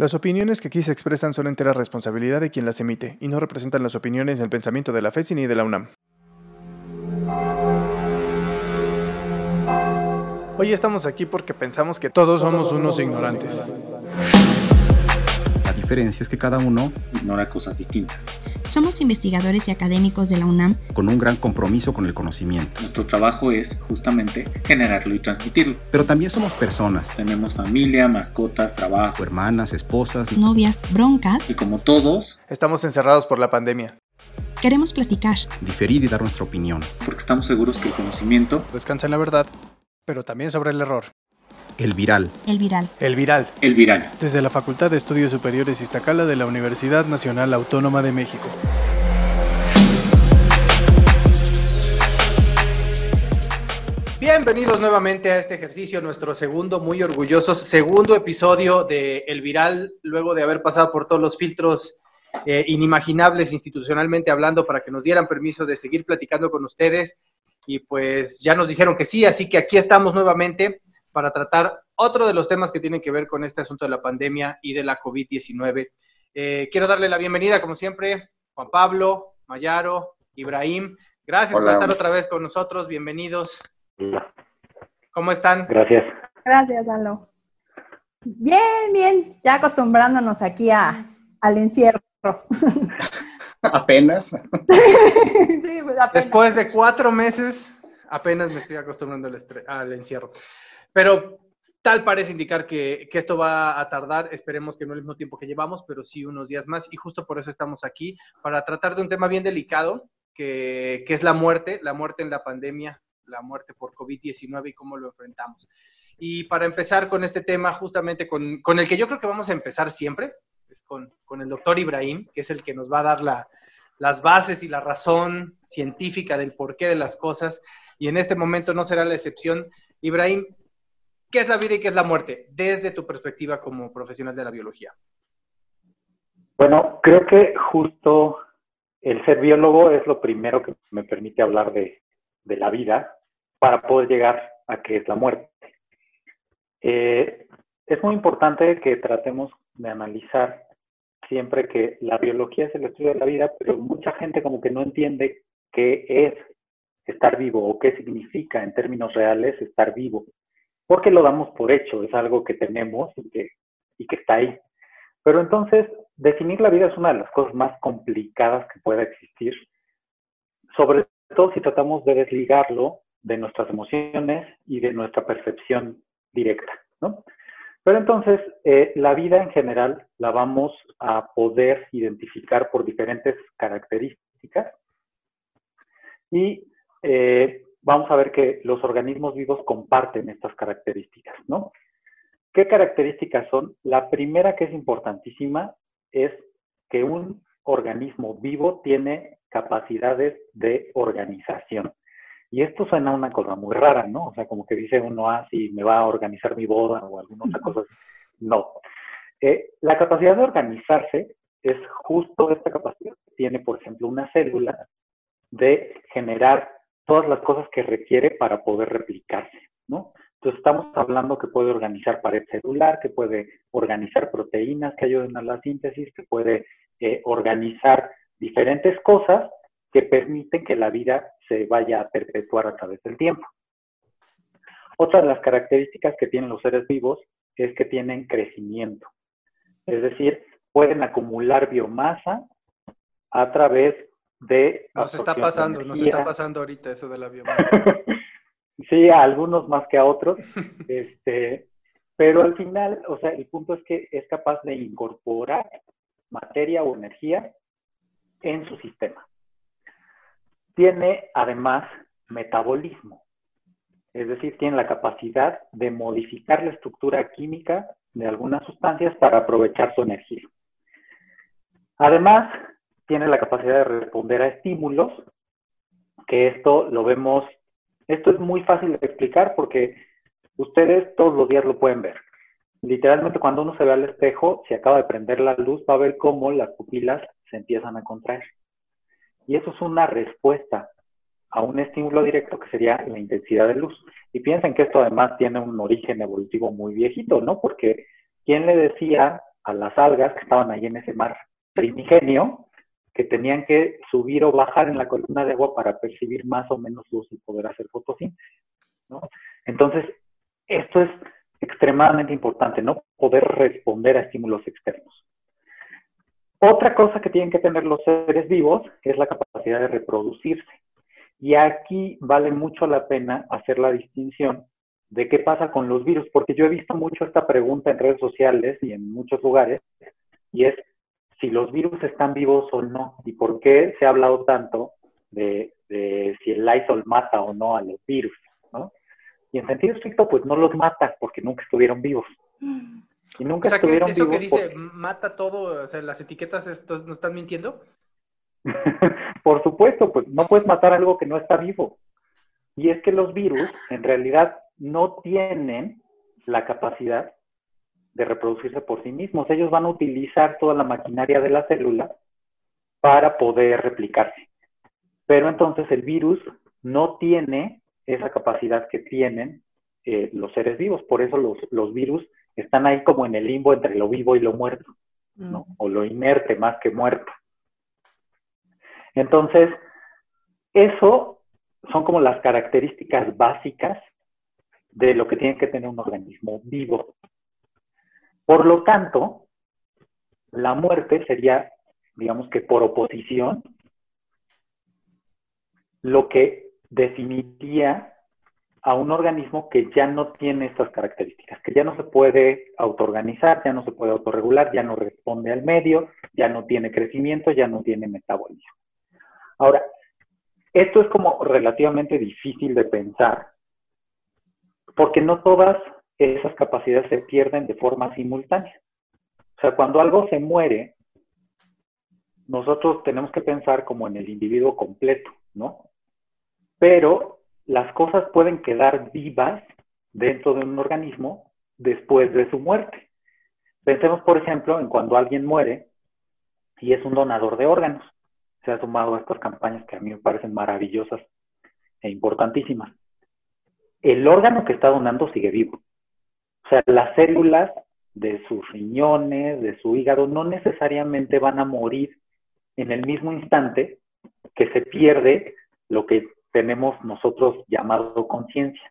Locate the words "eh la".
178.64-179.14, 209.40-209.96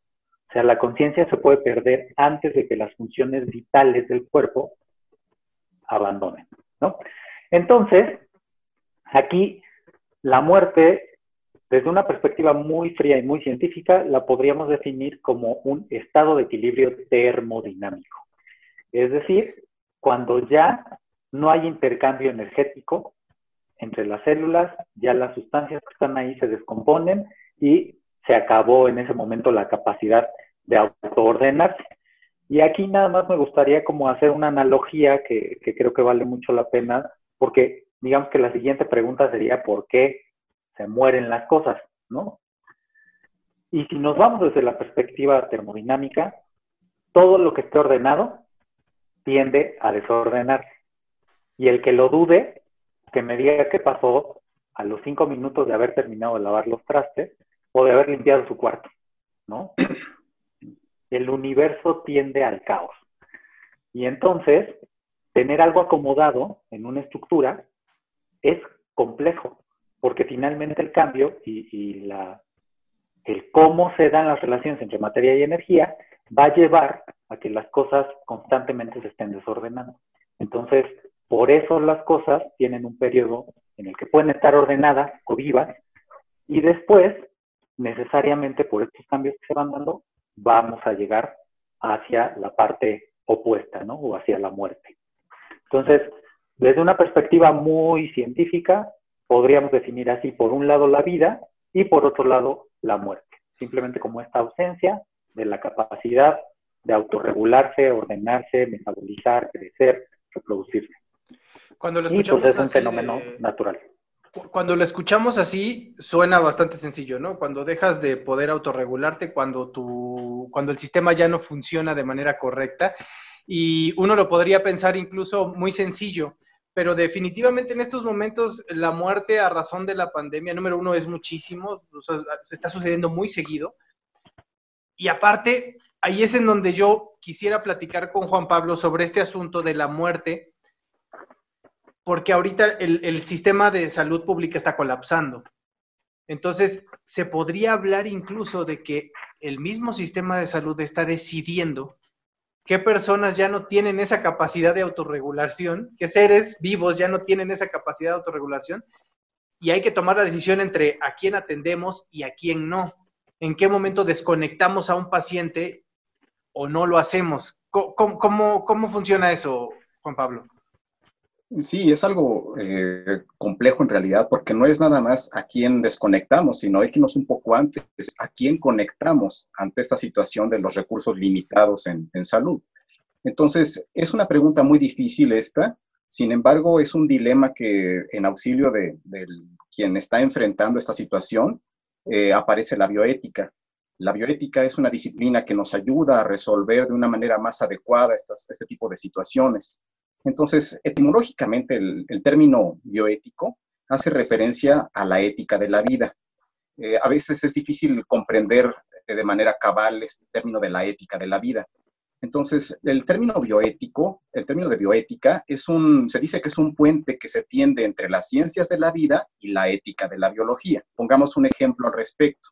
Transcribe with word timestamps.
O 0.50 0.54
sea, 0.54 0.64
la 0.64 0.78
conciencia 0.78 1.30
se 1.30 1.38
puede 1.38 1.58
perder 1.58 2.14
antes 2.18 2.54
de 2.54 2.68
que 2.68 2.76
las 2.76 2.94
funciones 2.96 3.46
vitales 3.46 4.08
del 4.08 4.28
cuerpo 4.28 4.74
abandonen, 5.88 6.48
¿no? 6.82 6.98
Entonces, 7.52 8.20
aquí 9.06 9.62
la 10.22 10.42
muerte 10.42 11.09
desde 11.70 11.90
una 11.90 12.08
perspectiva 12.08 12.54
muy 12.54 12.92
fría 12.92 13.18
y 13.18 13.24
muy 13.24 13.42
científica, 13.42 14.04
la 14.04 14.26
podríamos 14.26 14.70
definir 14.70 15.22
como 15.22 15.54
un 15.64 15.86
estado 15.92 16.36
de 16.36 16.44
equilibrio 16.44 16.96
termodinámico. 17.10 18.18
Es 18.92 19.12
decir, 19.12 19.64
cuando 20.00 20.48
ya 20.50 20.84
no 21.32 21.52
hay 21.52 21.68
intercambio 21.68 22.32
energético 22.32 23.14
entre 23.78 24.06
las 24.06 24.24
células, 24.24 24.74
ya 24.96 25.14
las 25.14 25.36
sustancias 25.36 25.82
que 25.82 25.94
están 25.94 26.18
ahí 26.18 26.38
se 26.40 26.48
descomponen 26.48 27.28
y 27.60 28.00
se 28.26 28.34
acabó 28.36 28.90
en 28.90 29.00
ese 29.00 29.14
momento 29.14 29.52
la 29.52 29.68
capacidad 29.68 30.28
de 30.66 30.78
autoordenarse. 30.78 31.84
Y 32.50 32.62
aquí 32.62 32.88
nada 32.88 33.10
más 33.10 33.30
me 33.30 33.38
gustaría 33.38 33.84
como 33.84 34.10
hacer 34.10 34.32
una 34.32 34.48
analogía 34.48 35.24
que, 35.24 35.60
que 35.64 35.76
creo 35.76 35.94
que 35.94 36.02
vale 36.02 36.26
mucho 36.26 36.52
la 36.52 36.68
pena, 36.68 37.10
porque 37.38 37.84
digamos 38.02 38.30
que 38.30 38.40
la 38.40 38.52
siguiente 38.52 38.86
pregunta 38.86 39.30
sería 39.30 39.62
¿por 39.62 39.86
qué 39.88 40.29
se 40.80 40.88
mueren 40.88 41.30
las 41.30 41.46
cosas, 41.48 41.78
¿no? 42.10 42.40
Y 43.70 43.84
si 43.88 44.00
nos 44.00 44.18
vamos 44.18 44.40
desde 44.40 44.62
la 44.62 44.78
perspectiva 44.78 45.50
termodinámica, 45.50 46.36
todo 47.12 47.38
lo 47.38 47.54
que 47.54 47.62
esté 47.62 47.80
ordenado 47.80 48.40
tiende 49.26 49.76
a 49.82 49.92
desordenarse. 49.92 50.72
Y 51.58 51.68
el 51.68 51.82
que 51.82 51.92
lo 51.92 52.08
dude, 52.08 52.62
que 53.12 53.22
me 53.22 53.36
diga 53.36 53.68
qué 53.68 53.82
pasó 53.82 54.40
a 54.74 54.86
los 54.86 55.02
cinco 55.04 55.28
minutos 55.28 55.68
de 55.68 55.74
haber 55.74 55.94
terminado 55.96 56.36
de 56.36 56.44
lavar 56.44 56.66
los 56.66 56.82
trastes 56.86 57.36
o 57.74 57.84
de 57.84 57.92
haber 57.92 58.08
limpiado 58.08 58.48
su 58.48 58.56
cuarto, 58.56 58.90
¿no? 59.48 59.74
El 61.10 61.30
universo 61.30 62.04
tiende 62.06 62.46
al 62.46 62.62
caos. 62.62 62.96
Y 63.92 64.06
entonces, 64.06 64.74
tener 65.34 65.62
algo 65.62 65.82
acomodado 65.82 66.62
en 66.72 66.86
una 66.86 67.02
estructura 67.02 67.66
es 68.42 68.62
complejo, 68.94 69.59
porque 70.00 70.26
finalmente 70.26 70.82
el 70.82 70.92
cambio 70.92 71.38
y, 71.46 72.02
la, 72.06 72.42
el 73.26 73.52
cómo 73.52 73.96
se 73.98 74.10
dan 74.10 74.28
las 74.28 74.42
relaciones 74.42 74.82
entre 74.82 75.00
materia 75.00 75.36
y 75.36 75.44
energía 75.44 75.96
va 76.38 76.46
a 76.46 76.56
llevar 76.56 77.04
a 77.30 77.38
que 77.38 77.50
las 77.50 77.68
cosas 77.70 78.08
constantemente 78.26 79.02
se 79.02 79.08
estén 79.10 79.32
desordenando. 79.32 79.96
Entonces, 80.40 80.86
por 81.28 81.52
eso 81.52 81.80
las 81.80 82.04
cosas 82.04 82.44
tienen 82.58 82.86
un 82.86 82.98
periodo 82.98 83.46
en 83.78 83.88
el 83.88 83.98
que 83.98 84.06
pueden 84.06 84.30
estar 84.32 84.56
ordenadas 84.56 85.12
o 85.26 85.36
vivas 85.36 85.76
y 86.48 86.62
después, 86.62 87.16
necesariamente 87.78 88.66
por 88.66 88.84
estos 88.84 89.06
cambios 89.08 89.36
que 89.40 89.48
se 89.48 89.54
van 89.54 89.72
dando, 89.72 90.04
vamos 90.36 90.80
a 90.84 90.94
llegar 90.94 91.36
hacia 91.82 92.36
la 92.38 92.56
parte 92.56 93.10
opuesta, 93.26 93.84
¿no? 93.84 93.94
O 93.96 94.16
hacia 94.16 94.40
la 94.40 94.50
muerte. 94.50 94.98
Entonces, 95.72 96.02
desde 96.58 96.82
una 96.82 96.98
perspectiva 96.98 97.52
muy 97.52 98.10
científica, 98.10 98.92
podríamos 99.30 99.72
definir 99.72 100.10
así, 100.10 100.32
por 100.32 100.52
un 100.52 100.68
lado 100.68 100.88
la 100.88 101.04
vida 101.04 101.40
y 101.72 101.84
por 101.84 102.04
otro 102.04 102.24
lado 102.24 102.70
la 102.82 102.98
muerte, 102.98 103.38
simplemente 103.60 104.00
como 104.00 104.22
esta 104.22 104.40
ausencia 104.40 105.04
de 105.36 105.46
la 105.46 105.60
capacidad 105.60 106.40
de 106.84 106.94
autorregularse, 106.94 107.92
ordenarse, 107.92 108.66
metabolizar, 108.66 109.52
crecer, 109.54 110.08
reproducirse. 110.34 110.94
Cuando 111.78 112.02
lo 112.02 112.08
escuchamos 112.08 112.42
pues 112.42 112.56
es 112.56 112.60
un 112.60 112.70
fenómeno 112.70 113.22
natural. 113.38 113.80
Cuando 114.50 114.76
lo 114.76 114.84
escuchamos 114.84 115.38
así, 115.38 115.96
suena 116.00 116.40
bastante 116.40 116.78
sencillo, 116.78 117.20
¿no? 117.20 117.38
Cuando 117.38 117.64
dejas 117.64 118.02
de 118.02 118.18
poder 118.18 118.50
autorregularte, 118.50 119.32
cuando, 119.32 119.70
tu, 119.70 120.50
cuando 120.52 120.72
el 120.72 120.80
sistema 120.80 121.14
ya 121.14 121.28
no 121.28 121.38
funciona 121.38 121.94
de 121.94 122.04
manera 122.04 122.40
correcta, 122.40 122.96
y 123.46 123.94
uno 123.96 124.16
lo 124.16 124.28
podría 124.28 124.64
pensar 124.64 124.98
incluso 124.98 125.54
muy 125.56 125.72
sencillo, 125.72 126.36
pero 126.80 126.96
definitivamente 126.96 127.74
en 127.74 127.82
estos 127.82 128.06
momentos 128.06 128.64
la 128.70 128.92
muerte 128.92 129.38
a 129.38 129.50
razón 129.50 129.86
de 129.86 129.96
la 129.96 130.14
pandemia, 130.14 130.54
número 130.54 130.78
uno, 130.78 130.94
es 130.94 131.08
muchísimo, 131.08 131.84
se 132.42 132.56
está 132.56 132.70
sucediendo 132.70 133.10
muy 133.10 133.30
seguido. 133.30 133.76
Y 134.96 135.10
aparte, 135.10 135.78
ahí 136.00 136.24
es 136.24 136.36
en 136.36 136.46
donde 136.46 136.72
yo 136.72 137.18
quisiera 137.20 137.64
platicar 137.64 138.14
con 138.14 138.30
Juan 138.30 138.48
Pablo 138.48 138.78
sobre 138.78 139.04
este 139.04 139.20
asunto 139.20 139.62
de 139.62 139.74
la 139.74 139.90
muerte 139.90 140.54
porque 142.06 142.32
ahorita 142.32 142.78
el, 142.80 143.24
sistema 143.26 143.72
de 143.72 143.90
salud 143.90 144.24
pública 144.24 144.58
está 144.58 144.78
colapsando. 144.78 145.44
Entonces, 146.30 146.86
se 147.04 147.26
podría 147.26 147.74
hablar 147.74 148.08
incluso 148.08 148.64
de 148.64 148.84
que 148.84 149.12
el 149.42 149.60
mismo 149.60 149.92
sistema 149.92 150.40
de 150.40 150.48
salud 150.48 150.80
está 150.80 151.04
decidiendo 151.04 151.99
qué 152.66 152.80
personas 152.80 153.38
ya 153.38 153.50
no 153.50 153.66
tienen 153.66 154.00
esa 154.00 154.22
capacidad 154.22 154.76
de 154.76 154.82
autorregulación, 154.82 155.96
qué 155.98 156.08
seres 156.08 156.58
vivos 156.60 156.98
ya 156.98 157.08
no 157.08 157.24
tienen 157.24 157.52
esa 157.52 157.68
capacidad 157.68 158.12
de 158.12 158.18
autorregulación, 158.18 158.84
y 159.60 159.72
hay 159.72 159.82
que 159.82 159.92
tomar 159.92 160.18
la 160.18 160.24
decisión 160.24 160.62
entre 160.62 160.98
a 161.02 161.16
quién 161.16 161.36
atendemos 161.36 162.08
y 162.12 162.24
a 162.24 162.34
quién 162.34 162.70
no. 162.70 162.94
En 163.42 163.56
qué 163.56 163.68
momento 163.68 164.06
desconectamos 164.06 164.90
a 164.90 164.96
un 164.96 165.10
paciente 165.10 165.86
o 166.54 166.68
no 166.68 166.86
lo 166.86 166.98
hacemos. 166.98 167.60
¿Cómo, 167.70 168.18
cómo, 168.66 168.90
funciona 168.90 169.32
eso, 169.32 169.70
Juan 170.02 170.16
Pablo? 170.16 170.48
Sí, 171.64 171.92
es 171.92 172.04
algo 172.04 172.56
eh, 172.60 173.24
complejo 173.38 173.82
en 173.82 173.90
realidad, 173.90 174.28
porque 174.30 174.54
no 174.54 174.68
es 174.68 174.80
nada 174.80 175.02
más 175.02 175.32
a 175.36 175.44
quién 175.44 175.82
desconectamos, 175.82 176.60
sino 176.60 176.80
hay 176.80 176.92
que 176.92 177.00
irnos 177.00 177.16
un 177.16 177.26
poco 177.26 177.56
antes, 177.56 177.84
a 178.20 178.28
quién 178.28 178.60
conectamos 178.60 179.50
ante 179.58 179.82
esta 179.82 179.98
situación 179.98 180.50
de 180.50 180.60
los 180.60 180.76
recursos 180.76 181.18
limitados 181.18 181.88
en, 181.88 182.10
en 182.14 182.24
salud. 182.24 182.62
Entonces, 183.24 183.88
es 183.94 184.14
una 184.14 184.28
pregunta 184.28 184.62
muy 184.62 184.78
difícil 184.78 185.32
esta, 185.32 185.76
sin 186.12 186.32
embargo, 186.32 186.80
es 186.80 186.96
un 186.96 187.08
dilema 187.08 187.54
que 187.54 188.04
en 188.12 188.26
auxilio 188.26 188.72
de, 188.72 188.98
quien 189.74 189.96
está 189.96 190.20
enfrentando 190.20 190.80
esta 190.80 190.92
situación 190.92 191.62
eh, 192.04 192.34
aparece 192.34 192.76
la 192.76 192.88
bioética. 192.88 193.54
La 194.00 194.12
bioética 194.12 194.64
es 194.64 194.80
una 194.80 194.90
disciplina 194.90 195.46
que 195.46 195.54
nos 195.54 195.76
ayuda 195.76 196.20
a 196.20 196.24
resolver 196.24 196.88
de 196.88 196.94
una 196.94 197.08
manera 197.08 197.38
más 197.38 197.62
adecuada 197.62 198.16
este 198.16 198.66
tipo 198.66 198.90
de 198.90 198.98
situaciones. 198.98 199.80
Entonces, 200.24 200.80
etimológicamente, 200.84 201.76
el, 201.76 202.22
término 202.24 202.80
bioético 202.84 203.58
hace 203.88 204.10
referencia 204.10 204.90
a 204.94 205.06
la 205.06 205.22
ética 205.22 205.58
de 205.58 205.70
la 205.70 205.82
vida. 205.82 206.16
Eh, 206.78 206.98
a 207.02 207.10
veces 207.10 207.44
es 207.44 207.54
difícil 207.54 208.06
comprender 208.06 208.74
de 209.16 209.24
manera 209.24 209.56
cabal 209.60 210.04
este 210.04 210.26
término 210.32 210.60
de 210.60 210.70
la 210.70 210.86
ética 210.86 211.18
de 211.18 211.28
la 211.28 211.40
vida. 211.40 211.66
Entonces, 212.22 212.78
el 212.84 213.06
término 213.06 213.40
bioético, 213.40 214.24
el 214.34 214.46
término 214.46 214.68
de 214.68 214.76
bioética, 214.76 215.44
es 215.48 215.70
un, 215.70 216.10
se 216.10 216.20
dice 216.20 216.42
que 216.42 216.50
es 216.50 216.58
un 216.58 216.76
puente 216.76 217.18
que 217.18 217.30
se 217.30 217.44
tiende 217.44 217.86
entre 217.86 218.10
las 218.10 218.28
ciencias 218.28 218.68
de 218.68 218.78
la 218.78 218.92
vida 218.92 219.28
y 219.40 219.52
la 219.54 219.70
ética 219.70 220.08
de 220.08 220.20
la 220.20 220.30
biología. 220.30 220.84
Pongamos 220.96 221.38
un 221.38 221.46
ejemplo 221.46 221.88
al 221.88 221.94
respecto. 221.94 222.50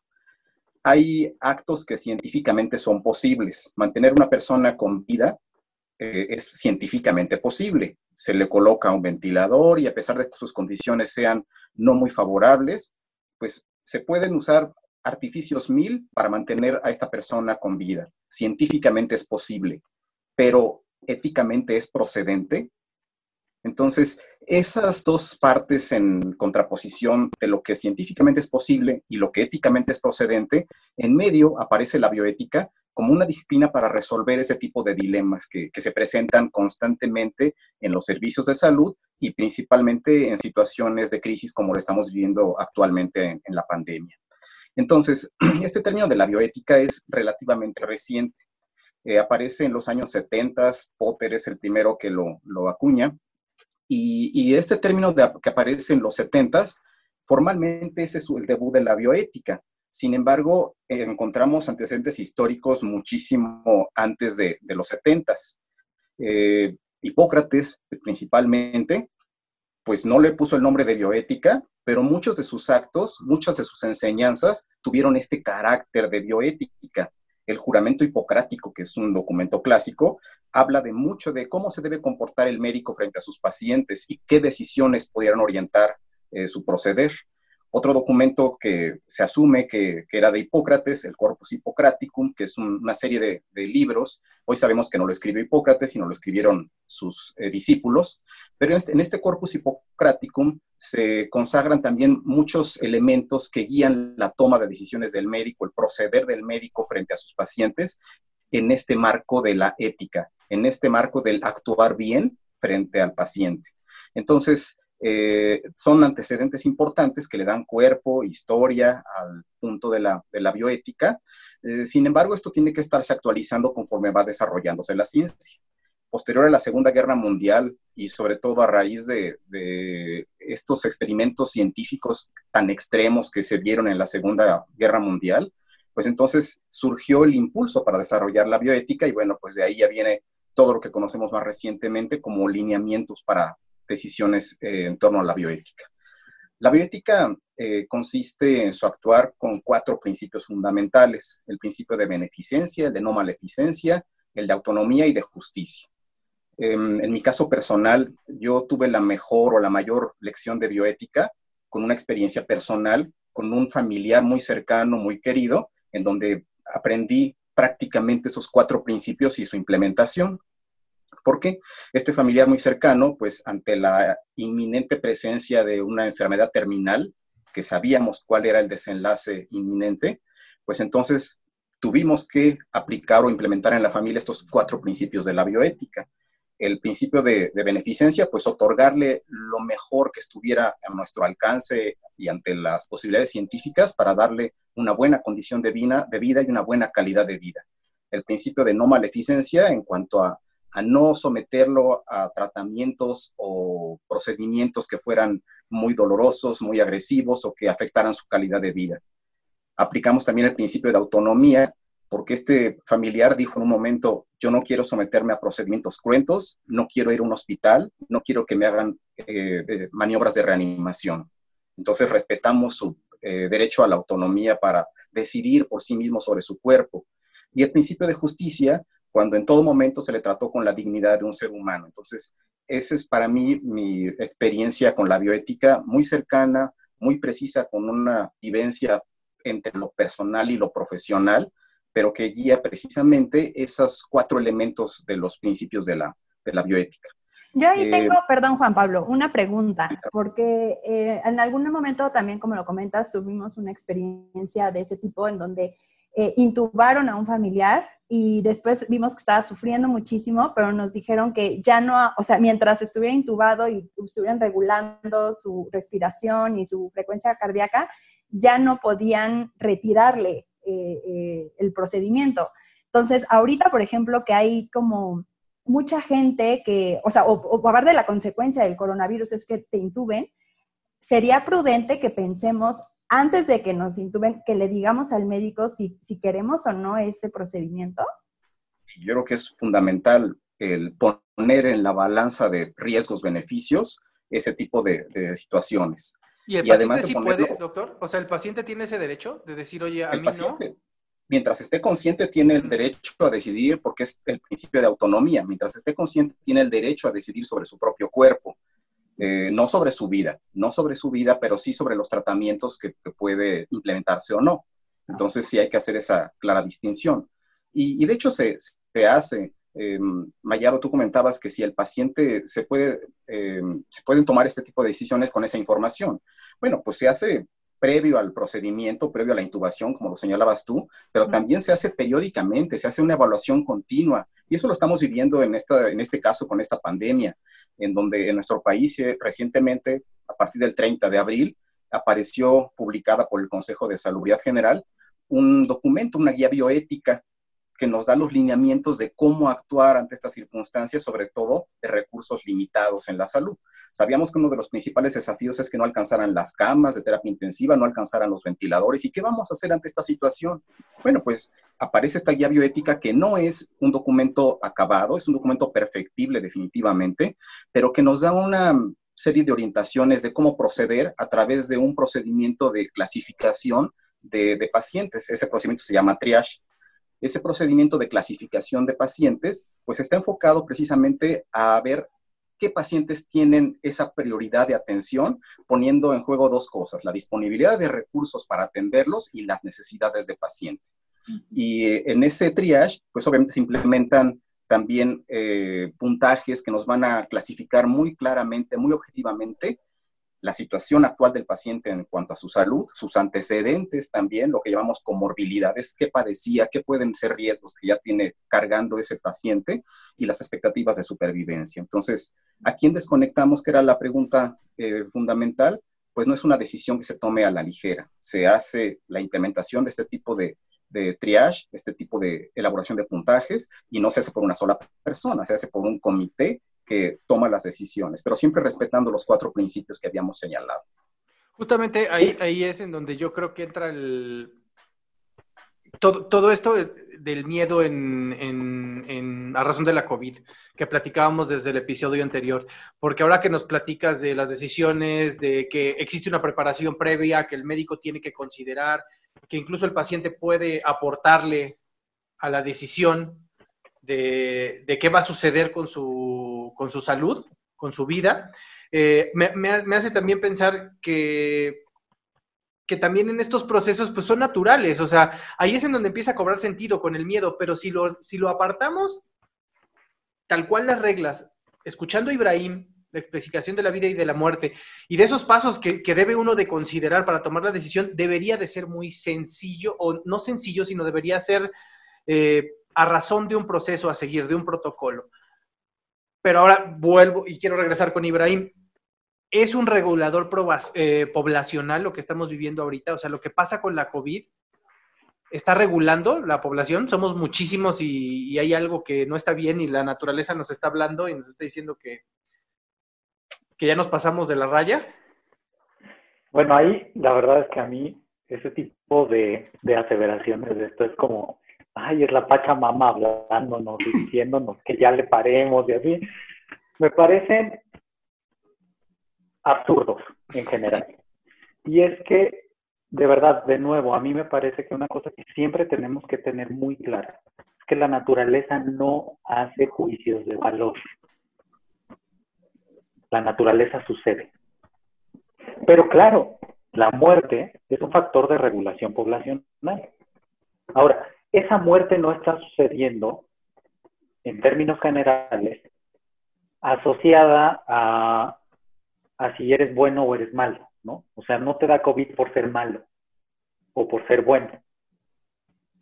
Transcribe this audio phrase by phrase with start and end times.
[0.82, 3.72] Hay actos que científicamente son posibles.
[3.76, 5.36] Mantener una persona con vida
[5.98, 7.98] eh, es científicamente posible.
[8.14, 12.10] Se le coloca un ventilador y a pesar de que sus condiciones sean no muy
[12.10, 12.94] favorables,
[13.38, 18.10] pues se pueden usar artificios mil para mantener a esta persona con vida.
[18.28, 19.82] Científicamente es posible,
[20.36, 22.70] pero éticamente es procedente.
[23.64, 29.42] Entonces, esas dos partes en contraposición de lo que científicamente es posible y lo que
[29.42, 34.82] éticamente es procedente, en medio aparece la bioética como una disciplina para resolver ese tipo
[34.82, 41.08] de dilemas que, se presentan constantemente en los servicios de salud y principalmente en situaciones
[41.08, 44.16] de crisis como lo estamos viviendo actualmente en la pandemia.
[44.74, 48.42] Entonces, este término de la bioética es relativamente reciente.
[49.04, 53.16] Eh, aparece en los años 70, Potter es el primero que lo, acuña,
[53.86, 56.64] y, este término que aparece en los 70,
[57.22, 59.62] formalmente ese es el debut de la bioética.
[59.90, 65.34] Sin embargo, encontramos antecedentes históricos muchísimo antes de, los 70.
[66.18, 69.10] Eh, Hipócrates, principalmente,
[69.84, 73.64] pues no le puso el nombre de bioética, pero muchos de sus actos, muchas de
[73.64, 77.10] sus enseñanzas tuvieron este carácter de bioética.
[77.46, 80.20] El juramento hipocrático, que es un documento clásico,
[80.52, 84.20] habla de mucho de cómo se debe comportar el médico frente a sus pacientes y
[84.26, 85.96] qué decisiones pudieran orientar
[86.30, 87.12] eh, su proceder.
[87.70, 92.94] Otro documento que se asume que, era de Hipócrates, el Corpus Hippocraticum, que es una
[92.94, 94.22] serie de, libros.
[94.46, 98.22] Hoy sabemos que no lo escribió Hipócrates, sino lo escribieron sus eh, discípulos.
[98.56, 104.30] Pero en este, en este Corpus Hippocraticum se consagran también muchos elementos que guían la
[104.30, 107.98] toma de decisiones del médico, el proceder del médico frente a sus pacientes,
[108.50, 113.70] en este marco de la ética, en este marco del actuar bien frente al paciente.
[114.14, 121.20] Entonces, eh, son antecedentes importantes que le dan cuerpo, historia al punto de la, bioética.
[121.62, 125.60] Eh, sin embargo, esto tiene que estarse actualizando conforme va desarrollándose la ciencia.
[126.10, 131.50] Posterior a la Segunda Guerra Mundial y sobre todo a raíz de, de estos experimentos
[131.50, 135.52] científicos tan extremos que se vieron en la Segunda Guerra Mundial,
[135.92, 139.88] pues entonces surgió el impulso para desarrollar la bioética y bueno, pues de ahí ya
[139.88, 140.22] viene
[140.54, 145.34] todo lo que conocemos más recientemente como lineamientos para, decisiones eh, en torno a la
[145.34, 145.84] bioética.
[146.60, 152.88] La bioética eh, consiste en su actuar con cuatro principios fundamentales, el principio de beneficencia,
[152.88, 154.04] el de no maleficencia,
[154.34, 155.88] el de autonomía y de justicia.
[156.56, 161.30] Em, en mi caso personal, yo tuve la mejor o la mayor lección de bioética
[161.68, 168.28] con una experiencia personal, con un familiar muy cercano, muy querido, en donde aprendí prácticamente
[168.28, 170.40] esos cuatro principios y su implementación.
[171.24, 171.60] Porque
[171.92, 177.14] este familiar muy cercano, pues ante la inminente presencia de una enfermedad terminal,
[177.52, 180.20] que sabíamos cuál era el desenlace inminente,
[180.64, 181.40] pues entonces
[181.80, 186.08] tuvimos que aplicar o implementar en la familia estos cuatro principios de la bioética.
[186.58, 192.54] El principio de, beneficencia, pues otorgarle lo mejor que estuviera a nuestro alcance y ante
[192.54, 197.26] las posibilidades científicas para darle una buena condición de de vida y una buena calidad
[197.26, 197.64] de vida.
[198.10, 200.40] El principio de no maleficencia en cuanto a
[200.72, 207.68] a no someterlo a tratamientos o procedimientos que fueran muy dolorosos, muy agresivos o que
[207.68, 209.00] afectaran su calidad de vida.
[209.76, 211.74] Aplicamos también el principio de autonomía,
[212.08, 216.86] porque este familiar dijo en un momento, yo no quiero someterme a procedimientos cruentos, no
[216.86, 221.30] quiero ir a un hospital, no quiero que me hagan eh, maniobras de reanimación.
[221.76, 226.58] Entonces respetamos su eh, derecho a la autonomía para decidir por sí mismo sobre su
[226.58, 227.04] cuerpo.
[227.52, 228.82] Y el principio de justicia,
[229.18, 231.86] cuando en todo momento se le trató con la dignidad de un ser humano.
[231.86, 232.36] Entonces,
[232.68, 238.30] esa es para mí mi experiencia con la bioética, muy cercana, muy precisa, con una
[238.40, 239.02] vivencia
[239.42, 241.52] entre lo personal y lo profesional,
[241.92, 247.08] pero que guía precisamente esos cuatro elementos de los principios de la, de la bioética.
[247.54, 252.38] Yo ahí tengo, eh, perdón Juan Pablo, una pregunta, porque eh, en algún momento también,
[252.38, 255.74] como lo comentas, tuvimos una experiencia de ese tipo en donde
[256.20, 261.32] eh, intubaron a un familiar y después vimos que estaba sufriendo muchísimo, pero nos dijeron
[261.32, 266.90] que ya no, o sea, mientras estuviera intubado y estuvieran regulando su respiración y su
[266.92, 267.88] frecuencia cardíaca,
[268.30, 272.50] ya no podían retirarle el procedimiento.
[272.86, 275.24] Entonces, ahorita, por ejemplo, que hay como
[275.64, 279.78] mucha gente que, o sea, o, hablar de la consecuencia del coronavirus es que te
[279.78, 280.26] intuben,
[280.98, 285.98] sería prudente que pensemos antes de que nos intuben, que le digamos al médico si,
[286.02, 288.04] si queremos o no ese procedimiento?
[289.00, 294.00] Yo creo que es fundamental el poner en la balanza de riesgos-beneficios
[294.30, 296.14] ese tipo de, situaciones.
[296.46, 297.98] ¿Y el paciente sí puede, doctor?
[298.00, 300.58] O sea, ¿el paciente tiene ese derecho de decir, oye, a mí no?
[301.28, 305.76] mientras esté consciente tiene el derecho a decidir, porque es el principio de autonomía, mientras
[305.76, 308.56] esté consciente tiene el derecho a decidir sobre su propio cuerpo,
[309.20, 312.94] eh, no sobre su vida, no sobre su vida, pero sí sobre los tratamientos que,
[313.16, 314.64] puede implementarse o no.
[315.08, 317.28] Entonces sí hay que hacer esa clara distinción.
[317.72, 319.54] Y, de hecho se, se hace.
[319.74, 319.98] Eh,
[320.42, 324.82] Mayaro, tú comentabas que si el paciente se puede, em, se pueden tomar este tipo
[324.82, 326.20] de decisiones con esa información.
[326.60, 327.46] Bueno, pues se hace
[327.78, 331.90] previo al procedimiento, previo a la intubación, como lo señalabas tú, pero también se hace
[331.90, 334.28] periódicamente, se hace una evaluación continua.
[334.48, 337.36] Y eso lo estamos viviendo en, esta, en este caso con esta pandemia,
[337.78, 341.56] en donde en nuestro país eh, recientemente, a partir del 30 de abril,
[341.90, 344.84] apareció publicada por el Consejo de Salubridad General
[345.28, 347.22] un documento, una guía bioética
[347.78, 352.42] que nos da los lineamientos de cómo actuar ante estas circunstancias, sobre todo de recursos
[352.44, 353.56] limitados en la salud.
[353.92, 357.30] Sabíamos que uno de los principales desafíos es que no alcanzaran las camas de terapia
[357.30, 359.04] intensiva, no alcanzaran los ventiladores.
[359.04, 360.62] ¿Y qué vamos a hacer ante esta situación?
[361.04, 365.72] Bueno, pues aparece esta guía bioética que no es un documento acabado, es un documento
[365.72, 367.36] perfectible definitivamente,
[367.70, 368.76] pero que nos da una
[369.14, 374.68] serie de orientaciones de cómo proceder a través de un procedimiento de clasificación de, de
[374.68, 375.30] pacientes.
[375.30, 376.60] Ese procedimiento se llama triage
[377.20, 382.08] ese procedimiento de clasificación de pacientes, pues está enfocado precisamente a ver
[382.58, 387.88] qué pacientes tienen esa prioridad de atención, poniendo en juego dos cosas, la disponibilidad de
[387.88, 390.90] recursos para atenderlos y las necesidades de paciente.
[391.50, 397.04] Y eh, en ese triage, pues obviamente se implementan también eh, puntajes que nos van
[397.04, 399.80] a clasificar muy claramente, muy objetivamente,
[400.40, 404.70] la situación actual del paciente en cuanto a su salud, sus antecedentes también, lo que
[404.70, 409.84] llamamos comorbilidades, qué padecía, qué pueden ser riesgos que ya tiene cargando ese paciente
[410.16, 411.80] y las expectativas de supervivencia.
[411.80, 413.62] Entonces, ¿a quién desconectamos?
[413.62, 415.80] Que era la pregunta eh, fundamental.
[416.12, 418.10] Pues no es una decisión que se tome a la ligera.
[418.18, 423.04] Se hace la implementación de este tipo de, de triage, este tipo de elaboración de
[423.04, 427.20] puntajes, y no se hace por una sola persona, se hace por un comité que
[427.26, 430.80] toma las decisiones, pero siempre respetando los cuatro principios que habíamos señalado.
[431.52, 434.54] Justamente ahí, ahí es en donde yo creo que entra el...
[436.00, 436.74] Todo, todo esto
[437.18, 440.38] del miedo en, en, a razón de la COVID,
[440.76, 442.66] que platicábamos desde el episodio anterior,
[443.00, 447.56] porque ahora que nos platicas de las decisiones, de que existe una preparación previa, que
[447.56, 449.02] el médico tiene que considerar,
[449.48, 451.78] que incluso el paciente puede aportarle
[452.38, 453.47] a la decisión,
[454.08, 457.44] de, qué va a suceder con su, con su salud,
[457.76, 458.50] con su vida,
[458.90, 461.84] eh, me, hace también pensar que,
[462.86, 466.30] que también en estos procesos pues son naturales, o sea, ahí es en donde empieza
[466.30, 469.24] a cobrar sentido con el miedo, pero si lo, si lo apartamos
[470.46, 471.46] tal cual las reglas,
[471.84, 474.72] escuchando a Ibrahim, la explicación de la vida y de la muerte,
[475.06, 478.66] y de esos pasos que, debe uno de considerar para tomar la decisión, debería de
[478.66, 481.70] ser muy sencillo, o no sencillo, sino debería ser
[482.26, 485.30] eh, a razón de un proceso a seguir, de un protocolo.
[486.42, 488.72] Pero ahora vuelvo y quiero regresar con Ibrahim.
[489.52, 490.50] Es un regulador
[490.94, 494.44] eh, poblacional lo que estamos viviendo ahorita, o sea, lo que pasa con la COVID
[495.52, 500.02] está regulando la población, somos muchísimos y, hay algo que no está bien y la
[500.02, 502.22] naturaleza nos está hablando y nos está diciendo que,
[503.76, 505.06] que ya nos pasamos de la raya.
[506.50, 511.04] Bueno, ahí la verdad es que a mí ese tipo de, de aseveraciones de esto
[511.04, 511.60] es como
[511.98, 516.20] ay, es la Pachamama hablándonos diciéndonos que ya le paremos y así.
[516.98, 517.78] Me parecen
[519.62, 520.22] absurdos
[520.54, 521.06] en general.
[521.84, 522.68] Y es que,
[523.10, 526.38] de verdad, de nuevo, a mí me parece que una cosa que siempre tenemos que
[526.38, 530.94] tener muy clara es que la naturaleza no hace juicios de valor.
[533.30, 534.50] La naturaleza sucede.
[535.86, 536.58] Pero claro,
[536.92, 539.62] la muerte es un factor de regulación poblacional.
[540.94, 543.46] Ahora, esa muerte no está sucediendo
[544.44, 545.82] en términos generales
[546.80, 548.58] asociada a,
[549.38, 551.24] a si eres bueno o eres malo, ¿no?
[551.34, 553.04] O sea, no te da COVID por ser malo
[553.94, 554.70] o por ser bueno.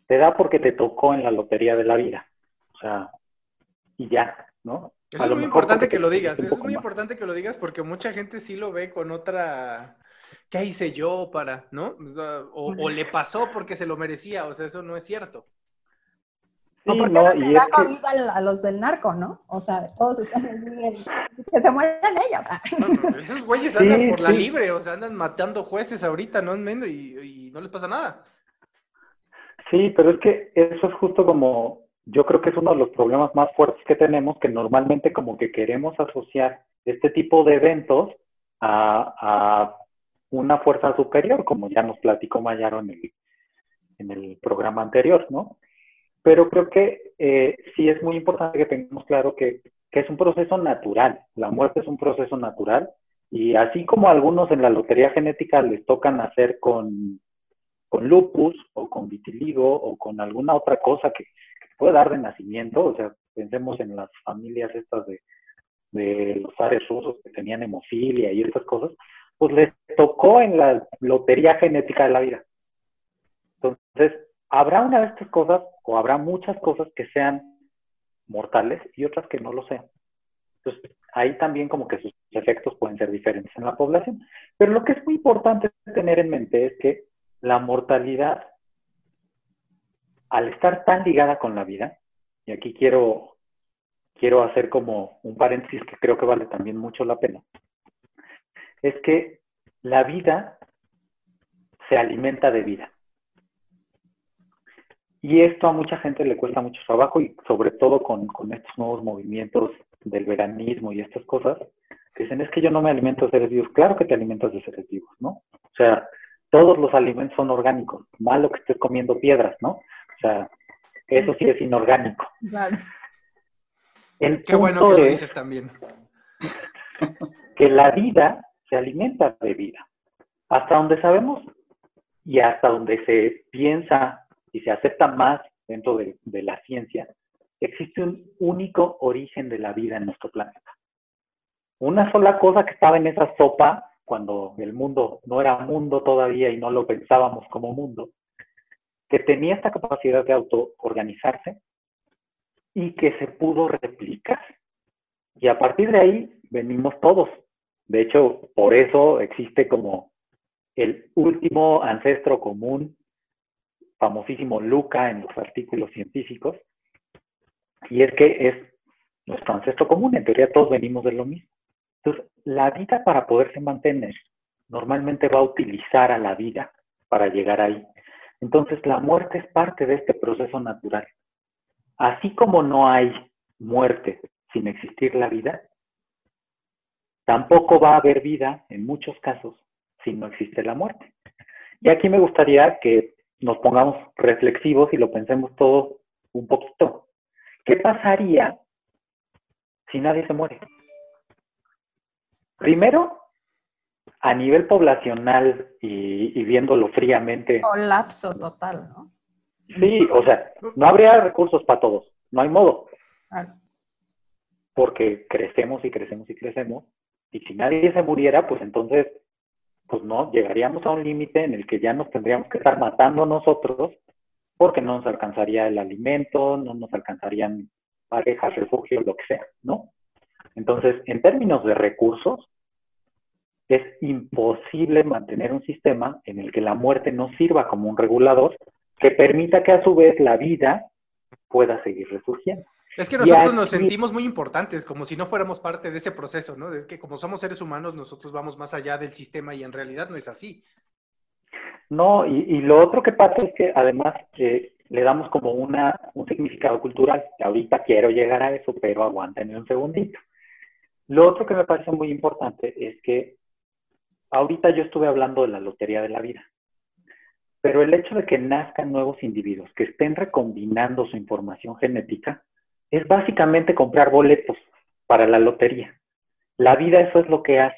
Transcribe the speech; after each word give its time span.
Te 0.07 0.17
da 0.17 0.35
porque 0.35 0.59
te 0.59 0.71
tocó 0.71 1.13
en 1.13 1.23
la 1.23 1.31
lotería 1.31 1.75
de 1.75 1.83
la 1.83 1.95
vida. 1.95 2.27
O 2.73 2.77
sea, 2.79 3.11
y 3.97 4.07
ya, 4.09 4.47
¿no? 4.63 4.93
es 5.11 5.31
muy 5.31 5.43
importante 5.43 5.87
que 5.87 5.99
lo 5.99 6.09
digas, 6.09 6.37
es 6.37 6.57
muy 6.59 6.73
importante 6.73 7.17
que 7.17 7.25
lo 7.25 7.33
digas 7.33 7.57
porque 7.57 7.81
mucha 7.81 8.11
gente 8.11 8.39
sí 8.39 8.55
lo 8.55 8.71
ve 8.71 8.91
con 8.91 9.11
otra, 9.11 9.97
¿qué 10.49 10.65
hice 10.65 10.91
yo 10.91 11.29
para, 11.31 11.65
no? 11.71 11.95
O, 12.53 12.89
le 12.89 13.05
pasó 13.05 13.49
porque 13.53 13.75
se 13.75 13.85
lo 13.85 13.97
merecía, 13.97 14.45
o 14.45 14.53
sea, 14.53 14.65
eso 14.65 14.81
no 14.81 14.97
es 14.97 15.05
cierto. 15.05 15.45
Sí, 16.85 16.95
no, 16.95 17.07
no 17.07 17.33
y 17.35 17.53
da 17.53 17.67
a 18.33 18.41
los 18.41 18.61
del 18.61 18.79
narco, 18.79 19.13
¿no? 19.13 19.41
O 19.47 19.59
sea, 19.59 19.87
todos 19.97 20.19
están 20.19 20.43
que 21.51 21.61
se 21.61 21.71
mueren 21.71 21.99
ellos. 22.29 23.17
esos 23.17 23.45
güeyes 23.45 23.75
andan 23.75 24.09
por 24.09 24.19
la 24.21 24.29
libre, 24.29 24.71
o 24.71 24.79
sea, 24.79 24.93
andan 24.93 25.13
matando 25.13 25.63
jueces 25.63 26.03
ahorita, 26.03 26.41
¿no? 26.41 26.55
Y, 26.85 27.47
y 27.47 27.51
no 27.51 27.59
les 27.59 27.69
pasa 27.69 27.89
nada. 27.89 28.23
Sí, 29.69 29.91
pero 29.95 30.11
es 30.11 30.19
que 30.19 30.51
eso 30.55 30.87
es 30.87 30.93
justo 30.95 31.25
como, 31.25 31.87
yo 32.05 32.25
creo 32.25 32.41
que 32.41 32.49
es 32.51 32.57
uno 32.57 32.71
de 32.71 32.77
los 32.77 32.89
problemas 32.89 33.33
más 33.35 33.49
fuertes 33.55 33.83
que 33.85 33.95
tenemos, 33.95 34.37
que 34.39 34.47
normalmente 34.47 35.11
como 35.11 35.37
que 35.37 35.51
queremos 35.51 35.99
asociar 35.99 36.61
este 36.85 37.09
tipo 37.09 37.43
de 37.43 37.55
eventos 37.55 38.11
a, 38.61 39.75
una 40.31 40.59
fuerza 40.59 40.95
superior, 40.95 41.43
como 41.45 41.69
ya 41.69 41.83
nos 41.83 41.99
platicó 41.99 42.41
Mayaro 42.41 42.79
en 42.79 42.89
el, 42.91 43.13
en 43.99 44.11
el 44.11 44.37
programa 44.41 44.81
anterior, 44.81 45.27
¿no? 45.29 45.57
Pero 46.21 46.49
creo 46.49 46.69
que 46.69 47.13
eh, 47.17 47.57
sí 47.75 47.87
es 47.87 48.01
muy 48.03 48.17
importante 48.17 48.59
que 48.59 48.65
tengamos 48.65 49.05
claro 49.05 49.35
que, 49.35 49.61
que 49.91 49.99
es 50.01 50.09
un 50.09 50.17
proceso 50.17 50.57
natural, 50.57 51.21
la 51.35 51.49
muerte 51.51 51.79
es 51.79 51.87
un 51.87 51.97
proceso 51.97 52.35
natural, 52.37 52.89
y 53.29 53.55
así 53.55 53.85
como 53.85 54.09
algunos 54.09 54.51
en 54.51 54.61
la 54.61 54.69
lotería 54.69 55.09
genética 55.11 55.61
les 55.61 55.85
tocan 55.85 56.21
hacer 56.21 56.59
con, 56.59 57.19
con 57.89 58.07
lupus 58.07 58.55
o 58.73 58.89
con 58.89 59.09
vitiligo 59.09 59.73
o 59.73 59.97
con 59.97 60.19
alguna 60.19 60.55
otra 60.55 60.77
cosa 60.77 61.11
que, 61.11 61.25
puede 61.77 61.93
dar 61.93 62.09
de 62.09 62.17
nacimiento, 62.17 62.85
o 62.85 62.95
sea, 62.95 63.13
pensemos 63.35 63.79
en 63.79 63.95
las 63.95 64.09
familias 64.23 64.73
estas 64.73 65.05
de, 65.05 65.21
de 65.91 66.37
los 66.41 66.51
zares 66.55 66.81
rusos 66.89 67.17
que 67.23 67.29
tenían 67.29 67.61
hemofilia 67.61 68.31
y 68.31 68.41
estas 68.41 68.63
cosas, 68.63 68.97
pues 69.37 69.53
les 69.53 69.73
tocó 69.95 70.41
en 70.41 70.57
la 70.57 70.87
lotería 70.99 71.55
genética 71.55 72.05
de 72.05 72.09
la 72.09 72.19
vida. 72.19 72.43
Entonces, 73.55 74.19
habrá 74.49 74.81
una 74.81 75.01
de 75.01 75.07
estas 75.07 75.27
cosas 75.29 75.61
o 75.83 75.97
habrá 75.97 76.17
muchas 76.17 76.57
cosas 76.59 76.87
que 76.95 77.07
sean 77.07 77.57
mortales 78.27 78.81
y 78.95 79.05
otras 79.05 79.27
que 79.27 79.39
no 79.39 79.53
lo 79.53 79.65
sean. 79.67 79.85
Entonces, 80.63 80.91
ahí 81.13 81.37
también 81.37 81.69
como 81.69 81.87
que 81.87 81.99
sus 81.99 82.13
efectos 82.31 82.75
pueden 82.79 82.97
ser 82.97 83.11
diferentes 83.11 83.51
en 83.55 83.65
la 83.65 83.75
población. 83.75 84.21
Pero 84.57 84.73
lo 84.73 84.83
que 84.83 84.93
es 84.93 85.05
muy 85.05 85.15
importante 85.15 85.71
tener 85.93 86.19
en 86.19 86.29
mente 86.29 86.65
es 86.65 86.73
que 86.79 87.05
la 87.41 87.59
mortalidad 87.59 88.43
al 90.29 90.49
estar 90.49 90.83
tan 90.85 91.03
ligada 91.03 91.39
con 91.39 91.55
la 91.55 91.63
vida, 91.63 91.97
y 92.45 92.51
aquí 92.51 92.73
quiero, 92.73 93.37
quiero 94.15 94.43
hacer 94.43 94.69
como 94.69 95.19
un 95.23 95.37
paréntesis 95.37 95.81
que 95.85 95.97
creo 95.97 96.17
que 96.17 96.25
vale 96.25 96.45
también 96.45 96.77
mucho 96.77 97.05
la 97.05 97.19
pena, 97.19 97.41
es 98.87 98.95
que 99.01 99.39
la 99.81 100.03
vida 100.03 100.57
se 101.89 101.97
alimenta 101.97 102.51
de 102.51 102.61
vida. 102.61 102.91
Y 105.21 105.41
esto 105.41 105.67
a 105.67 105.73
mucha 105.73 105.97
gente 105.97 106.23
le 106.23 106.37
cuesta 106.37 106.61
mucho 106.61 106.79
trabajo 106.85 107.19
y 107.19 107.35
sobre 107.47 107.71
todo 107.71 108.01
con, 108.01 108.27
con 108.27 108.53
estos 108.53 108.77
nuevos 108.77 109.03
movimientos 109.03 109.71
del 110.03 110.25
veganismo 110.25 110.91
y 110.91 111.01
estas 111.01 111.25
cosas, 111.25 111.57
que 112.13 112.23
dicen 112.23 112.41
es 112.41 112.49
que 112.51 112.61
yo 112.61 112.71
no 112.71 112.81
me 112.81 112.89
alimento 112.89 113.25
de 113.25 113.31
seres 113.31 113.49
vivos. 113.49 113.69
Claro 113.73 113.95
que 113.95 114.05
te 114.05 114.13
alimentas 114.13 114.53
de 114.53 114.63
seres 114.63 114.87
vivos, 114.89 115.09
¿no? 115.19 115.41
O 115.51 115.71
sea, 115.75 116.07
todos 116.49 116.77
los 116.77 116.93
alimentos 116.93 117.35
son 117.35 117.49
orgánicos. 117.49 118.07
Malo 118.19 118.49
que 118.49 118.59
estés 118.59 118.77
comiendo 118.77 119.19
piedras, 119.19 119.55
¿no? 119.61 119.71
O 119.71 120.19
sea, 120.21 120.49
eso 121.07 121.35
sí 121.37 121.49
es 121.49 121.59
inorgánico. 121.61 122.27
Claro. 122.49 122.77
Qué 124.19 124.55
bueno 124.55 124.89
que 124.89 125.01
lo 125.01 125.05
dices 125.05 125.33
también. 125.33 125.71
Que 127.55 127.69
la 127.69 127.89
vida 127.89 128.46
se 128.69 128.75
alimenta 128.75 129.37
de 129.41 129.53
vida. 129.53 129.87
Hasta 130.49 130.75
donde 130.75 131.01
sabemos 131.01 131.43
y 132.25 132.39
hasta 132.39 132.69
donde 132.69 133.03
se 133.05 133.45
piensa 133.51 134.27
y 134.51 134.61
se 134.61 134.71
acepta 134.71 135.07
más 135.07 135.41
dentro 135.67 135.97
de, 135.97 136.17
la 136.43 136.61
ciencia, 136.61 137.07
existe 137.59 138.01
un 138.01 138.31
único 138.39 138.97
origen 139.01 139.49
de 139.49 139.59
la 139.59 139.73
vida 139.73 139.97
en 139.97 140.05
nuestro 140.05 140.29
planeta. 140.29 140.75
Una 141.79 142.11
sola 142.11 142.39
cosa 142.39 142.65
que 142.65 142.71
estaba 142.71 142.97
en 142.97 143.07
esa 143.07 143.35
sopa 143.37 143.91
cuando 144.05 144.55
el 144.57 144.73
mundo 144.73 145.19
no 145.25 145.41
era 145.41 145.57
mundo 145.59 146.01
todavía 146.01 146.49
y 146.49 146.57
no 146.57 146.71
lo 146.71 146.87
pensábamos 146.87 147.45
como 147.49 147.73
mundo, 147.73 148.09
que 149.09 149.19
tenía 149.19 149.55
esta 149.55 149.71
capacidad 149.71 150.25
de 150.25 150.33
autoorganizarse 150.33 151.57
y 152.73 152.93
que 152.93 153.17
se 153.19 153.27
pudo 153.27 153.67
replicar. 153.67 154.39
Y 155.35 155.47
a 155.47 155.59
partir 155.59 155.91
de 155.91 155.99
ahí 155.99 156.39
venimos 156.49 156.99
todos. 157.01 157.29
De 157.87 158.01
hecho, 158.01 158.49
por 158.55 158.73
eso 158.73 159.21
existe 159.21 159.67
como 159.67 160.11
el 160.75 161.09
último 161.15 161.81
ancestro 161.81 162.39
común, 162.39 162.95
famosísimo 163.97 164.61
Luca 164.61 165.09
en 165.09 165.21
los 165.21 165.37
artículos 165.37 165.91
científicos, 165.91 166.55
y 167.89 168.03
es 168.03 168.13
que 168.13 168.47
es 168.47 168.55
nuestro 169.25 169.55
ancestro 169.55 169.87
común, 169.87 170.15
en 170.15 170.23
teoría 170.23 170.51
todos 170.51 170.69
venimos 170.69 171.03
de 171.03 171.13
lo 171.13 171.25
mismo. 171.25 171.49
Entonces, 172.03 172.31
la 172.43 172.71
vida 172.71 173.03
para 173.03 173.25
poderse 173.25 173.59
mantener 173.59 174.15
normalmente 174.69 175.27
va 175.27 175.39
a 175.39 175.43
utilizar 175.43 176.11
a 176.11 176.17
la 176.17 176.35
vida 176.35 176.71
para 177.09 177.27
llegar 177.27 177.61
ahí. 177.61 177.85
Entonces 178.41 178.85
la 178.85 178.99
muerte 178.99 179.39
es 179.39 179.47
parte 179.47 179.85
de 179.85 179.95
este 179.95 180.13
proceso 180.13 180.59
natural. 180.59 181.07
Así 181.97 182.35
como 182.35 182.61
no 182.61 182.89
hay 182.89 183.11
muerte 183.59 184.19
sin 184.53 184.67
existir 184.67 185.15
la 185.15 185.29
vida, 185.29 185.61
tampoco 187.27 187.77
va 187.77 187.95
a 187.95 187.97
haber 187.97 188.21
vida 188.21 188.63
en 188.69 188.85
muchos 188.85 189.19
casos 189.19 189.53
si 190.03 190.13
no 190.13 190.27
existe 190.27 190.63
la 190.63 190.73
muerte. 190.73 191.13
Y 191.81 191.89
aquí 191.89 192.07
me 192.07 192.19
gustaría 192.19 192.79
que 192.79 193.15
nos 193.41 193.57
pongamos 193.57 193.97
reflexivos 194.15 194.91
y 194.93 194.97
lo 194.97 195.11
pensemos 195.11 195.53
todo 195.57 195.97
un 196.31 196.47
poquito. 196.47 197.07
¿Qué 197.65 197.75
pasaría 197.75 198.57
si 199.91 199.99
nadie 199.99 200.25
se 200.25 200.33
muere? 200.33 200.61
Primero, 202.57 203.19
a 204.21 204.33
nivel 204.33 204.65
poblacional 204.65 205.67
y, 205.81 206.41
viéndolo 206.45 206.87
fríamente. 206.93 207.59
Colapso 207.59 208.33
total, 208.39 208.87
¿no? 208.95 209.11
Sí, 209.67 210.07
o 210.13 210.23
sea, 210.23 210.53
no 210.77 210.87
habría 210.87 211.19
recursos 211.19 211.61
para 211.65 211.81
todos, 211.81 212.09
no 212.31 212.39
hay 212.39 212.47
modo. 212.47 212.87
Porque 214.73 215.27
crecemos 215.27 215.83
y 215.83 215.91
crecemos 215.91 216.29
y 216.29 216.35
crecemos, 216.35 216.85
y 217.31 217.39
si 217.41 217.53
nadie 217.53 217.91
se 217.93 218.01
muriera, 218.01 218.47
pues 218.47 218.61
entonces, 218.61 219.07
pues 219.87 220.03
no, 220.03 220.31
llegaríamos 220.31 220.85
a 220.85 220.91
un 220.91 221.03
límite 221.03 221.43
en 221.43 221.53
el 221.53 221.65
que 221.65 221.79
ya 221.79 221.93
nos 221.93 222.09
tendríamos 222.09 222.47
que 222.49 222.57
estar 222.57 222.79
matando 222.79 223.25
nosotros, 223.25 223.93
porque 224.57 224.81
no 224.81 224.97
nos 224.97 225.05
alcanzaría 225.05 225.67
el 225.67 225.77
alimento, 225.77 226.57
no 226.57 226.73
nos 226.73 226.93
alcanzarían 226.93 227.69
parejas, 228.09 228.55
refugio, 228.55 229.01
lo 229.01 229.15
que 229.15 229.25
sea, 229.27 229.45
¿no? 229.63 229.89
Entonces, 230.55 230.95
en 231.05 231.21
términos 231.21 231.63
de 231.63 231.75
recursos, 231.75 232.49
es 233.69 233.83
imposible 234.01 235.03
mantener 235.03 235.51
un 235.51 235.61
sistema 235.63 236.21
en 236.25 236.39
el 236.39 236.51
que 236.51 236.61
la 236.61 236.73
muerte 236.73 237.11
no 237.11 237.29
sirva 237.37 237.67
como 237.67 237.89
un 237.89 237.97
regulador 237.97 238.57
que 238.97 239.11
permita 239.11 239.61
que 239.61 239.73
a 239.73 239.83
su 239.83 239.93
vez 239.93 240.19
la 240.19 240.37
vida 240.37 240.85
pueda 241.49 241.83
seguir 241.83 242.09
resurgiendo. 242.09 242.65
Es 242.97 243.09
que 243.09 243.17
nosotros 243.17 243.53
nos 243.53 243.69
sentimos 243.69 244.11
muy 244.11 244.25
importantes, 244.25 244.83
como 244.83 245.05
si 245.05 245.15
no 245.15 245.27
fuéramos 245.27 245.59
parte 245.59 245.91
de 245.91 245.99
ese 245.99 246.11
proceso, 246.11 246.55
¿no? 246.57 246.73
Es 246.73 246.87
que 246.87 246.97
como 246.97 247.17
somos 247.17 247.39
seres 247.39 247.61
humanos, 247.61 247.93
nosotros 247.93 248.33
vamos 248.33 248.57
más 248.57 248.73
allá 248.73 248.97
del 248.97 249.11
sistema 249.11 249.53
y 249.53 249.63
en 249.63 249.71
realidad 249.71 250.09
no 250.09 250.15
es 250.15 250.27
así. 250.27 250.63
No, 251.89 252.25
y, 252.25 252.59
lo 252.61 252.83
otro 252.83 253.03
que 253.03 253.13
pasa 253.13 253.45
es 253.45 253.53
que 253.55 253.71
además 253.73 254.15
eh, 254.37 254.73
le 254.89 255.01
damos 255.03 255.29
como 255.29 255.51
una, 255.51 255.97
un 256.15 256.25
significado 256.25 256.81
cultural. 256.81 257.23
Ahorita 257.39 257.83
quiero 257.83 258.09
llegar 258.09 258.41
a 258.41 258.55
eso, 258.55 258.73
pero 258.81 259.03
aguanten 259.03 259.55
un 259.55 259.67
segundito. 259.67 260.19
Lo 261.07 261.29
otro 261.29 261.45
que 261.45 261.53
me 261.53 261.65
parece 261.65 261.91
muy 261.91 262.09
importante 262.09 262.73
es 262.75 263.01
que 263.03 263.35
ahorita 264.31 264.71
yo 264.71 264.83
estuve 264.83 265.07
hablando 265.07 265.43
de 265.43 265.49
la 265.49 265.59
lotería 265.59 266.01
de 266.01 266.09
la 266.09 266.19
vida, 266.19 266.43
pero 267.61 267.83
el 267.83 267.93
hecho 267.93 268.15
de 268.15 268.25
que 268.25 268.39
nazcan 268.39 268.91
nuevos 268.91 269.21
individuos 269.21 269.69
que 269.75 269.83
estén 269.83 270.15
recombinando 270.15 271.05
su 271.05 271.15
información 271.15 271.77
genética 271.77 272.43
es 272.91 273.07
básicamente 273.07 273.75
comprar 273.75 274.11
boletos 274.11 274.57
para 275.05 275.27
la 275.27 275.39
lotería. 275.39 275.93
La 276.57 276.75
vida 276.75 277.01
eso 277.01 277.19
es 277.19 277.29
lo 277.29 277.43
que 277.43 277.59
hace. 277.59 277.77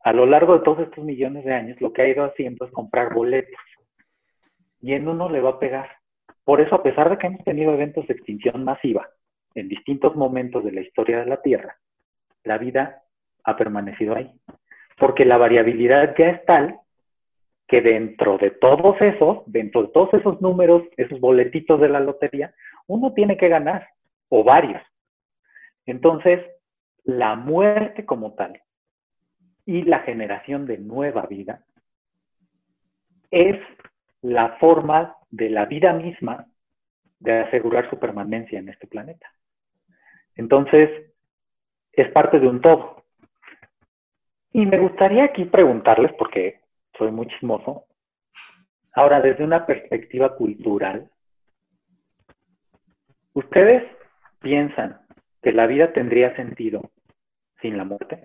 A 0.00 0.12
lo 0.12 0.26
largo 0.26 0.58
de 0.58 0.64
todos 0.64 0.80
estos 0.80 1.04
millones 1.04 1.44
de 1.44 1.54
años, 1.54 1.80
lo 1.80 1.92
que 1.92 2.02
ha 2.02 2.08
ido 2.08 2.24
haciendo 2.24 2.66
es 2.66 2.72
comprar 2.72 3.14
boletos. 3.14 3.60
Y 4.80 4.92
en 4.92 5.08
uno 5.08 5.30
le 5.30 5.40
va 5.40 5.50
a 5.50 5.58
pegar. 5.58 5.88
Por 6.44 6.60
eso, 6.60 6.74
a 6.74 6.82
pesar 6.82 7.08
de 7.08 7.16
que 7.16 7.26
hemos 7.26 7.42
tenido 7.44 7.72
eventos 7.72 8.06
de 8.06 8.14
extinción 8.14 8.64
masiva 8.64 9.08
en 9.54 9.68
distintos 9.68 10.14
momentos 10.14 10.62
de 10.62 10.72
la 10.72 10.82
historia 10.82 11.20
de 11.20 11.26
la 11.26 11.40
Tierra, 11.40 11.78
la 12.42 12.58
vida 12.58 13.02
ha 13.44 13.56
permanecido 13.56 14.14
ahí. 14.14 14.30
Porque 14.98 15.24
la 15.24 15.38
variabilidad 15.38 16.14
ya 16.18 16.28
es 16.28 16.44
tal 16.44 16.80
que 17.66 17.80
dentro 17.80 18.38
de 18.38 18.50
todos 18.50 19.00
esos, 19.00 19.42
dentro 19.46 19.82
de 19.82 19.88
todos 19.88 20.12
esos 20.14 20.40
números, 20.40 20.82
esos 20.96 21.18
boletitos 21.20 21.80
de 21.80 21.88
la 21.88 22.00
lotería, 22.00 22.54
uno 22.86 23.12
tiene 23.14 23.36
que 23.36 23.48
ganar, 23.48 23.88
o 24.28 24.44
varios. 24.44 24.82
Entonces, 25.86 26.40
la 27.04 27.36
muerte 27.36 28.04
como 28.04 28.34
tal 28.34 28.60
y 29.66 29.82
la 29.82 30.00
generación 30.00 30.66
de 30.66 30.78
nueva 30.78 31.26
vida 31.26 31.64
es 33.30 33.58
la 34.22 34.56
forma 34.58 35.16
de 35.30 35.50
la 35.50 35.66
vida 35.66 35.92
misma 35.92 36.46
de 37.18 37.40
asegurar 37.40 37.88
su 37.90 37.98
permanencia 37.98 38.58
en 38.58 38.68
este 38.68 38.86
planeta. 38.86 39.26
Entonces, 40.36 40.90
es 41.92 42.10
parte 42.10 42.38
de 42.38 42.48
un 42.48 42.60
todo. 42.60 43.04
Y 44.52 44.66
me 44.66 44.78
gustaría 44.78 45.24
aquí 45.24 45.44
preguntarles, 45.44 46.12
porque 46.14 46.60
soy 46.98 47.10
muy 47.10 47.26
chismoso. 47.28 47.84
Ahora, 48.94 49.20
desde 49.20 49.44
una 49.44 49.66
perspectiva 49.66 50.36
cultural, 50.36 51.10
¿ustedes 53.32 53.82
piensan 54.40 55.00
que 55.42 55.52
la 55.52 55.66
vida 55.66 55.92
tendría 55.92 56.34
sentido 56.36 56.90
sin 57.60 57.76
la 57.76 57.84
muerte? 57.84 58.24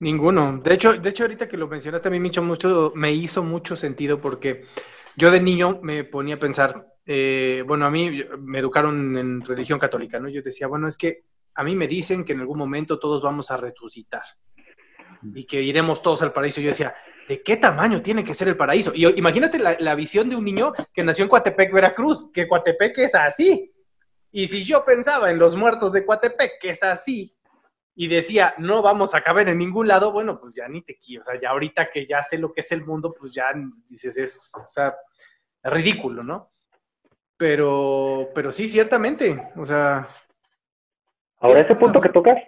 Ninguno. 0.00 0.58
De 0.58 0.74
hecho, 0.74 0.94
de 0.94 1.10
hecho 1.10 1.22
ahorita 1.22 1.48
que 1.48 1.56
lo 1.56 1.68
mencionaste 1.68 2.08
a 2.08 2.10
mí 2.10 2.18
me 2.18 2.28
hizo 2.28 2.42
mucho, 2.42 2.92
me 2.96 3.12
hizo 3.12 3.44
mucho 3.44 3.76
sentido 3.76 4.20
porque 4.20 4.64
yo 5.16 5.30
de 5.30 5.40
niño 5.40 5.78
me 5.80 6.02
ponía 6.02 6.34
a 6.34 6.40
pensar, 6.40 6.88
eh, 7.06 7.62
bueno, 7.64 7.86
a 7.86 7.90
mí 7.90 8.20
me 8.40 8.58
educaron 8.58 9.16
en 9.16 9.42
religión 9.42 9.78
católica, 9.78 10.18
¿no? 10.18 10.28
Yo 10.28 10.42
decía, 10.42 10.66
bueno, 10.66 10.88
es 10.88 10.98
que 10.98 11.22
a 11.54 11.62
mí 11.62 11.76
me 11.76 11.86
dicen 11.86 12.24
que 12.24 12.32
en 12.32 12.40
algún 12.40 12.58
momento 12.58 12.98
todos 12.98 13.22
vamos 13.22 13.52
a 13.52 13.56
resucitar 13.56 14.22
y 15.34 15.44
que 15.44 15.62
iremos 15.62 16.02
todos 16.02 16.22
al 16.22 16.32
paraíso. 16.32 16.60
Yo 16.60 16.68
decía, 16.68 16.94
¿de 17.28 17.42
qué 17.42 17.56
tamaño 17.56 18.02
tiene 18.02 18.24
que 18.24 18.34
ser 18.34 18.48
el 18.48 18.56
paraíso? 18.56 18.92
Y 18.94 19.06
imagínate 19.18 19.58
la, 19.58 19.94
visión 19.94 20.28
de 20.28 20.36
un 20.36 20.44
niño 20.44 20.72
que 20.92 21.04
nació 21.04 21.24
en 21.24 21.28
Coatepec, 21.28 21.72
Veracruz, 21.72 22.30
que 22.32 22.48
Coatepec 22.48 22.98
es 22.98 23.14
así. 23.14 23.72
Y 24.30 24.48
si 24.48 24.64
yo 24.64 24.84
pensaba 24.84 25.30
en 25.30 25.38
los 25.38 25.56
muertos 25.56 25.92
de 25.92 26.04
Coatepec, 26.04 26.60
que 26.60 26.70
es 26.70 26.82
así, 26.82 27.36
y 27.94 28.08
decía, 28.08 28.54
no 28.58 28.80
vamos 28.80 29.14
a 29.14 29.20
caber 29.20 29.48
en 29.48 29.58
ningún 29.58 29.86
lado, 29.86 30.12
bueno, 30.12 30.40
pues 30.40 30.54
ya 30.54 30.66
ni 30.66 30.82
te 30.82 30.98
quiero. 30.98 31.22
O 31.22 31.24
sea, 31.24 31.38
ya 31.38 31.50
ahorita 31.50 31.90
que 31.90 32.06
ya 32.06 32.22
sé 32.22 32.38
lo 32.38 32.52
que 32.52 32.62
es 32.62 32.72
el 32.72 32.84
mundo, 32.84 33.14
pues 33.18 33.34
ya 33.34 33.52
dices, 33.86 34.16
es, 34.16 34.52
o 34.56 34.66
sea, 34.66 34.96
ridículo, 35.62 36.22
¿no? 36.22 36.52
Pero, 37.36 38.30
pero 38.34 38.52
sí, 38.52 38.68
ciertamente, 38.68 39.50
o 39.56 39.66
sea... 39.66 40.08
Ahora, 41.40 41.60
ese 41.60 41.74
punto 41.74 42.00
que 42.00 42.08
tocas, 42.08 42.38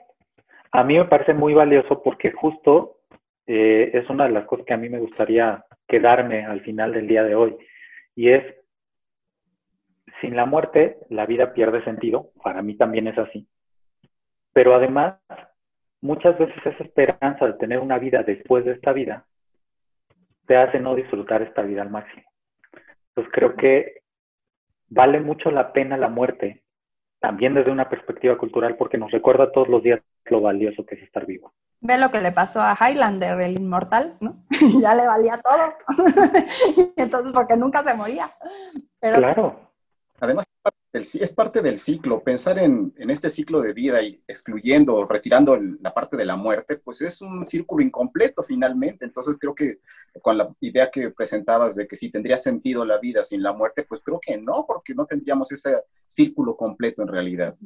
a 0.74 0.82
mí 0.82 0.98
me 0.98 1.04
parece 1.04 1.34
muy 1.34 1.54
valioso 1.54 2.02
porque 2.02 2.32
justo 2.32 2.98
eh, 3.46 3.92
es 3.94 4.10
una 4.10 4.24
de 4.24 4.32
las 4.32 4.44
cosas 4.44 4.66
que 4.66 4.74
a 4.74 4.76
mí 4.76 4.88
me 4.88 4.98
gustaría 4.98 5.64
quedarme 5.86 6.44
al 6.44 6.62
final 6.62 6.92
del 6.92 7.06
día 7.06 7.22
de 7.22 7.36
hoy. 7.36 7.56
Y 8.16 8.30
es, 8.30 8.42
sin 10.20 10.34
la 10.34 10.46
muerte, 10.46 10.98
la 11.10 11.26
vida 11.26 11.52
pierde 11.52 11.84
sentido. 11.84 12.32
Para 12.42 12.60
mí 12.60 12.76
también 12.76 13.06
es 13.06 13.16
así. 13.16 13.46
Pero 14.52 14.74
además, 14.74 15.14
muchas 16.00 16.36
veces 16.40 16.56
esa 16.66 16.82
esperanza 16.82 17.46
de 17.46 17.52
tener 17.52 17.78
una 17.78 18.00
vida 18.00 18.24
después 18.24 18.64
de 18.64 18.72
esta 18.72 18.92
vida 18.92 19.26
te 20.46 20.56
hace 20.56 20.80
no 20.80 20.96
disfrutar 20.96 21.40
esta 21.42 21.62
vida 21.62 21.82
al 21.82 21.90
máximo. 21.90 22.24
Pues 23.14 23.28
creo 23.30 23.54
que 23.54 24.02
vale 24.88 25.20
mucho 25.20 25.52
la 25.52 25.72
pena 25.72 25.96
la 25.96 26.08
muerte, 26.08 26.63
también 27.24 27.54
desde 27.54 27.70
una 27.70 27.88
perspectiva 27.88 28.36
cultural, 28.36 28.76
porque 28.76 28.98
nos 28.98 29.10
recuerda 29.10 29.50
todos 29.50 29.66
los 29.66 29.82
días 29.82 29.98
lo 30.26 30.42
valioso 30.42 30.84
que 30.84 30.96
es 30.96 31.02
estar 31.04 31.24
vivo. 31.24 31.54
Ve 31.80 31.96
lo 31.96 32.10
que 32.10 32.20
le 32.20 32.32
pasó 32.32 32.60
a 32.60 32.76
Highlander, 32.78 33.40
el 33.40 33.58
inmortal, 33.58 34.18
¿no? 34.20 34.44
ya 34.82 34.94
le 34.94 35.06
valía 35.06 35.40
todo. 35.40 35.72
Entonces, 36.96 37.32
porque 37.32 37.56
nunca 37.56 37.82
se 37.82 37.94
moría. 37.94 38.26
claro. 39.00 39.58
Además, 40.20 40.44
es 41.00 41.34
parte 41.34 41.60
del 41.60 41.78
ciclo. 41.78 42.22
Pensar 42.22 42.58
en, 42.58 42.94
este 42.96 43.28
ciclo 43.28 43.60
de 43.60 43.72
vida 43.72 44.00
y 44.02 44.16
excluyendo 44.28 45.04
retirando 45.06 45.56
la 45.56 45.92
parte 45.92 46.16
de 46.16 46.24
la 46.24 46.36
muerte, 46.36 46.76
pues 46.76 47.00
es 47.02 47.20
un 47.20 47.44
círculo 47.46 47.82
incompleto 47.82 48.42
finalmente. 48.42 49.04
Entonces 49.04 49.36
creo 49.38 49.54
que 49.54 49.80
con 50.22 50.38
la 50.38 50.54
idea 50.60 50.90
que 50.90 51.10
presentabas 51.10 51.74
de 51.74 51.88
que 51.88 51.96
si 51.96 52.10
tendría 52.10 52.38
sentido 52.38 52.84
la 52.84 52.98
vida 52.98 53.24
sin 53.24 53.42
la 53.42 53.52
muerte, 53.52 53.84
pues 53.88 54.02
creo 54.04 54.20
que 54.20 54.38
no, 54.38 54.64
porque 54.66 54.94
no 54.94 55.04
tendríamos 55.04 55.50
ese 55.50 55.82
círculo 56.06 56.56
completo 56.56 57.02
en 57.02 57.08
realidad. 57.08 57.56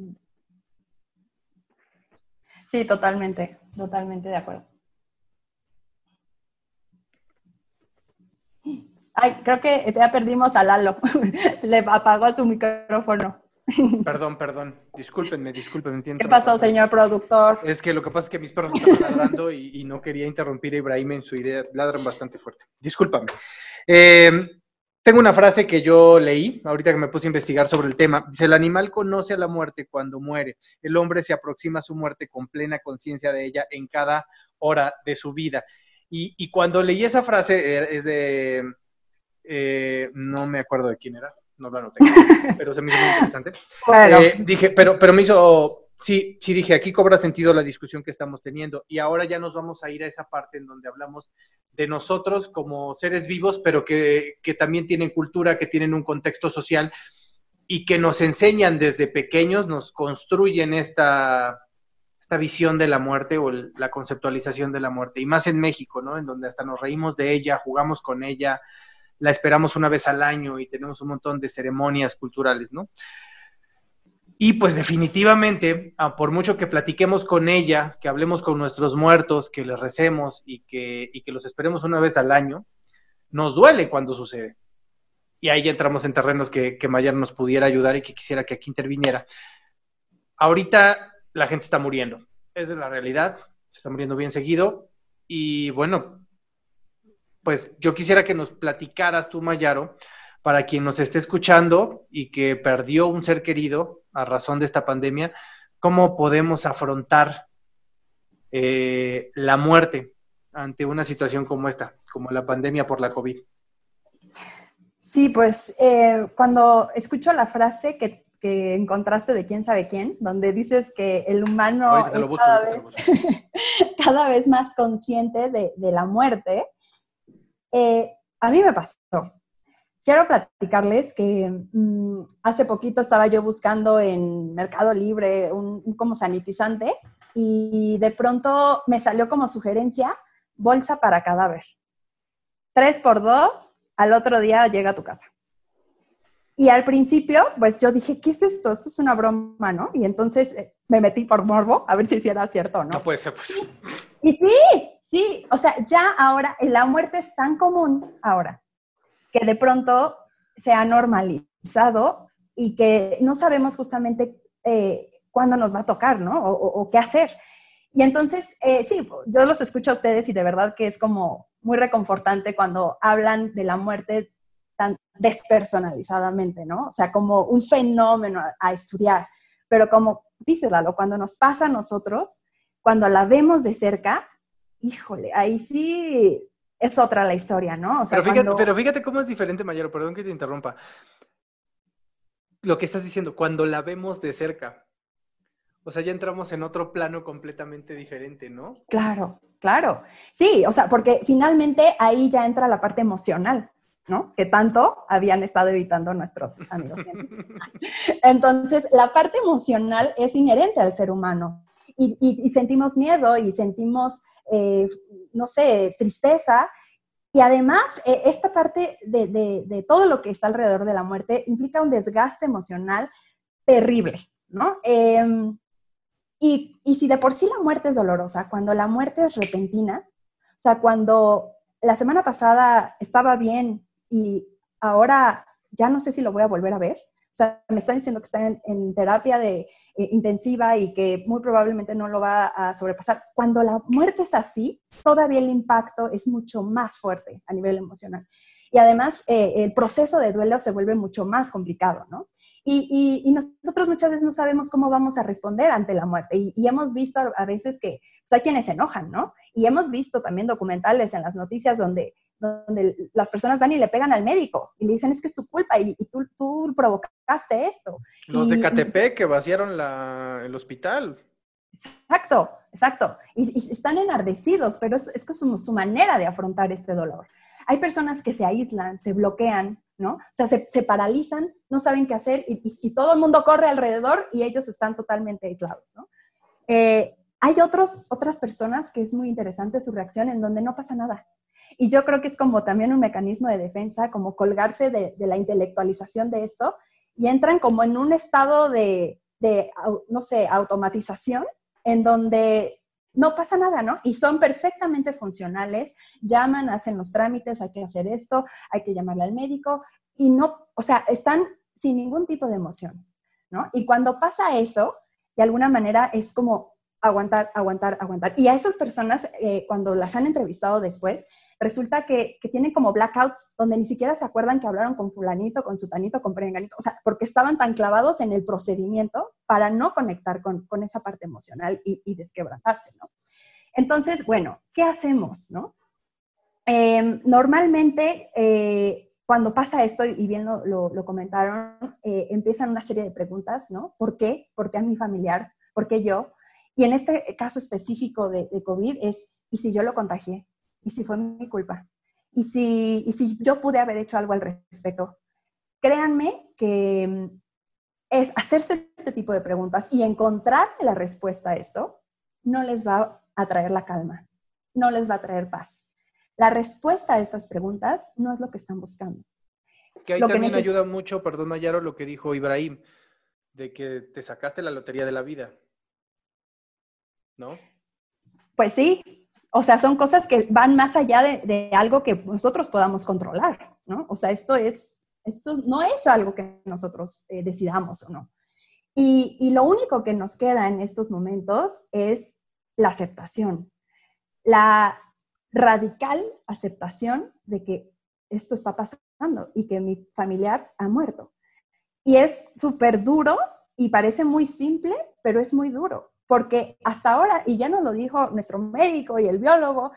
Sí, 2.71 2.85
totalmente, 2.85 3.59
totalmente 3.77 4.29
de 4.31 4.37
acuerdo. 4.37 4.78
Ay, 9.21 9.37
creo 9.43 9.61
que 9.61 9.93
ya 9.95 10.13
perdimos 10.13 10.55
a 10.55 10.63
Lalo. 10.63 10.97
Le 11.63 11.79
apagó 11.79 12.31
su 12.31 12.47
micrófono. 12.47 13.43
Perdón, 14.05 14.39
perdón. 14.39 14.81
Discúlpenme, 14.97 15.53
discúlpenme. 15.53 16.03
¿Qué 16.03 16.29
pasó, 16.29 16.57
señor 16.57 16.89
productor? 16.89 17.59
Es 17.65 17.83
que 17.83 17.93
lo 17.93 18.01
que 18.01 18.11
pasa 18.11 18.27
es 18.27 18.31
que 18.31 18.39
mis 18.39 18.53
perros 18.53 18.73
están 18.75 19.11
ladrando 19.11 19.51
y, 19.51 19.83
no 19.85 20.01
quería 20.01 20.27
interrumpir 20.27 20.75
a 20.75 20.79
Ibrahim 20.79 21.13
en 21.13 21.23
su 21.23 21.35
idea. 21.35 21.63
Ladran 21.75 22.05
bastante 22.05 22.39
fuerte. 22.39 22.65
Discúlpame. 22.79 23.27
Eh, 23.87 24.49
tengo 25.03 25.19
una 25.19 25.33
frase 25.33 25.67
que 25.67 25.83
yo 25.83 26.21
leí, 26.21 26.63
ahorita 26.65 26.93
que 26.93 26.99
me 26.99 27.09
puse 27.09 27.27
a 27.27 27.31
investigar 27.31 27.67
sobre 27.67 27.89
el 27.89 27.97
tema. 27.97 28.25
Dice, 28.31 28.45
el 28.45 28.53
animal 28.53 28.91
conoce 28.91 29.35
a 29.35 29.39
la 29.39 29.49
muerte 29.49 29.89
cuando 29.91 30.21
muere. 30.21 30.59
El 30.81 30.97
hombre 30.97 31.25
se 31.25 31.33
aproxima 31.33 31.81
a 31.81 31.83
su 31.83 31.97
muerte 31.97 32.29
con 32.29 32.47
plena 32.47 32.79
conciencia 32.79 33.33
de 33.33 33.45
ella 33.45 33.67
en 33.71 33.89
cada 33.89 34.27
hora 34.59 34.95
de 35.05 35.17
su 35.17 35.33
vida. 35.33 35.65
Y, 36.11 36.51
cuando 36.51 36.83
leí 36.83 37.05
esa 37.05 37.21
frase, 37.21 37.77
eh, 37.77 37.89
es 37.91 38.05
de, 38.05 38.65
eh, 39.51 40.11
no 40.13 40.47
me 40.47 40.59
acuerdo 40.59 40.89
de 40.89 40.99
quién 40.99 41.17
era, 41.17 41.35
no 41.57 41.71
lo 41.71 41.79
anoté, 41.79 42.01
pero 42.59 42.75
se 42.75 42.83
me 42.83 42.93
hizo 42.93 43.01
muy 43.01 43.11
interesante. 43.15 43.53
Eh, 43.95 44.35
dije, 44.41 44.71
pero, 44.71 44.99
pero 44.99 45.15
me 45.15 45.23
hizo, 45.23 45.89
sí, 45.99 46.39
sí 46.39 46.53
dije, 46.53 46.75
aquí 46.75 46.93
cobra 46.93 47.17
sentido 47.17 47.55
la 47.55 47.63
discusión 47.63 48.03
que 48.03 48.11
estamos 48.11 48.43
teniendo. 48.43 48.85
Y 48.89 48.99
ahora 48.99 49.25
ya 49.25 49.39
nos 49.39 49.55
vamos 49.55 49.83
a 49.83 49.91
ir 49.91 50.05
a 50.05 50.07
esa 50.07 50.29
parte 50.29 50.59
en 50.59 50.67
donde 50.67 50.89
hablamos 50.89 51.33
de 51.73 51.89
nosotros 51.89 52.49
como 52.49 52.95
seres 52.95 53.27
vivos, 53.27 53.61
pero 53.65 53.87
que, 53.87 54.37
también 54.59 54.87
tienen 54.87 55.11
cultura, 55.11 55.59
que 55.59 55.67
tienen 55.67 55.95
un 55.95 56.05
contexto 56.05 56.51
social 56.51 56.93
y 57.67 57.87
que 57.87 57.99
nos 57.99 58.21
enseñan 58.21 58.79
desde 58.79 59.07
pequeños, 59.07 59.67
nos 59.67 59.93
construyen 59.93 60.75
esta, 60.75 61.59
esta 62.21 62.37
visión 62.37 62.77
de 62.77 62.89
la 62.89 62.99
muerte 62.99 63.39
o 63.39 63.51
la 63.51 63.91
conceptualización 63.91 64.73
de 64.73 64.81
la 64.81 64.91
muerte, 64.91 65.21
y 65.21 65.27
más 65.27 65.47
en 65.47 65.59
México, 65.59 66.03
¿no? 66.03 66.19
En 66.19 66.27
donde 66.27 66.49
hasta 66.49 66.65
nos 66.65 66.81
reímos 66.81 67.17
de 67.17 67.33
ella, 67.33 67.61
jugamos 67.63 68.03
con 68.03 68.25
ella, 68.25 68.61
la 69.19 69.31
esperamos 69.31 69.77
una 69.77 69.89
vez 69.89 70.07
al 70.09 70.23
año 70.23 70.59
y 70.59 70.67
tenemos 70.67 71.01
un 71.01 71.09
montón 71.09 71.41
de 71.41 71.49
ceremonias 71.49 72.15
culturales, 72.17 72.73
¿no? 72.73 72.89
Y 74.41 74.53
pues 74.55 74.77
definitivamente, 74.77 75.95
ah, 75.99 76.15
por 76.15 76.31
mucho 76.31 76.57
que 76.57 76.69
platiquemos 76.69 77.25
con 77.25 77.49
ella, 77.49 77.99
que 78.01 78.09
hablemos 78.09 78.41
con 78.41 78.57
nuestros 78.57 78.95
muertos, 78.95 79.51
que 79.51 79.65
les 79.65 79.81
recemos 79.81 80.45
y 80.47 80.61
que, 80.61 81.11
que 81.25 81.33
los 81.33 81.45
esperemos 81.45 81.83
una 81.83 81.99
vez 81.99 82.17
al 82.17 82.31
año, 82.31 82.65
nos 83.31 83.57
duele 83.57 83.91
cuando 83.91 84.15
sucede. 84.15 84.57
Y 85.41 85.49
ahí 85.49 85.63
ya 85.63 85.73
entramos 85.73 86.05
en 86.05 86.13
terrenos 86.13 86.51
que, 86.51 86.79
que 86.79 86.87
Mayer 86.87 87.15
nos 87.15 87.33
pudiera 87.33 87.67
ayudar 87.67 87.97
y 87.97 88.03
que 88.03 88.15
quisiera 88.15 88.45
que 88.45 88.55
aquí 88.55 88.71
interviniera. 88.71 89.27
Ahorita 90.37 91.13
la 91.33 91.49
gente 91.49 91.65
está 91.65 91.81
muriendo. 91.81 92.25
Es 92.55 92.69
la 92.69 92.89
realidad. 92.89 93.39
Se 93.71 93.79
está 93.79 93.91
muriendo 93.91 94.15
bien 94.15 94.31
seguido. 94.31 94.89
Y 95.27 95.71
bueno, 95.71 96.21
pues 97.43 97.73
yo 97.79 97.95
quisiera 97.95 98.25
que 98.25 98.35
nos 98.35 98.51
platicaras 98.51 99.29
tú, 99.29 99.41
Mayaro, 99.43 99.97
para 100.43 100.67
quien 100.67 100.85
nos 100.85 100.99
esté 100.99 101.19
escuchando 101.19 102.07
y 102.11 102.31
que 102.31 102.57
perdió 102.57 103.09
un 103.09 103.23
ser 103.23 103.43
querido 103.43 104.03
a 104.13 104.25
razón 104.25 104.59
de 104.59 104.67
esta 104.67 104.85
pandemia, 104.85 105.33
¿cómo 105.79 106.17
podemos 106.17 106.67
afrontar 106.67 107.47
eh, 108.51 109.31
la 109.35 109.57
muerte 109.57 110.13
ante 110.53 110.87
una 110.87 111.05
situación 111.05 111.45
como 111.45 111.69
esta, 111.69 111.95
como 112.13 112.31
la 112.31 112.47
pandemia 112.47 112.87
por 112.87 113.01
la 113.01 113.13
COVID? 113.13 113.41
Sí, 114.99 115.29
pues 115.29 115.75
eh, 115.81 116.27
cuando 116.35 116.91
escucho 116.95 117.33
la 117.33 117.47
frase 117.47 117.97
que, 117.97 118.27
que 118.41 118.75
encontraste 118.75 119.35
de 119.35 119.47
quién 119.47 119.65
sabe 119.65 119.89
quién, 119.89 120.17
donde 120.21 120.53
dices 120.53 120.93
que 120.95 121.25
el 121.29 121.45
humano 121.45 122.07
es 122.07 122.29
cada, 122.37 122.61
vez, 122.61 122.85
cada, 124.05 124.29
vez, 124.29 124.47
más 124.47 124.75
consciente 124.75 125.51
de, 125.51 125.73
la 125.77 126.05
muerte, 126.05 126.67
eh, 127.73 128.13
a 128.41 128.51
mí 128.51 128.63
me 128.63 128.73
pasó. 128.73 128.99
Quiero 130.05 130.27
platicarles 130.27 131.13
que 131.15 131.51
mm, 131.73 132.23
hace 132.43 132.65
poquito 132.65 133.01
estaba 133.01 133.27
yo 133.27 133.43
buscando 133.43 134.01
en 134.01 134.55
Mercado 134.55 134.95
Libre 134.95 135.53
un, 135.53 135.83
un, 135.85 135.97
como 135.97 136.15
sanitizante 136.15 136.95
y 137.35 137.99
de 137.99 138.11
pronto 138.11 138.83
me 138.87 139.01
salió 139.01 139.29
como 139.29 139.49
sugerencia 139.49 140.19
bolsa 140.57 140.99
para 140.99 141.23
cadáver. 141.23 141.65
Tres 142.75 142.99
por 142.99 143.23
dos, 143.23 143.73
al 143.97 144.13
otro 144.13 144.41
día 144.41 144.67
llega 144.69 144.91
a 144.91 144.95
tu 144.95 145.05
casa. 145.05 145.27
Y 146.57 146.71
al 146.71 146.83
principio, 146.83 147.45
pues 147.57 147.81
yo 147.81 147.93
dije, 147.93 148.21
¿qué 148.21 148.31
es 148.31 148.43
esto? 148.43 148.73
Esto 148.73 148.89
es 148.89 148.99
una 148.99 149.15
broma, 149.15 149.73
¿no? 149.73 149.91
Y 149.95 150.05
entonces 150.05 150.53
eh, 150.55 150.75
me 150.89 151.01
metí 151.01 151.25
por 151.25 151.45
morbo 151.45 151.85
a 151.87 151.95
ver 151.95 152.09
si 152.09 152.29
era 152.29 152.49
cierto 152.49 152.81
o 152.81 152.85
no. 152.85 152.91
No 152.91 153.03
puede 153.03 153.19
ser, 153.19 153.33
pues. 153.33 153.55
Y 154.23 154.33
sí, 154.33 154.88
sí, 155.11 155.47
o 155.51 155.57
sea, 155.57 155.75
ya 155.87 156.13
ahora 156.17 156.57
la 156.61 156.87
muerte 156.87 157.19
es 157.19 157.35
tan 157.35 157.57
común 157.57 158.19
ahora 158.23 158.63
que 159.33 159.45
de 159.45 159.55
pronto 159.57 160.17
se 160.57 160.73
ha 160.73 160.85
normalizado 160.85 162.29
y 162.55 162.75
que 162.75 163.19
no 163.21 163.35
sabemos 163.35 163.77
justamente 163.77 164.43
eh, 164.65 165.11
cuándo 165.31 165.57
nos 165.57 165.75
va 165.75 165.81
a 165.81 165.87
tocar, 165.87 166.19
¿no? 166.19 166.45
O, 166.45 166.91
qué 166.91 166.99
hacer. 166.99 167.31
Y 167.93 168.03
entonces, 168.03 168.57
eh, 168.61 168.83
sí, 168.85 169.09
yo 169.27 169.45
los 169.45 169.61
escucho 169.61 169.93
a 169.93 169.95
ustedes 169.95 170.29
y 170.29 170.33
de 170.33 170.43
verdad 170.43 170.75
que 170.77 170.87
es 170.87 170.99
como 170.99 171.49
muy 171.61 171.77
reconfortante 171.77 172.55
cuando 172.57 172.99
hablan 173.01 173.55
de 173.55 173.65
la 173.65 173.77
muerte 173.77 174.33
tan 174.77 174.97
despersonalizadamente, 175.15 176.65
¿no? 176.65 176.87
O 176.87 176.91
sea, 176.91 177.11
como 177.13 177.45
un 177.45 177.63
fenómeno 177.63 178.43
a, 178.59 178.73
estudiar. 178.73 179.29
Pero 179.69 179.89
como 179.89 180.25
dice 180.39 180.71
Lalo, 180.71 180.95
cuando 180.95 181.19
nos 181.19 181.37
pasa 181.37 181.67
a 181.67 181.69
nosotros, 181.69 182.41
cuando 182.83 183.09
la 183.09 183.25
vemos 183.25 183.63
de 183.63 183.75
cerca, 183.75 184.29
híjole, 184.81 185.31
ahí 185.35 185.59
sí 185.59 186.43
es 186.79 186.99
otra 186.99 187.25
la 187.25 187.35
historia, 187.35 187.77
¿no? 187.77 188.03
O 188.03 188.07
sea, 188.07 188.19
pero, 188.19 188.33
fíjate, 188.33 188.51
pero 188.57 188.75
fíjate 188.75 189.03
cómo 189.03 189.21
es 189.21 189.27
diferente, 189.27 189.65
Mayero, 189.65 189.91
perdón 189.91 190.15
que 190.15 190.25
te 190.25 190.31
interrumpa. 190.31 190.77
Lo 192.63 192.79
que 192.79 192.87
estás 192.87 193.05
diciendo, 193.05 193.35
cuando 193.35 193.67
la 193.67 193.83
vemos 193.83 194.21
de 194.21 194.33
cerca. 194.33 194.85
O 195.85 195.91
sea, 195.91 196.03
ya 196.03 196.13
entramos 196.13 196.53
en 196.53 196.63
otro 196.63 196.93
plano 196.93 197.25
completamente 197.25 197.95
diferente, 197.95 198.51
¿no? 198.51 198.77
Claro, 198.89 199.41
claro. 199.59 200.03
Sí, 200.33 200.65
o 200.67 200.73
sea, 200.73 200.89
porque 200.89 201.21
finalmente 201.25 201.83
ahí 201.99 202.29
ya 202.29 202.45
entra 202.45 202.69
la 202.69 202.81
parte 202.81 203.01
emocional. 203.01 203.71
¿no? 204.09 204.35
Que 204.37 204.47
tanto 204.47 205.05
habían 205.09 205.43
estado 205.43 205.69
evitando 205.69 206.15
nuestros 206.15 206.57
amigos 206.71 207.01
Entonces, 208.23 208.89
la 208.91 209.13
parte 209.13 209.37
emocional 209.39 210.15
es 210.17 210.35
inherente 210.35 210.81
al 210.81 210.97
ser 210.97 211.11
humano. 211.11 211.63
Y, 212.01 212.49
sentimos 212.51 212.97
miedo 212.97 213.37
y 213.37 213.51
sentimos, 213.51 214.23
eh, 214.53 214.89
no 215.33 215.49
sé, 215.49 215.97
tristeza. 215.99 216.71
Y 217.33 217.41
además, 217.41 217.83
eh, 218.07 218.23
esta 218.27 218.53
parte 218.53 218.97
de, 219.03 219.85
todo 219.89 220.07
lo 220.07 220.23
que 220.23 220.31
está 220.31 220.47
alrededor 220.47 220.85
de 220.85 220.95
la 220.95 221.03
muerte 221.03 221.43
implica 221.49 221.83
un 221.83 221.91
desgaste 221.91 222.47
emocional 222.47 223.11
terrible, 223.65 224.31
¿no? 224.49 224.77
Em, 224.85 225.59
y, 226.39 226.81
y 226.85 226.95
si 226.95 227.09
de 227.09 227.19
por 227.19 227.35
sí 227.35 227.49
la 227.49 227.63
muerte 227.63 227.89
es 227.89 227.97
dolorosa, 227.97 228.49
cuando 228.49 228.75
la 228.75 228.87
muerte 228.87 229.27
es 229.27 229.35
repentina, 229.35 230.09
o 230.09 230.61
sea, 230.61 230.81
cuando 230.81 231.51
la 231.83 231.97
semana 231.97 232.25
pasada 232.25 232.97
estaba 233.01 233.37
bien 233.37 233.87
y 234.09 234.47
ahora 234.81 235.47
ya 235.71 235.89
no 235.89 236.01
sé 236.01 236.13
si 236.13 236.21
lo 236.21 236.33
voy 236.33 236.43
a 236.43 236.49
volver 236.49 236.73
a 236.73 236.79
ver. 236.79 236.99
O 237.31 237.35
sea, 237.39 237.63
me 237.69 237.79
están 237.79 237.97
diciendo 237.97 238.21
que 238.21 238.25
está 238.25 238.47
en, 238.47 238.95
terapia 238.95 239.39
de, 239.39 239.61
eh, 239.97 240.09
intensiva 240.11 240.77
y 240.77 240.93
que 240.93 241.25
muy 241.27 241.41
probablemente 241.41 241.95
no 241.95 242.09
lo 242.09 242.21
va 242.21 242.47
a 242.47 242.75
sobrepasar. 242.75 243.23
Cuando 243.35 243.63
la 243.63 243.81
muerte 243.89 244.23
es 244.23 244.35
así, 244.35 244.83
todavía 245.05 245.39
el 245.39 245.49
impacto 245.49 246.11
es 246.11 246.27
mucho 246.27 246.63
más 246.63 246.99
fuerte 246.99 247.43
a 247.47 247.55
nivel 247.55 247.77
emocional. 247.77 248.27
Y 248.71 248.79
además, 248.79 249.25
eh, 249.27 249.53
el 249.57 249.73
proceso 249.73 250.19
de 250.19 250.33
duelo 250.33 250.59
se 250.59 250.73
vuelve 250.73 250.95
mucho 250.95 251.25
más 251.25 251.51
complicado, 251.51 252.07
¿no? 252.11 252.29
Y, 252.65 253.25
nosotros 253.33 253.89
muchas 253.89 254.11
veces 254.11 254.25
no 254.25 254.33
sabemos 254.33 254.69
cómo 254.69 254.91
vamos 254.91 255.17
a 255.17 255.23
responder 255.23 255.71
ante 255.71 255.95
la 255.95 256.05
muerte. 256.05 256.37
Y, 256.37 256.69
hemos 256.69 256.93
visto 256.93 257.21
a, 257.35 257.45
veces 257.47 257.79
que 257.81 258.01
pues, 258.29 258.33
hay 258.33 258.41
quienes 258.41 258.67
se 258.67 258.73
enojan, 258.73 259.11
¿no? 259.11 259.33
Y 259.55 259.65
hemos 259.67 259.91
visto 259.91 260.21
también 260.21 260.47
documentales 260.47 261.15
en 261.15 261.23
las 261.23 261.35
noticias 261.35 261.79
donde, 261.79 262.15
donde 262.39 263.11
las 263.15 263.31
personas 263.31 263.59
van 263.59 263.73
y 263.73 263.79
le 263.79 263.89
pegan 263.89 264.13
al 264.13 264.23
médico 264.23 264.75
y 264.79 264.87
le 264.87 264.93
dicen 264.93 265.11
es 265.11 265.21
que 265.21 265.29
es 265.29 265.35
tu 265.35 265.47
culpa 265.47 265.79
y, 265.79 265.95
tú, 266.07 266.27
tú 266.37 266.73
provocaste 266.77 267.67
esto. 267.67 267.99
Los 268.27 268.49
de 268.49 268.61
KTP 268.61 269.15
que 269.17 269.25
vaciaron 269.25 269.73
el 269.73 270.55
hospital. 270.55 271.19
Exacto, 271.73 272.51
exacto. 272.73 273.17
Y, 273.35 273.59
están 273.71 273.99
enardecidos, 273.99 274.79
pero 274.79 274.97
es, 274.97 275.09
es, 275.09 275.27
su 275.37 275.73
manera 275.73 276.19
de 276.19 276.27
afrontar 276.27 276.73
este 276.73 276.95
dolor. 276.95 277.27
Hay 277.67 277.79
personas 277.79 278.23
que 278.23 278.33
se 278.33 278.45
aíslan, 278.45 278.99
se 278.99 279.13
bloquean, 279.13 279.83
¿no? 279.99 280.15
O 280.15 280.21
sea, 280.31 280.47
se, 280.47 280.83
paralizan, 280.83 281.53
no 281.69 281.81
saben 281.81 282.07
qué 282.07 282.15
hacer 282.15 282.45
y, 282.49 282.95
todo 282.95 283.13
el 283.13 283.21
mundo 283.21 283.43
corre 283.45 283.69
alrededor 283.69 284.29
y 284.33 284.43
ellos 284.43 284.69
están 284.69 284.95
totalmente 284.95 285.49
aislados, 285.49 285.93
¿no? 285.97 286.09
Eh, 286.69 287.17
hay 287.41 287.61
otros, 287.61 288.07
otras 288.09 288.39
personas 288.39 288.91
que 288.91 289.03
es 289.03 289.15
muy 289.15 289.29
interesante 289.29 289.81
su 289.81 289.93
reacción 289.93 290.29
en 290.29 290.41
donde 290.41 290.63
no 290.63 290.75
pasa 290.75 290.95
nada. 290.95 291.27
Y 291.79 291.89
yo 291.89 292.05
creo 292.05 292.21
que 292.21 292.29
es 292.29 292.37
como 292.37 292.65
también 292.65 292.93
un 292.93 292.99
mecanismo 292.99 293.49
de 293.49 293.57
defensa, 293.57 294.11
como 294.11 294.35
colgarse 294.35 294.91
de, 294.91 295.15
la 295.19 295.37
intelectualización 295.37 296.29
de 296.29 296.43
esto 296.45 296.75
y 297.17 297.29
entran 297.29 297.61
como 297.61 297.85
en 297.85 297.97
un 297.97 298.13
estado 298.13 298.69
de, 298.69 299.23
de, 299.39 299.71
no 300.09 300.21
sé, 300.21 300.49
automatización 300.49 301.47
en 301.85 302.03
donde 302.03 302.83
no 303.15 303.35
pasa 303.35 303.57
nada, 303.57 303.83
¿no? 303.83 304.01
Y 304.03 304.15
son 304.15 304.39
perfectamente 304.39 305.13
funcionales, 305.13 305.95
llaman, 306.21 306.69
hacen 306.69 306.99
los 306.99 307.13
trámites, 307.13 307.63
hay 307.63 307.71
que 307.73 307.85
hacer 307.85 308.09
esto, 308.09 308.45
hay 308.71 308.83
que 308.83 308.93
llamarle 308.93 309.25
al 309.25 309.33
médico, 309.33 309.83
y 310.17 310.31
no, 310.31 310.69
o 310.75 310.83
sea, 310.83 311.05
están 311.09 311.45
sin 311.75 311.97
ningún 311.97 312.27
tipo 312.27 312.47
de 312.49 312.57
emoción, 312.57 313.07
¿no? 313.51 313.71
Y 313.73 313.87
cuando 313.87 314.19
pasa 314.19 314.59
eso, 314.59 314.97
de 315.37 315.45
alguna 315.45 315.69
manera 315.69 316.11
es 316.13 316.33
como 316.33 316.75
aguantar, 317.01 317.51
aguantar, 317.55 317.97
aguantar. 318.01 318.35
Y 318.37 318.49
a 318.49 318.55
esas 318.55 318.75
personas, 318.75 319.31
eh, 319.41 319.65
cuando 319.69 319.95
las 319.95 320.17
han 320.17 320.27
entrevistado 320.27 320.81
después, 320.81 321.25
resulta 321.61 322.07
que, 322.07 322.39
tienen 322.51 322.73
como 322.73 322.93
blackouts 322.93 323.53
donde 323.59 323.77
ni 323.77 323.85
siquiera 323.85 324.15
se 324.15 324.25
acuerdan 324.25 324.61
que 324.61 324.67
hablaron 324.67 324.95
con 324.95 325.13
fulanito, 325.13 325.63
con 325.63 325.77
sutanito, 325.77 326.23
con 326.23 326.35
perenganito, 326.35 326.77
o 326.79 326.83
sea, 326.83 327.01
porque 327.05 327.25
estaban 327.25 327.59
tan 327.59 327.75
clavados 327.75 328.21
en 328.21 328.33
el 328.33 328.45
procedimiento 328.45 329.33
para 329.47 329.71
no 329.71 329.93
conectar 329.93 330.41
con, 330.41 330.67
esa 330.83 331.01
parte 331.01 331.27
emocional 331.27 331.81
y, 331.85 332.15
desquebrantarse, 332.15 332.93
¿no? 333.01 333.11
Entonces, 333.75 334.25
bueno, 334.25 334.61
¿qué 334.73 334.83
hacemos, 334.83 335.51
no? 335.51 335.77
Em, 336.65 337.21
normalmente, 337.25 338.31
eh, 338.35 339.13
cuando 339.27 339.53
pasa 339.53 339.85
esto, 339.85 340.05
y 340.05 340.27
bien 340.27 340.45
lo, 340.45 341.05
comentaron, 341.05 341.97
eh, 342.03 342.29
empiezan 342.31 342.71
una 342.71 342.81
serie 342.81 343.03
de 343.03 343.11
preguntas, 343.11 343.71
¿no? 343.71 343.95
¿Por 343.99 344.17
qué? 344.17 344.51
¿Por 344.55 344.71
qué 344.71 344.79
a 344.79 344.83
mi 344.83 344.97
familiar? 344.97 345.53
¿Por 345.75 345.87
qué 345.87 346.03
yo? 346.03 346.33
Y 346.75 346.85
en 346.85 346.93
este 346.93 347.37
caso 347.37 347.59
específico 347.59 348.29
de, 348.29 348.49
de 348.51 348.63
COVID 348.63 348.99
es, 349.03 349.31
¿y 349.51 349.59
si 349.59 349.73
yo 349.73 349.83
lo 349.83 349.95
contagié? 349.95 350.47
¿Y 350.89 350.91
si 350.91 351.05
fue 351.05 351.19
mi 351.19 351.47
culpa? 351.51 351.87
¿Y 352.33 352.45
si, 352.45 353.05
y 353.07 353.13
si 353.13 353.37
yo 353.45 353.61
pude 353.61 353.79
haber 353.79 353.99
hecho 353.99 354.17
algo 354.17 354.33
al 354.33 354.41
respecto? 354.41 355.19
Créanme 355.83 356.51
que 356.57 357.07
mm, 357.07 357.41
es 358.09 358.33
hacerse 358.37 358.91
este 358.97 359.13
tipo 359.13 359.35
de 359.35 359.43
preguntas 359.43 359.89
y 359.93 360.03
encontrar 360.03 360.67
la 360.81 360.95
respuesta 360.95 361.51
a 361.51 361.57
esto 361.57 362.01
no 362.43 362.63
les 362.63 362.87
va 362.87 363.23
a 363.37 363.47
traer 363.47 363.71
la 363.71 363.85
calma, 363.85 364.27
no 364.73 364.91
les 364.91 365.11
va 365.11 365.17
a 365.17 365.21
traer 365.21 365.51
paz. 365.51 365.87
La 366.39 366.49
respuesta 366.49 367.17
a 367.17 367.21
estas 367.21 367.49
preguntas 367.49 368.09
no 368.17 368.33
es 368.33 368.41
lo 368.41 368.51
que 368.51 368.57
están 368.57 368.81
buscando. 368.81 369.23
Que 370.07 370.15
ahí 370.15 370.21
también 370.21 370.55
ayuda 370.55 370.85
mucho, 370.85 371.23
perdón 371.23 371.49
Mayaro, 371.49 371.83
lo 371.83 371.97
que 371.97 372.07
dijo 372.07 372.35
Ibrahim, 372.35 372.81
de 373.53 373.75
que 373.75 374.01
te 374.01 374.23
sacaste 374.23 374.63
la 374.63 374.71
lotería 374.71 375.05
de 375.05 375.13
la 375.13 375.21
vida. 375.21 375.55
¿No? 377.37 377.59
Pues 378.57 378.73
sí, 378.73 379.28
o 379.51 379.63
sea, 379.63 379.79
son 379.79 379.97
cosas 379.97 380.27
que 380.27 380.47
van 380.51 380.77
más 380.77 380.95
allá 380.97 381.23
de, 381.23 381.71
algo 381.73 382.03
que 382.03 382.15
nosotros 382.15 382.69
podamos 382.69 383.05
controlar, 383.05 383.79
¿no? 383.87 384.07
O 384.09 384.17
sea, 384.17 384.31
esto 384.31 384.57
es, 384.57 384.99
esto 385.25 385.59
no 385.67 385.83
es 385.83 386.07
algo 386.07 386.35
que 386.35 386.61
nosotros 386.65 387.25
eh, 387.29 387.43
decidamos 387.43 388.03
o 388.03 388.11
no. 388.11 388.31
Y, 388.95 389.37
y, 389.41 389.51
lo 389.53 389.63
único 389.63 390.03
que 390.03 390.13
nos 390.13 390.37
queda 390.37 390.67
en 390.67 390.81
estos 390.81 391.11
momentos 391.11 391.87
es 391.93 392.39
la 392.77 392.89
aceptación, 392.89 393.71
la 394.45 394.99
radical 395.53 396.25
aceptación 396.47 397.33
de 397.45 397.65
que 397.65 397.95
esto 398.29 398.55
está 398.55 398.77
pasando 398.77 399.51
y 399.55 399.67
que 399.67 399.81
mi 399.81 400.09
familiar 400.15 400.73
ha 400.79 400.89
muerto. 400.89 401.33
Y 402.05 402.17
es 402.17 402.45
súper 402.57 403.03
duro 403.05 403.39
y 403.77 403.89
parece 403.89 404.25
muy 404.25 404.47
simple, 404.47 404.95
pero 405.23 405.41
es 405.41 405.55
muy 405.55 405.71
duro 405.71 406.13
porque 406.29 406.77
hasta 406.85 407.13
ahora, 407.13 407.43
y 407.47 407.57
ya 407.57 407.69
nos 407.71 407.83
lo 407.83 407.91
dijo 407.93 408.29
nuestro 408.31 408.59
médico 408.59 409.19
y 409.19 409.27
el 409.27 409.39
biólogo, 409.39 409.93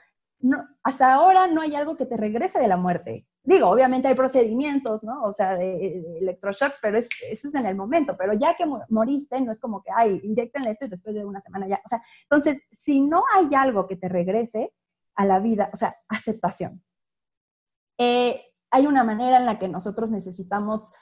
hasta 0.82 1.14
ahora 1.14 1.46
no 1.46 1.62
hay 1.62 1.76
algo 1.76 1.98
que 1.98 2.06
te 2.06 2.18
regrese 2.18 2.58
de 2.58 2.70
la 2.70 2.78
muerte. 2.78 3.28
Digo, 3.44 3.68
obviamente 3.68 4.08
hay 4.08 4.16
procedimientos, 4.16 5.04
¿no? 5.04 5.24
O 5.24 5.34
sea, 5.34 5.58
de, 5.58 6.02
electroshocks, 6.20 6.80
pero 6.82 6.98
es, 6.98 7.10
es 7.30 7.44
en 7.54 7.66
el 7.66 7.76
momento. 7.76 8.16
Pero 8.18 8.34
ya 8.34 8.56
que 8.56 8.64
moriste, 8.90 9.42
no 9.42 9.52
es 9.52 9.60
como 9.60 9.84
que, 9.84 9.92
ay, 9.94 10.22
inyectenle 10.24 10.72
esto 10.72 10.86
y 10.86 10.90
después 10.90 11.14
de 11.14 11.26
una 11.26 11.42
semana 11.42 11.68
ya. 11.68 11.82
O 11.84 11.90
sea, 11.90 12.02
entonces, 12.24 12.62
si 12.72 13.02
no 13.02 13.24
hay 13.36 13.50
algo 13.54 13.86
que 13.88 13.98
te 13.98 14.08
regrese 14.08 14.74
a 15.16 15.26
la 15.26 15.40
vida, 15.40 15.70
o 15.74 15.78
sea, 15.78 15.98
aceptación. 16.08 16.82
Eh, 17.98 18.42
hay 18.70 18.88
una 18.88 19.04
manera 19.04 19.38
en 19.38 19.46
la 19.46 19.60
que 19.60 19.68
nosotros 19.68 20.12
necesitamos 20.12 20.94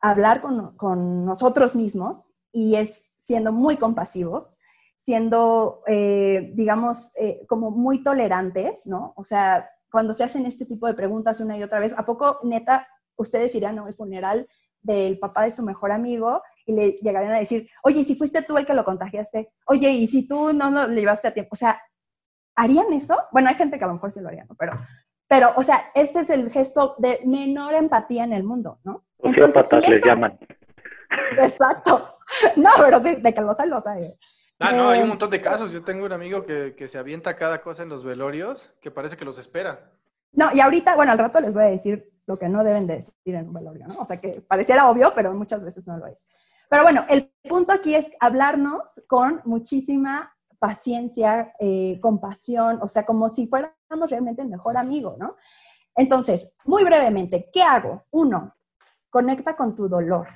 hablar 0.00 0.40
con 0.40 1.26
nosotros 1.26 1.76
mismos 1.76 2.32
y 2.50 2.76
es 2.76 3.10
siendo 3.18 3.52
muy 3.52 3.76
compasivos, 3.76 4.59
siendo, 5.00 5.82
eh, 5.86 6.52
digamos, 6.54 7.12
eh, 7.16 7.46
como 7.48 7.70
muy 7.70 8.04
tolerantes, 8.04 8.82
¿no? 8.84 9.14
O 9.16 9.24
sea, 9.24 9.66
cuando 9.90 10.12
se 10.12 10.24
hacen 10.24 10.44
este 10.44 10.66
tipo 10.66 10.86
de 10.86 10.92
preguntas 10.92 11.40
una 11.40 11.56
y 11.56 11.62
otra 11.62 11.80
vez, 11.80 11.94
¿a 11.96 12.04
poco 12.04 12.38
neta 12.42 12.86
ustedes 13.16 13.54
irían 13.54 13.78
a 13.78 13.82
un 13.82 13.94
funeral 13.94 14.46
del 14.82 15.18
papá 15.18 15.44
de 15.44 15.52
su 15.52 15.62
mejor 15.62 15.90
amigo 15.90 16.42
y 16.66 16.74
le 16.74 16.90
llegarían 17.02 17.32
a 17.32 17.38
decir, 17.38 17.66
oye, 17.82 18.00
¿y 18.00 18.04
si 18.04 18.14
fuiste 18.14 18.42
tú 18.42 18.58
el 18.58 18.66
que 18.66 18.74
lo 18.74 18.84
contagiaste? 18.84 19.50
Oye, 19.64 19.90
¿y 19.90 20.06
si 20.06 20.26
tú 20.26 20.52
no 20.52 20.70
lo 20.70 20.86
llevaste 20.88 21.28
a 21.28 21.34
tiempo? 21.34 21.54
O 21.54 21.56
sea, 21.56 21.80
¿harían 22.54 22.92
eso? 22.92 23.16
Bueno, 23.32 23.48
hay 23.48 23.54
gente 23.54 23.78
que 23.78 23.84
a 23.84 23.88
lo 23.88 23.94
mejor 23.94 24.12
sí 24.12 24.20
lo 24.20 24.28
haría, 24.28 24.44
¿no? 24.44 24.54
Pero, 24.54 24.74
pero 25.26 25.54
o 25.56 25.62
sea, 25.62 25.90
este 25.94 26.20
es 26.20 26.28
el 26.28 26.50
gesto 26.50 26.96
de 26.98 27.20
menor 27.24 27.72
empatía 27.72 28.24
en 28.24 28.34
el 28.34 28.44
mundo, 28.44 28.80
¿no? 28.84 29.06
Entonces, 29.20 29.88
les 29.88 30.04
llaman. 30.04 30.38
Exacto. 31.38 32.16
No, 32.54 32.70
pero 32.78 33.02
sí, 33.02 33.16
de 33.16 33.34
que 33.34 33.40
lo 33.40 33.48
lo 33.48 33.80
sabe. 33.80 34.14
Ah, 34.60 34.72
no, 34.72 34.90
hay 34.90 35.00
un 35.00 35.08
montón 35.08 35.30
de 35.30 35.40
casos. 35.40 35.72
Yo 35.72 35.82
tengo 35.82 36.04
un 36.04 36.12
amigo 36.12 36.44
que, 36.44 36.74
que, 36.76 36.86
se 36.86 36.98
avienta 36.98 37.34
cada 37.36 37.62
cosa 37.62 37.82
en 37.82 37.88
los 37.88 38.04
velorios 38.04 38.70
que 38.80 38.90
parece 38.90 39.16
que 39.16 39.24
los 39.24 39.38
espera. 39.38 39.90
No, 40.32 40.50
y 40.52 40.60
ahorita, 40.60 40.94
bueno, 40.96 41.12
al 41.12 41.18
rato 41.18 41.40
les 41.40 41.54
voy 41.54 41.64
a 41.64 41.68
decir 41.68 42.12
lo 42.26 42.38
que 42.38 42.48
no 42.48 42.62
deben 42.62 42.86
de 42.86 42.96
decir 42.96 43.34
en 43.34 43.48
un 43.48 43.54
velorio, 43.54 43.86
¿no? 43.88 43.98
O 43.98 44.04
sea, 44.04 44.20
que 44.20 44.42
pareciera 44.42 44.88
obvio, 44.90 45.12
pero 45.14 45.32
muchas 45.32 45.64
veces 45.64 45.86
no 45.86 45.96
lo 45.96 46.06
es. 46.06 46.28
Pero 46.68 46.82
bueno, 46.82 47.04
el 47.08 47.32
punto 47.48 47.72
aquí 47.72 47.94
es 47.94 48.12
hablarnos 48.20 49.02
con 49.08 49.40
muchísima 49.44 50.36
paciencia, 50.58 51.54
eh, 51.58 51.98
compasión, 52.00 52.78
o 52.82 52.88
sea, 52.88 53.04
como 53.04 53.30
si 53.30 53.46
fuéramos 53.46 54.10
realmente 54.10 54.42
el 54.42 54.48
mejor 54.48 54.76
amigo, 54.76 55.16
¿no? 55.18 55.36
Entonces, 55.96 56.54
muy 56.64 56.84
brevemente, 56.84 57.50
¿qué 57.52 57.62
hago? 57.62 58.04
Uno, 58.10 58.54
conecta 59.08 59.56
con 59.56 59.74
tu 59.74 59.88
dolor 59.88 60.28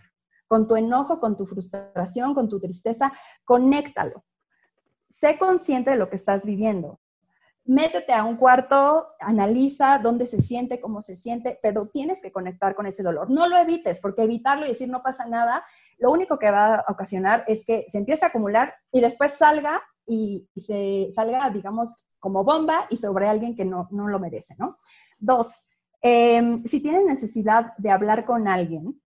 con 0.54 0.68
tu 0.68 0.76
enojo, 0.76 1.18
con 1.18 1.36
tu 1.36 1.46
frustración, 1.46 2.32
con 2.32 2.48
tu 2.48 2.60
tristeza, 2.60 3.12
conéctalo. 3.44 4.24
Sé 5.08 5.36
consciente 5.36 5.90
de 5.90 5.96
lo 5.96 6.08
que 6.08 6.14
estás 6.14 6.44
viviendo. 6.44 7.00
Métete 7.64 8.12
a 8.12 8.22
un 8.22 8.36
cuarto, 8.36 9.08
analiza 9.18 9.98
dónde 9.98 10.28
se 10.28 10.40
siente, 10.40 10.80
cómo 10.80 11.02
se 11.02 11.16
siente, 11.16 11.58
pero 11.60 11.88
tienes 11.88 12.22
que 12.22 12.30
conectar 12.30 12.76
con 12.76 12.86
ese 12.86 13.02
dolor. 13.02 13.32
No 13.32 13.48
lo 13.48 13.56
evites, 13.56 13.98
porque 13.98 14.22
evitarlo 14.22 14.64
y 14.64 14.68
decir 14.68 14.88
no 14.88 15.02
pasa 15.02 15.26
nada, 15.26 15.64
lo 15.98 16.12
único 16.12 16.38
que 16.38 16.52
va 16.52 16.76
a 16.76 16.92
ocasionar 16.92 17.42
es 17.48 17.64
que 17.66 17.86
se 17.88 17.98
empiece 17.98 18.24
a 18.24 18.28
acumular 18.28 18.74
y 18.92 19.00
después 19.00 19.32
salga 19.32 19.82
y, 20.06 20.48
se 20.54 21.10
salga, 21.12 21.50
digamos, 21.50 22.06
como 22.20 22.44
bomba 22.44 22.86
y 22.90 22.96
sobre 22.96 23.26
alguien 23.26 23.56
que 23.56 23.64
no, 23.64 23.88
lo 23.90 24.20
merece, 24.20 24.54
¿no? 24.56 24.78
Dos, 25.18 25.66
em, 26.00 26.64
si 26.64 26.80
tienes 26.80 27.04
necesidad 27.06 27.76
de 27.76 27.90
hablar 27.90 28.24
con 28.24 28.46
alguien 28.46 29.00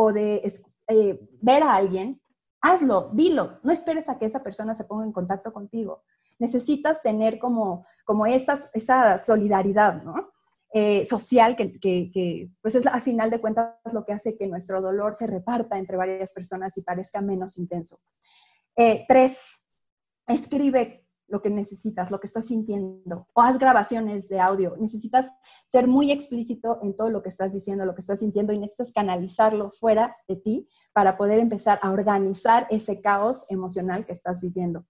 o 0.00 0.12
de 0.12 0.40
eh, 0.88 1.18
ver 1.40 1.62
a 1.62 1.74
alguien, 1.74 2.20
hazlo, 2.60 3.10
dilo, 3.12 3.60
no 3.62 3.72
esperes 3.72 4.08
a 4.08 4.18
que 4.18 4.26
esa 4.26 4.42
persona 4.42 4.74
se 4.74 4.84
ponga 4.84 5.04
en 5.04 5.12
contacto 5.12 5.52
contigo. 5.52 6.02
Necesitas 6.38 7.02
tener 7.02 7.38
como, 7.38 7.84
como 8.04 8.26
esas, 8.26 8.70
esa 8.72 9.18
solidaridad, 9.18 10.02
¿no? 10.02 10.32
Eh, 10.74 11.06
social 11.06 11.56
que, 11.56 11.80
que, 11.80 12.50
pues 12.60 12.74
es 12.74 12.86
al 12.86 13.00
final 13.00 13.30
de 13.30 13.40
cuentas 13.40 13.76
lo 13.90 14.04
que 14.04 14.12
hace 14.12 14.36
que 14.36 14.46
nuestro 14.46 14.82
dolor 14.82 15.16
se 15.16 15.26
reparta 15.26 15.78
entre 15.78 15.96
varias 15.96 16.32
personas 16.32 16.76
y 16.76 16.82
parezca 16.82 17.22
menos 17.22 17.56
intenso. 17.56 17.98
Eh, 18.76 19.06
tres, 19.08 19.62
escribe 20.26 21.07
lo 21.28 21.42
que 21.42 21.50
necesitas, 21.50 22.10
lo 22.10 22.20
que 22.20 22.26
estás 22.26 22.46
sintiendo, 22.46 23.28
o 23.34 23.42
haz 23.42 23.58
grabaciones 23.58 24.28
de 24.28 24.40
audio. 24.40 24.76
Necesitas 24.78 25.30
ser 25.66 25.86
muy 25.86 26.10
explícito 26.10 26.78
en 26.82 26.96
todo 26.96 27.10
lo 27.10 27.22
que 27.22 27.28
estás 27.28 27.52
diciendo, 27.52 27.84
lo 27.84 27.94
que 27.94 28.00
estás 28.00 28.20
sintiendo 28.20 28.52
y 28.52 28.58
necesitas 28.58 28.92
canalizarlo 28.92 29.70
fuera 29.78 30.16
de 30.26 30.36
ti 30.36 30.68
para 30.92 31.16
poder 31.16 31.38
empezar 31.38 31.78
a 31.82 31.90
organizar 31.90 32.66
ese 32.70 33.00
caos 33.00 33.44
emocional 33.50 34.06
que 34.06 34.12
estás 34.12 34.40
viviendo. 34.40 34.86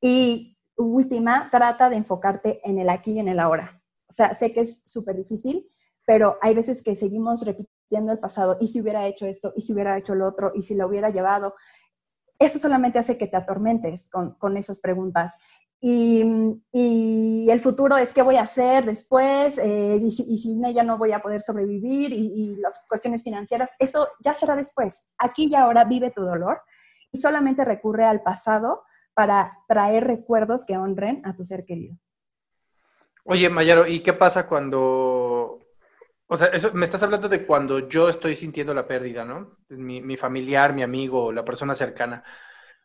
Y 0.00 0.56
última, 0.76 1.48
trata 1.50 1.90
de 1.90 1.96
enfocarte 1.96 2.60
en 2.68 2.78
el 2.78 2.88
aquí 2.88 3.12
y 3.12 3.18
en 3.18 3.28
el 3.28 3.38
ahora. 3.38 3.82
O 4.08 4.12
sea, 4.12 4.34
sé 4.34 4.52
que 4.52 4.60
es 4.60 4.82
súper 4.86 5.16
difícil, 5.16 5.68
pero 6.06 6.38
hay 6.40 6.54
veces 6.54 6.82
que 6.82 6.96
seguimos 6.96 7.44
repitiendo 7.44 8.12
el 8.12 8.18
pasado, 8.18 8.56
y 8.60 8.68
si 8.68 8.80
hubiera 8.80 9.06
hecho 9.06 9.26
esto, 9.26 9.52
y 9.56 9.60
si 9.60 9.72
hubiera 9.72 9.98
hecho 9.98 10.14
lo 10.14 10.26
otro, 10.26 10.52
y 10.54 10.62
si 10.62 10.74
lo 10.74 10.86
hubiera 10.86 11.10
llevado, 11.10 11.54
eso 12.40 12.58
solamente 12.58 12.98
hace 12.98 13.18
que 13.18 13.26
te 13.26 13.36
atormentes 13.36 14.08
con, 14.10 14.56
esas 14.56 14.80
preguntas. 14.80 15.38
Y, 15.80 16.22
el 17.50 17.60
futuro 17.60 17.96
es 17.96 18.12
qué 18.12 18.22
voy 18.22 18.36
a 18.36 18.42
hacer 18.42 18.86
después, 18.86 19.58
eh, 19.58 19.98
y, 20.00 20.10
si, 20.10 20.24
y, 20.26 20.38
sin 20.38 20.64
ella 20.64 20.82
no 20.82 20.98
voy 20.98 21.12
a 21.12 21.20
poder 21.20 21.42
sobrevivir, 21.42 22.12
y, 22.12 22.56
las 22.56 22.84
cuestiones 22.88 23.22
financieras, 23.22 23.72
eso 23.78 24.08
ya 24.20 24.34
será 24.34 24.56
después. 24.56 25.06
Aquí 25.18 25.48
y 25.50 25.54
ahora 25.54 25.84
vive 25.84 26.10
tu 26.10 26.22
dolor 26.22 26.62
y 27.12 27.18
solamente 27.18 27.64
recurre 27.64 28.04
al 28.04 28.22
pasado 28.22 28.84
para 29.12 29.58
traer 29.68 30.06
recuerdos 30.06 30.64
que 30.64 30.78
honren 30.78 31.20
a 31.26 31.36
tu 31.36 31.44
ser 31.44 31.64
querido. 31.66 31.96
Oye, 33.24 33.50
Mayaro, 33.50 33.86
¿y 33.86 34.00
qué 34.00 34.14
pasa 34.14 34.46
cuando 34.46 35.59
o 36.32 36.36
sea, 36.36 36.46
eso, 36.48 36.72
me 36.74 36.84
estás 36.84 37.02
hablando 37.02 37.28
de 37.28 37.44
cuando 37.44 37.88
yo 37.88 38.08
estoy 38.08 38.36
sintiendo 38.36 38.72
la 38.72 38.86
pérdida, 38.86 39.24
¿no? 39.24 39.56
Mi, 39.68 40.16
familiar, 40.16 40.72
mi 40.72 40.84
amigo, 40.84 41.32
la 41.32 41.44
persona 41.44 41.74
cercana. 41.74 42.22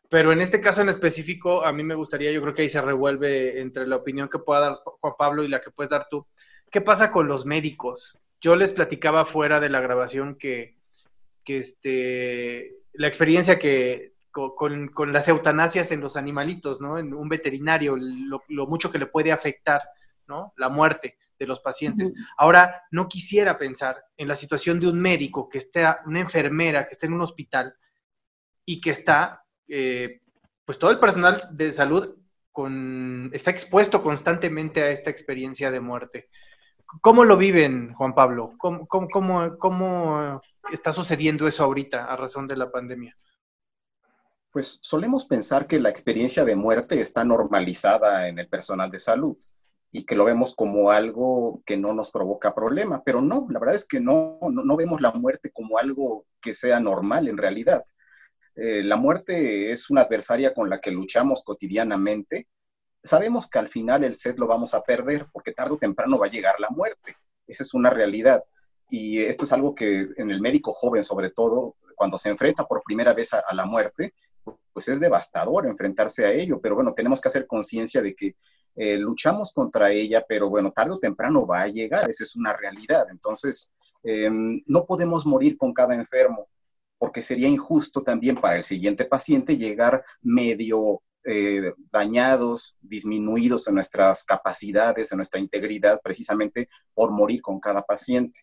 Pero 0.08 0.32
en 0.32 0.40
este 0.40 0.60
caso 0.60 0.82
en 0.82 0.88
específico, 0.88 1.64
a 1.64 1.72
mí 1.72 1.84
me 1.84 1.94
gustaría, 1.94 2.32
yo 2.32 2.42
creo 2.42 2.54
que 2.54 2.62
ahí 2.62 2.68
se 2.68 2.80
revuelve 2.80 3.60
entre 3.60 3.86
la 3.86 3.94
opinión 3.94 4.28
que 4.28 4.40
pueda 4.40 4.60
dar 4.62 4.80
Juan 4.84 5.12
Pablo 5.16 5.44
y 5.44 5.48
la 5.48 5.60
que 5.60 5.70
puedes 5.70 5.90
dar 5.90 6.08
tú. 6.10 6.26
¿Qué 6.72 6.80
pasa 6.80 7.12
con 7.12 7.28
los 7.28 7.46
médicos? 7.46 8.18
Yo 8.40 8.56
les 8.56 8.72
platicaba 8.72 9.24
fuera 9.26 9.60
de 9.60 9.70
la 9.70 9.80
grabación 9.80 10.34
que, 10.34 10.76
que 11.44 11.58
este, 11.58 12.74
la 12.94 13.06
experiencia 13.06 13.60
que 13.60 14.14
con, 14.32 14.90
las 15.12 15.28
eutanasias 15.28 15.92
en 15.92 16.00
los 16.00 16.16
animalitos, 16.16 16.80
¿no? 16.80 16.98
En 16.98 17.14
un 17.14 17.28
veterinario, 17.28 17.96
lo, 17.96 18.42
lo 18.48 18.66
mucho 18.66 18.90
que 18.90 18.98
le 18.98 19.06
puede 19.06 19.30
afectar, 19.30 19.82
¿no? 20.26 20.52
La 20.56 20.68
muerte 20.68 21.16
de 21.38 21.46
los 21.46 21.60
pacientes. 21.60 22.12
Ahora, 22.36 22.82
no 22.90 23.08
quisiera 23.08 23.58
pensar 23.58 24.04
en 24.16 24.28
la 24.28 24.36
situación 24.36 24.80
de 24.80 24.88
un 24.88 25.00
médico 25.00 25.48
que 25.48 25.58
esté, 25.58 25.86
una 26.06 26.20
enfermera 26.20 26.86
que 26.86 26.92
esté 26.92 27.06
en 27.06 27.14
un 27.14 27.22
hospital 27.22 27.74
y 28.64 28.80
que 28.80 28.90
está, 28.90 29.44
eh, 29.68 30.20
pues 30.64 30.78
todo 30.78 30.90
el 30.90 30.98
personal 30.98 31.40
de 31.52 31.72
salud 31.72 32.16
con, 32.52 33.30
está 33.32 33.50
expuesto 33.50 34.02
constantemente 34.02 34.82
a 34.82 34.90
esta 34.90 35.10
experiencia 35.10 35.70
de 35.70 35.80
muerte. 35.80 36.28
¿Cómo 37.00 37.24
lo 37.24 37.36
viven, 37.36 37.92
Juan 37.94 38.14
Pablo? 38.14 38.54
¿Cómo, 38.58 38.86
cómo, 38.86 39.58
cómo 39.58 40.40
está 40.72 40.92
sucediendo 40.92 41.46
eso 41.46 41.64
ahorita 41.64 42.04
a 42.04 42.16
razón 42.16 42.46
de 42.46 42.56
la 42.56 42.70
pandemia? 42.70 43.16
Pues 44.50 44.78
solemos 44.80 45.26
pensar 45.26 45.66
que 45.66 45.78
la 45.78 45.90
experiencia 45.90 46.44
de 46.44 46.56
muerte 46.56 46.98
está 47.00 47.24
normalizada 47.24 48.28
en 48.28 48.38
el 48.38 48.48
personal 48.48 48.90
de 48.90 49.00
salud 49.00 49.36
y 49.96 50.04
que 50.04 50.14
lo 50.14 50.26
vemos 50.26 50.54
como 50.54 50.90
algo 50.90 51.62
que 51.64 51.78
no 51.78 51.94
nos 51.94 52.10
provoca 52.10 52.54
problema, 52.54 53.02
pero 53.02 53.22
no, 53.22 53.46
la 53.48 53.58
verdad 53.58 53.76
es 53.76 53.86
que 53.86 53.98
no, 53.98 54.38
no, 54.42 54.76
vemos 54.76 55.00
la 55.00 55.10
muerte 55.12 55.50
como 55.50 55.78
algo 55.78 56.26
que 56.38 56.52
sea 56.52 56.78
normal 56.80 57.28
en 57.28 57.38
realidad. 57.38 57.82
Eh, 58.56 58.82
la 58.82 58.98
muerte 58.98 59.72
es 59.72 59.88
una 59.88 60.02
adversaria 60.02 60.52
con 60.52 60.68
la 60.68 60.80
que 60.82 60.90
luchamos 60.90 61.42
cotidianamente. 61.42 62.46
Sabemos 63.02 63.48
que 63.48 63.58
al 63.58 63.68
final 63.68 64.04
el 64.04 64.16
set 64.16 64.38
lo 64.38 64.46
vamos 64.46 64.74
a 64.74 64.82
perder 64.82 65.28
porque 65.32 65.52
tarde 65.52 65.72
o 65.72 65.78
temprano 65.78 66.18
va 66.18 66.26
a 66.26 66.30
llegar 66.30 66.60
la 66.60 66.68
muerte. 66.68 67.16
Esa 67.46 67.62
es 67.62 67.72
una 67.72 67.88
realidad. 67.88 68.44
Y 68.90 69.20
esto 69.20 69.46
es 69.46 69.52
algo 69.54 69.74
que 69.74 70.08
en 70.18 70.30
el 70.30 70.42
médico 70.42 70.74
joven, 70.74 71.04
sobre 71.04 71.30
todo, 71.30 71.76
cuando 71.94 72.18
se 72.18 72.28
enfrenta 72.28 72.66
por 72.66 72.82
primera 72.82 73.14
vez 73.14 73.32
a 73.32 73.54
la 73.54 73.64
muerte, 73.64 74.12
pues 74.74 74.88
es 74.88 75.00
devastador 75.00 75.66
enfrentarse 75.66 76.26
a 76.26 76.32
ello. 76.32 76.60
Pero 76.60 76.74
bueno, 76.74 76.92
tenemos 76.92 77.18
que 77.18 77.28
hacer 77.28 77.46
conciencia 77.46 78.02
de 78.02 78.14
que 78.14 78.36
eh, 78.76 78.98
luchamos 78.98 79.52
contra 79.52 79.90
ella, 79.90 80.24
pero 80.28 80.50
bueno, 80.50 80.70
tarde 80.70 80.92
o 80.92 80.98
temprano 80.98 81.46
va 81.46 81.62
a 81.62 81.68
llegar, 81.68 82.08
esa 82.10 82.24
es 82.24 82.36
una 82.36 82.52
realidad. 82.54 83.06
Entonces, 83.10 83.72
em, 84.02 84.62
no 84.66 84.84
podemos 84.84 85.24
morir 85.26 85.56
con 85.56 85.72
cada 85.72 85.94
enfermo, 85.94 86.48
porque 86.98 87.22
sería 87.22 87.48
injusto 87.48 88.02
también 88.02 88.36
para 88.36 88.56
el 88.56 88.62
siguiente 88.62 89.06
paciente 89.06 89.56
llegar 89.56 90.04
medio 90.22 91.02
eh, 91.24 91.72
dañados, 91.90 92.76
disminuidos 92.80 93.66
en 93.66 93.74
nuestras 93.74 94.22
capacidades, 94.24 95.10
en 95.10 95.16
nuestra 95.16 95.40
integridad, 95.40 96.00
precisamente 96.02 96.68
por 96.94 97.10
morir 97.10 97.42
con 97.42 97.58
cada 97.58 97.82
paciente. 97.82 98.40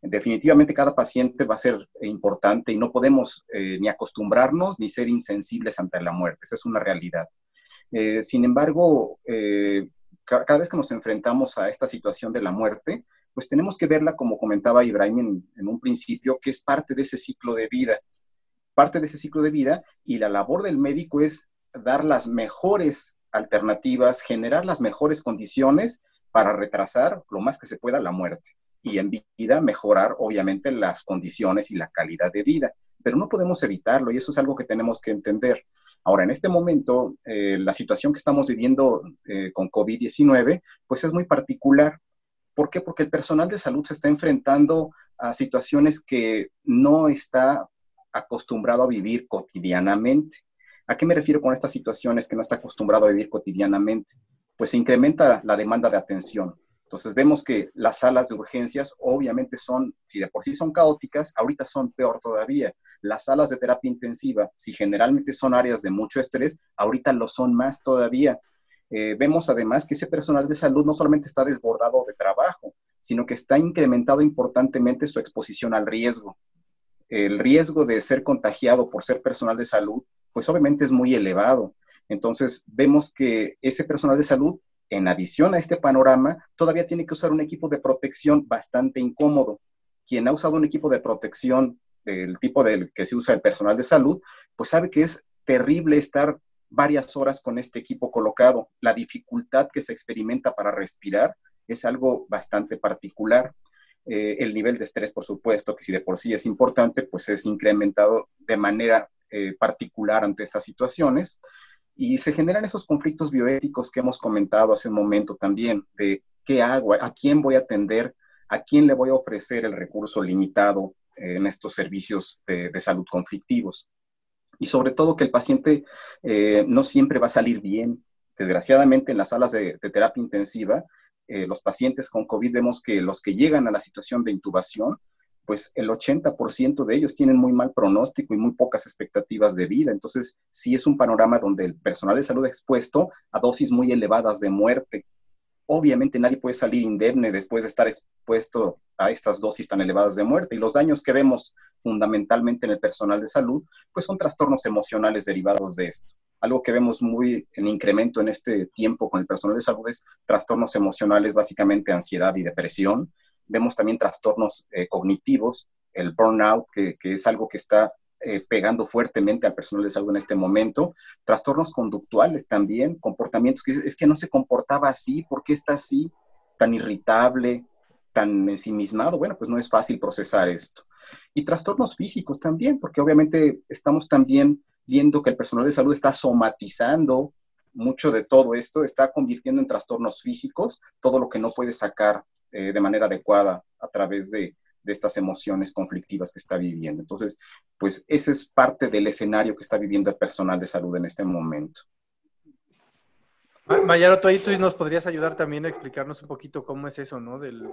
Definitivamente 0.00 0.72
cada 0.74 0.94
paciente 0.94 1.44
va 1.44 1.56
a 1.56 1.58
ser 1.58 1.88
importante 2.00 2.72
y 2.72 2.78
no 2.78 2.90
podemos 2.90 3.44
eh, 3.52 3.78
ni 3.80 3.88
acostumbrarnos 3.88 4.80
ni 4.80 4.88
ser 4.88 5.08
insensibles 5.08 5.78
ante 5.78 6.00
la 6.00 6.12
muerte. 6.12 6.40
Esa 6.42 6.54
es 6.54 6.64
una 6.64 6.80
realidad. 6.80 7.26
Eh, 7.92 8.22
sin 8.22 8.44
embargo, 8.44 9.20
eh, 9.24 9.88
cada 10.24 10.58
vez 10.58 10.68
que 10.68 10.76
nos 10.76 10.90
enfrentamos 10.90 11.58
a 11.58 11.68
esta 11.68 11.86
situación 11.86 12.32
de 12.32 12.42
la 12.42 12.50
muerte, 12.50 13.04
pues 13.34 13.48
tenemos 13.48 13.76
que 13.76 13.86
verla, 13.86 14.16
como 14.16 14.38
comentaba 14.38 14.84
Ibrahim 14.84 15.42
en, 15.56 15.68
un 15.68 15.78
principio, 15.78 16.38
que 16.40 16.50
es 16.50 16.62
parte 16.62 16.94
de 16.94 17.02
ese 17.02 17.18
ciclo 17.18 17.54
de 17.54 17.68
vida, 17.70 17.98
parte 18.74 19.00
de 19.00 19.06
ese 19.06 19.18
ciclo 19.18 19.42
de 19.42 19.50
vida, 19.50 19.84
y 20.04 20.18
la 20.18 20.28
labor 20.28 20.62
del 20.62 20.78
médico 20.78 21.20
es 21.20 21.48
dar 21.72 22.04
las 22.04 22.26
mejores 22.26 23.16
alternativas, 23.30 24.22
generar 24.22 24.64
las 24.64 24.80
mejores 24.80 25.22
condiciones 25.22 26.02
para 26.30 26.54
retrasar 26.54 27.22
lo 27.30 27.40
más 27.40 27.58
que 27.58 27.66
se 27.66 27.78
pueda 27.78 28.00
la 28.00 28.10
muerte 28.10 28.50
y 28.82 28.98
en 28.98 29.10
vida 29.10 29.60
mejorar 29.60 30.16
obviamente 30.18 30.72
las 30.72 31.02
condiciones 31.04 31.70
y 31.70 31.76
la 31.76 31.88
calidad 31.88 32.32
de 32.32 32.42
vida. 32.42 32.72
Pero 33.02 33.16
no 33.16 33.28
podemos 33.28 33.62
evitarlo 33.62 34.10
y 34.10 34.16
eso 34.16 34.32
es 34.32 34.38
algo 34.38 34.56
que 34.56 34.64
tenemos 34.64 35.00
que 35.00 35.12
entender. 35.12 35.64
Ahora, 36.04 36.24
en 36.24 36.30
este 36.30 36.48
momento, 36.48 37.16
eh, 37.24 37.58
la 37.58 37.72
situación 37.72 38.12
que 38.12 38.18
estamos 38.18 38.46
viviendo 38.46 39.02
eh, 39.24 39.52
con 39.52 39.70
COVID-19, 39.70 40.62
pues 40.86 41.04
es 41.04 41.12
muy 41.12 41.24
particular. 41.24 41.98
¿Por 42.54 42.70
qué? 42.70 42.80
Porque 42.80 43.04
el 43.04 43.10
personal 43.10 43.48
de 43.48 43.58
salud 43.58 43.84
se 43.84 43.94
está 43.94 44.08
enfrentando 44.08 44.90
a 45.18 45.32
situaciones 45.32 46.00
que 46.00 46.48
no 46.64 47.08
está 47.08 47.68
acostumbrado 48.12 48.82
a 48.82 48.88
vivir 48.88 49.26
cotidianamente. 49.28 50.38
¿A 50.86 50.96
qué 50.96 51.06
me 51.06 51.14
refiero 51.14 51.40
con 51.40 51.52
estas 51.52 51.70
situaciones 51.70 52.26
que 52.26 52.36
no 52.36 52.42
está 52.42 52.56
acostumbrado 52.56 53.06
a 53.06 53.10
vivir 53.10 53.28
cotidianamente? 53.28 54.14
Pues 54.56 54.70
se 54.70 54.76
incrementa 54.76 55.40
la 55.44 55.56
demanda 55.56 55.88
de 55.88 55.96
atención. 55.96 56.54
Entonces 56.92 57.14
vemos 57.14 57.42
que 57.42 57.70
las 57.72 58.00
salas 58.00 58.28
de 58.28 58.34
urgencias 58.34 58.94
obviamente 58.98 59.56
son, 59.56 59.94
si 60.04 60.20
de 60.20 60.28
por 60.28 60.44
sí 60.44 60.52
son 60.52 60.72
caóticas, 60.72 61.32
ahorita 61.36 61.64
son 61.64 61.90
peor 61.90 62.20
todavía. 62.20 62.74
Las 63.00 63.24
salas 63.24 63.48
de 63.48 63.56
terapia 63.56 63.90
intensiva, 63.90 64.50
si 64.56 64.74
generalmente 64.74 65.32
son 65.32 65.54
áreas 65.54 65.80
de 65.80 65.90
mucho 65.90 66.20
estrés, 66.20 66.58
ahorita 66.76 67.14
lo 67.14 67.28
son 67.28 67.54
más 67.54 67.82
todavía. 67.82 68.38
Eh, 68.90 69.16
vemos 69.18 69.48
además 69.48 69.86
que 69.86 69.94
ese 69.94 70.06
personal 70.06 70.46
de 70.46 70.54
salud 70.54 70.84
no 70.84 70.92
solamente 70.92 71.28
está 71.28 71.46
desbordado 71.46 72.04
de 72.06 72.12
trabajo, 72.12 72.74
sino 73.00 73.24
que 73.24 73.32
está 73.32 73.56
incrementado 73.56 74.20
importantemente 74.20 75.08
su 75.08 75.18
exposición 75.18 75.72
al 75.72 75.86
riesgo. 75.86 76.36
El 77.08 77.38
riesgo 77.38 77.86
de 77.86 78.02
ser 78.02 78.22
contagiado 78.22 78.90
por 78.90 79.02
ser 79.02 79.22
personal 79.22 79.56
de 79.56 79.64
salud, 79.64 80.02
pues 80.30 80.46
obviamente 80.50 80.84
es 80.84 80.92
muy 80.92 81.14
elevado. 81.14 81.74
Entonces 82.10 82.64
vemos 82.66 83.10
que 83.14 83.56
ese 83.62 83.84
personal 83.84 84.18
de 84.18 84.24
salud 84.24 84.60
en 84.92 85.08
adición 85.08 85.54
a 85.54 85.58
este 85.58 85.76
panorama, 85.76 86.44
todavía 86.54 86.86
tiene 86.86 87.06
que 87.06 87.14
usar 87.14 87.32
un 87.32 87.40
equipo 87.40 87.68
de 87.68 87.78
protección 87.78 88.46
bastante 88.46 89.00
incómodo. 89.00 89.60
Quien 90.06 90.28
ha 90.28 90.32
usado 90.32 90.56
un 90.56 90.64
equipo 90.64 90.90
de 90.90 91.00
protección 91.00 91.80
del 92.04 92.38
tipo 92.38 92.62
del 92.62 92.92
que 92.92 93.06
se 93.06 93.16
usa 93.16 93.34
el 93.34 93.40
personal 93.40 93.76
de 93.76 93.84
salud, 93.84 94.20
pues 94.54 94.68
sabe 94.68 94.90
que 94.90 95.02
es 95.02 95.24
terrible 95.44 95.96
estar 95.96 96.38
varias 96.68 97.16
horas 97.16 97.40
con 97.40 97.58
este 97.58 97.78
equipo 97.78 98.10
colocado. 98.10 98.68
La 98.80 98.92
dificultad 98.92 99.68
que 99.72 99.80
se 99.80 99.92
experimenta 99.92 100.52
para 100.54 100.70
respirar 100.70 101.36
es 101.66 101.84
algo 101.84 102.26
bastante 102.28 102.76
particular. 102.76 103.54
Eh, 104.04 104.36
el 104.40 104.52
nivel 104.52 104.76
de 104.76 104.84
estrés, 104.84 105.12
por 105.12 105.24
supuesto, 105.24 105.74
que 105.74 105.84
si 105.84 105.92
de 105.92 106.00
por 106.00 106.18
sí 106.18 106.34
es 106.34 106.44
importante, 106.44 107.04
pues 107.04 107.28
es 107.30 107.46
incrementado 107.46 108.28
de 108.38 108.56
manera 108.56 109.08
eh, 109.30 109.54
particular 109.58 110.24
ante 110.24 110.42
estas 110.42 110.64
situaciones. 110.64 111.40
Y 112.04 112.18
se 112.18 112.32
generan 112.32 112.64
esos 112.64 112.84
conflictos 112.84 113.30
bioéticos 113.30 113.88
que 113.88 114.00
hemos 114.00 114.18
comentado 114.18 114.72
hace 114.72 114.88
un 114.88 114.94
momento 114.94 115.36
también, 115.36 115.86
de 115.94 116.24
qué 116.44 116.60
hago, 116.60 116.94
a 116.94 117.12
quién 117.12 117.40
voy 117.40 117.54
a 117.54 117.58
atender, 117.58 118.16
a 118.48 118.60
quién 118.60 118.88
le 118.88 118.92
voy 118.92 119.10
a 119.10 119.14
ofrecer 119.14 119.64
el 119.64 119.72
recurso 119.72 120.20
limitado 120.20 120.96
en 121.14 121.46
estos 121.46 121.74
servicios 121.74 122.42
de, 122.44 122.72
salud 122.80 123.04
conflictivos. 123.08 123.88
Y 124.58 124.66
sobre 124.66 124.90
todo 124.90 125.14
que 125.14 125.22
el 125.22 125.30
paciente 125.30 125.84
eh, 126.24 126.64
no 126.66 126.82
siempre 126.82 127.20
va 127.20 127.26
a 127.26 127.38
salir 127.38 127.60
bien. 127.60 128.04
Desgraciadamente 128.36 129.12
en 129.12 129.18
las 129.18 129.28
salas 129.28 129.52
de, 129.52 129.78
terapia 129.78 130.24
intensiva, 130.24 130.82
eh, 131.28 131.46
los 131.46 131.60
pacientes 131.60 132.10
con 132.10 132.26
COVID 132.26 132.52
vemos 132.52 132.82
que 132.82 133.00
los 133.00 133.22
que 133.22 133.36
llegan 133.36 133.68
a 133.68 133.70
la 133.70 133.78
situación 133.78 134.24
de 134.24 134.32
intubación 134.32 134.96
pues 135.44 135.72
el 135.74 135.88
80% 135.88 136.84
de 136.84 136.94
ellos 136.94 137.14
tienen 137.14 137.36
muy 137.36 137.52
mal 137.52 137.72
pronóstico 137.72 138.34
y 138.34 138.36
muy 138.36 138.52
pocas 138.52 138.86
expectativas 138.86 139.56
de 139.56 139.66
vida. 139.66 139.90
Entonces, 139.90 140.38
sí 140.50 140.74
es 140.74 140.86
un 140.86 140.96
panorama 140.96 141.38
donde 141.38 141.64
el 141.64 141.74
personal 141.74 142.16
de 142.16 142.22
salud 142.22 142.46
expuesto 142.46 143.10
a 143.30 143.40
dosis 143.40 143.72
muy 143.72 143.90
elevadas 143.92 144.40
de 144.40 144.50
muerte. 144.50 145.04
Obviamente 145.66 146.18
nadie 146.18 146.36
puede 146.36 146.54
salir 146.54 146.82
indemne 146.82 147.32
después 147.32 147.64
de 147.64 147.68
estar 147.68 147.88
expuesto 147.88 148.78
a 148.96 149.10
estas 149.10 149.40
dosis 149.40 149.66
tan 149.66 149.80
elevadas 149.80 150.16
de 150.16 150.24
muerte. 150.24 150.54
Y 150.54 150.58
los 150.58 150.74
daños 150.74 151.02
que 151.02 151.12
vemos 151.12 151.54
fundamentalmente 151.80 152.66
en 152.66 152.72
el 152.72 152.78
personal 152.78 153.20
de 153.20 153.26
salud, 153.26 153.62
pues 153.92 154.06
son 154.06 154.16
trastornos 154.16 154.64
emocionales 154.66 155.24
derivados 155.24 155.74
de 155.76 155.86
esto. 155.86 156.14
Algo 156.40 156.62
que 156.62 156.72
vemos 156.72 157.02
muy 157.02 157.48
en 157.52 157.66
incremento 157.66 158.20
en 158.20 158.28
este 158.28 158.66
tiempo 158.66 159.08
con 159.08 159.20
el 159.20 159.26
personal 159.26 159.56
de 159.56 159.62
salud 159.62 159.88
es 159.88 160.04
trastornos 160.26 160.74
emocionales, 160.76 161.34
básicamente 161.34 161.92
ansiedad 161.92 162.34
y 162.36 162.42
depresión, 162.42 163.12
Vemos 163.46 163.76
también 163.76 163.98
trastornos 163.98 164.66
eh, 164.70 164.88
cognitivos, 164.88 165.68
el 165.92 166.12
burnout, 166.12 166.66
que, 166.72 166.96
es 167.02 167.26
algo 167.26 167.48
que 167.48 167.56
está 167.56 167.92
eh, 168.20 168.44
pegando 168.48 168.86
fuertemente 168.86 169.46
al 169.46 169.54
personal 169.54 169.84
de 169.84 169.90
salud 169.90 170.10
en 170.10 170.16
este 170.16 170.34
momento. 170.34 170.94
Trastornos 171.24 171.72
conductuales 171.72 172.46
también, 172.46 172.96
comportamientos 172.96 173.62
que 173.62 173.72
es, 173.72 173.96
que 173.96 174.06
no 174.06 174.16
se 174.16 174.28
comportaba 174.28 174.88
así, 174.88 175.24
¿por 175.24 175.42
qué 175.42 175.52
está 175.52 175.74
así? 175.74 176.10
Tan 176.56 176.74
irritable, 176.74 177.64
tan 178.12 178.48
ensimismado, 178.48 179.18
bueno, 179.18 179.36
pues 179.36 179.50
no 179.50 179.56
es 179.56 179.68
fácil 179.68 179.98
procesar 179.98 180.48
esto. 180.48 180.82
Y 181.34 181.44
trastornos 181.44 181.96
físicos 181.96 182.38
también, 182.38 182.78
porque 182.78 183.00
obviamente 183.00 183.62
estamos 183.68 184.08
también 184.08 184.62
viendo 184.86 185.22
que 185.22 185.30
el 185.30 185.36
personal 185.36 185.64
de 185.64 185.72
salud 185.72 185.92
está 185.92 186.12
somatizando 186.12 187.32
mucho 187.74 188.10
de 188.10 188.24
todo 188.24 188.54
esto, 188.54 188.84
está 188.84 189.10
convirtiendo 189.12 189.60
en 189.60 189.66
trastornos 189.66 190.20
físicos 190.20 190.80
todo 191.00 191.18
lo 191.18 191.28
que 191.28 191.38
no 191.38 191.50
puede 191.50 191.72
sacar 191.72 192.24
eh, 192.52 192.72
de 192.72 192.80
manera 192.80 193.06
adecuada 193.06 193.64
a 193.80 193.88
través 193.88 194.30
de, 194.30 194.54
estas 194.84 195.16
emociones 195.16 195.72
conflictivas 195.72 196.32
que 196.32 196.40
está 196.40 196.56
viviendo. 196.58 197.00
Entonces, 197.02 197.38
pues 197.78 198.04
ese 198.08 198.32
es 198.32 198.50
parte 198.50 198.88
del 198.88 199.06
escenario 199.06 199.54
que 199.54 199.62
está 199.62 199.78
viviendo 199.78 200.10
el 200.10 200.16
personal 200.16 200.58
de 200.58 200.66
salud 200.66 200.96
en 200.96 201.04
este 201.04 201.24
momento. 201.24 201.82
Mayaro, 203.84 204.20
tú 204.20 204.26
ahí 204.26 204.40
tú 204.40 204.50
nos 204.58 204.74
podrías 204.74 205.06
ayudar 205.06 205.36
también 205.36 205.64
a 205.64 205.68
explicarnos 205.68 206.20
un 206.20 206.26
poquito 206.26 206.64
cómo 206.64 206.88
es 206.88 206.98
eso, 206.98 207.20
¿no? 207.20 207.38
Del, 207.38 207.70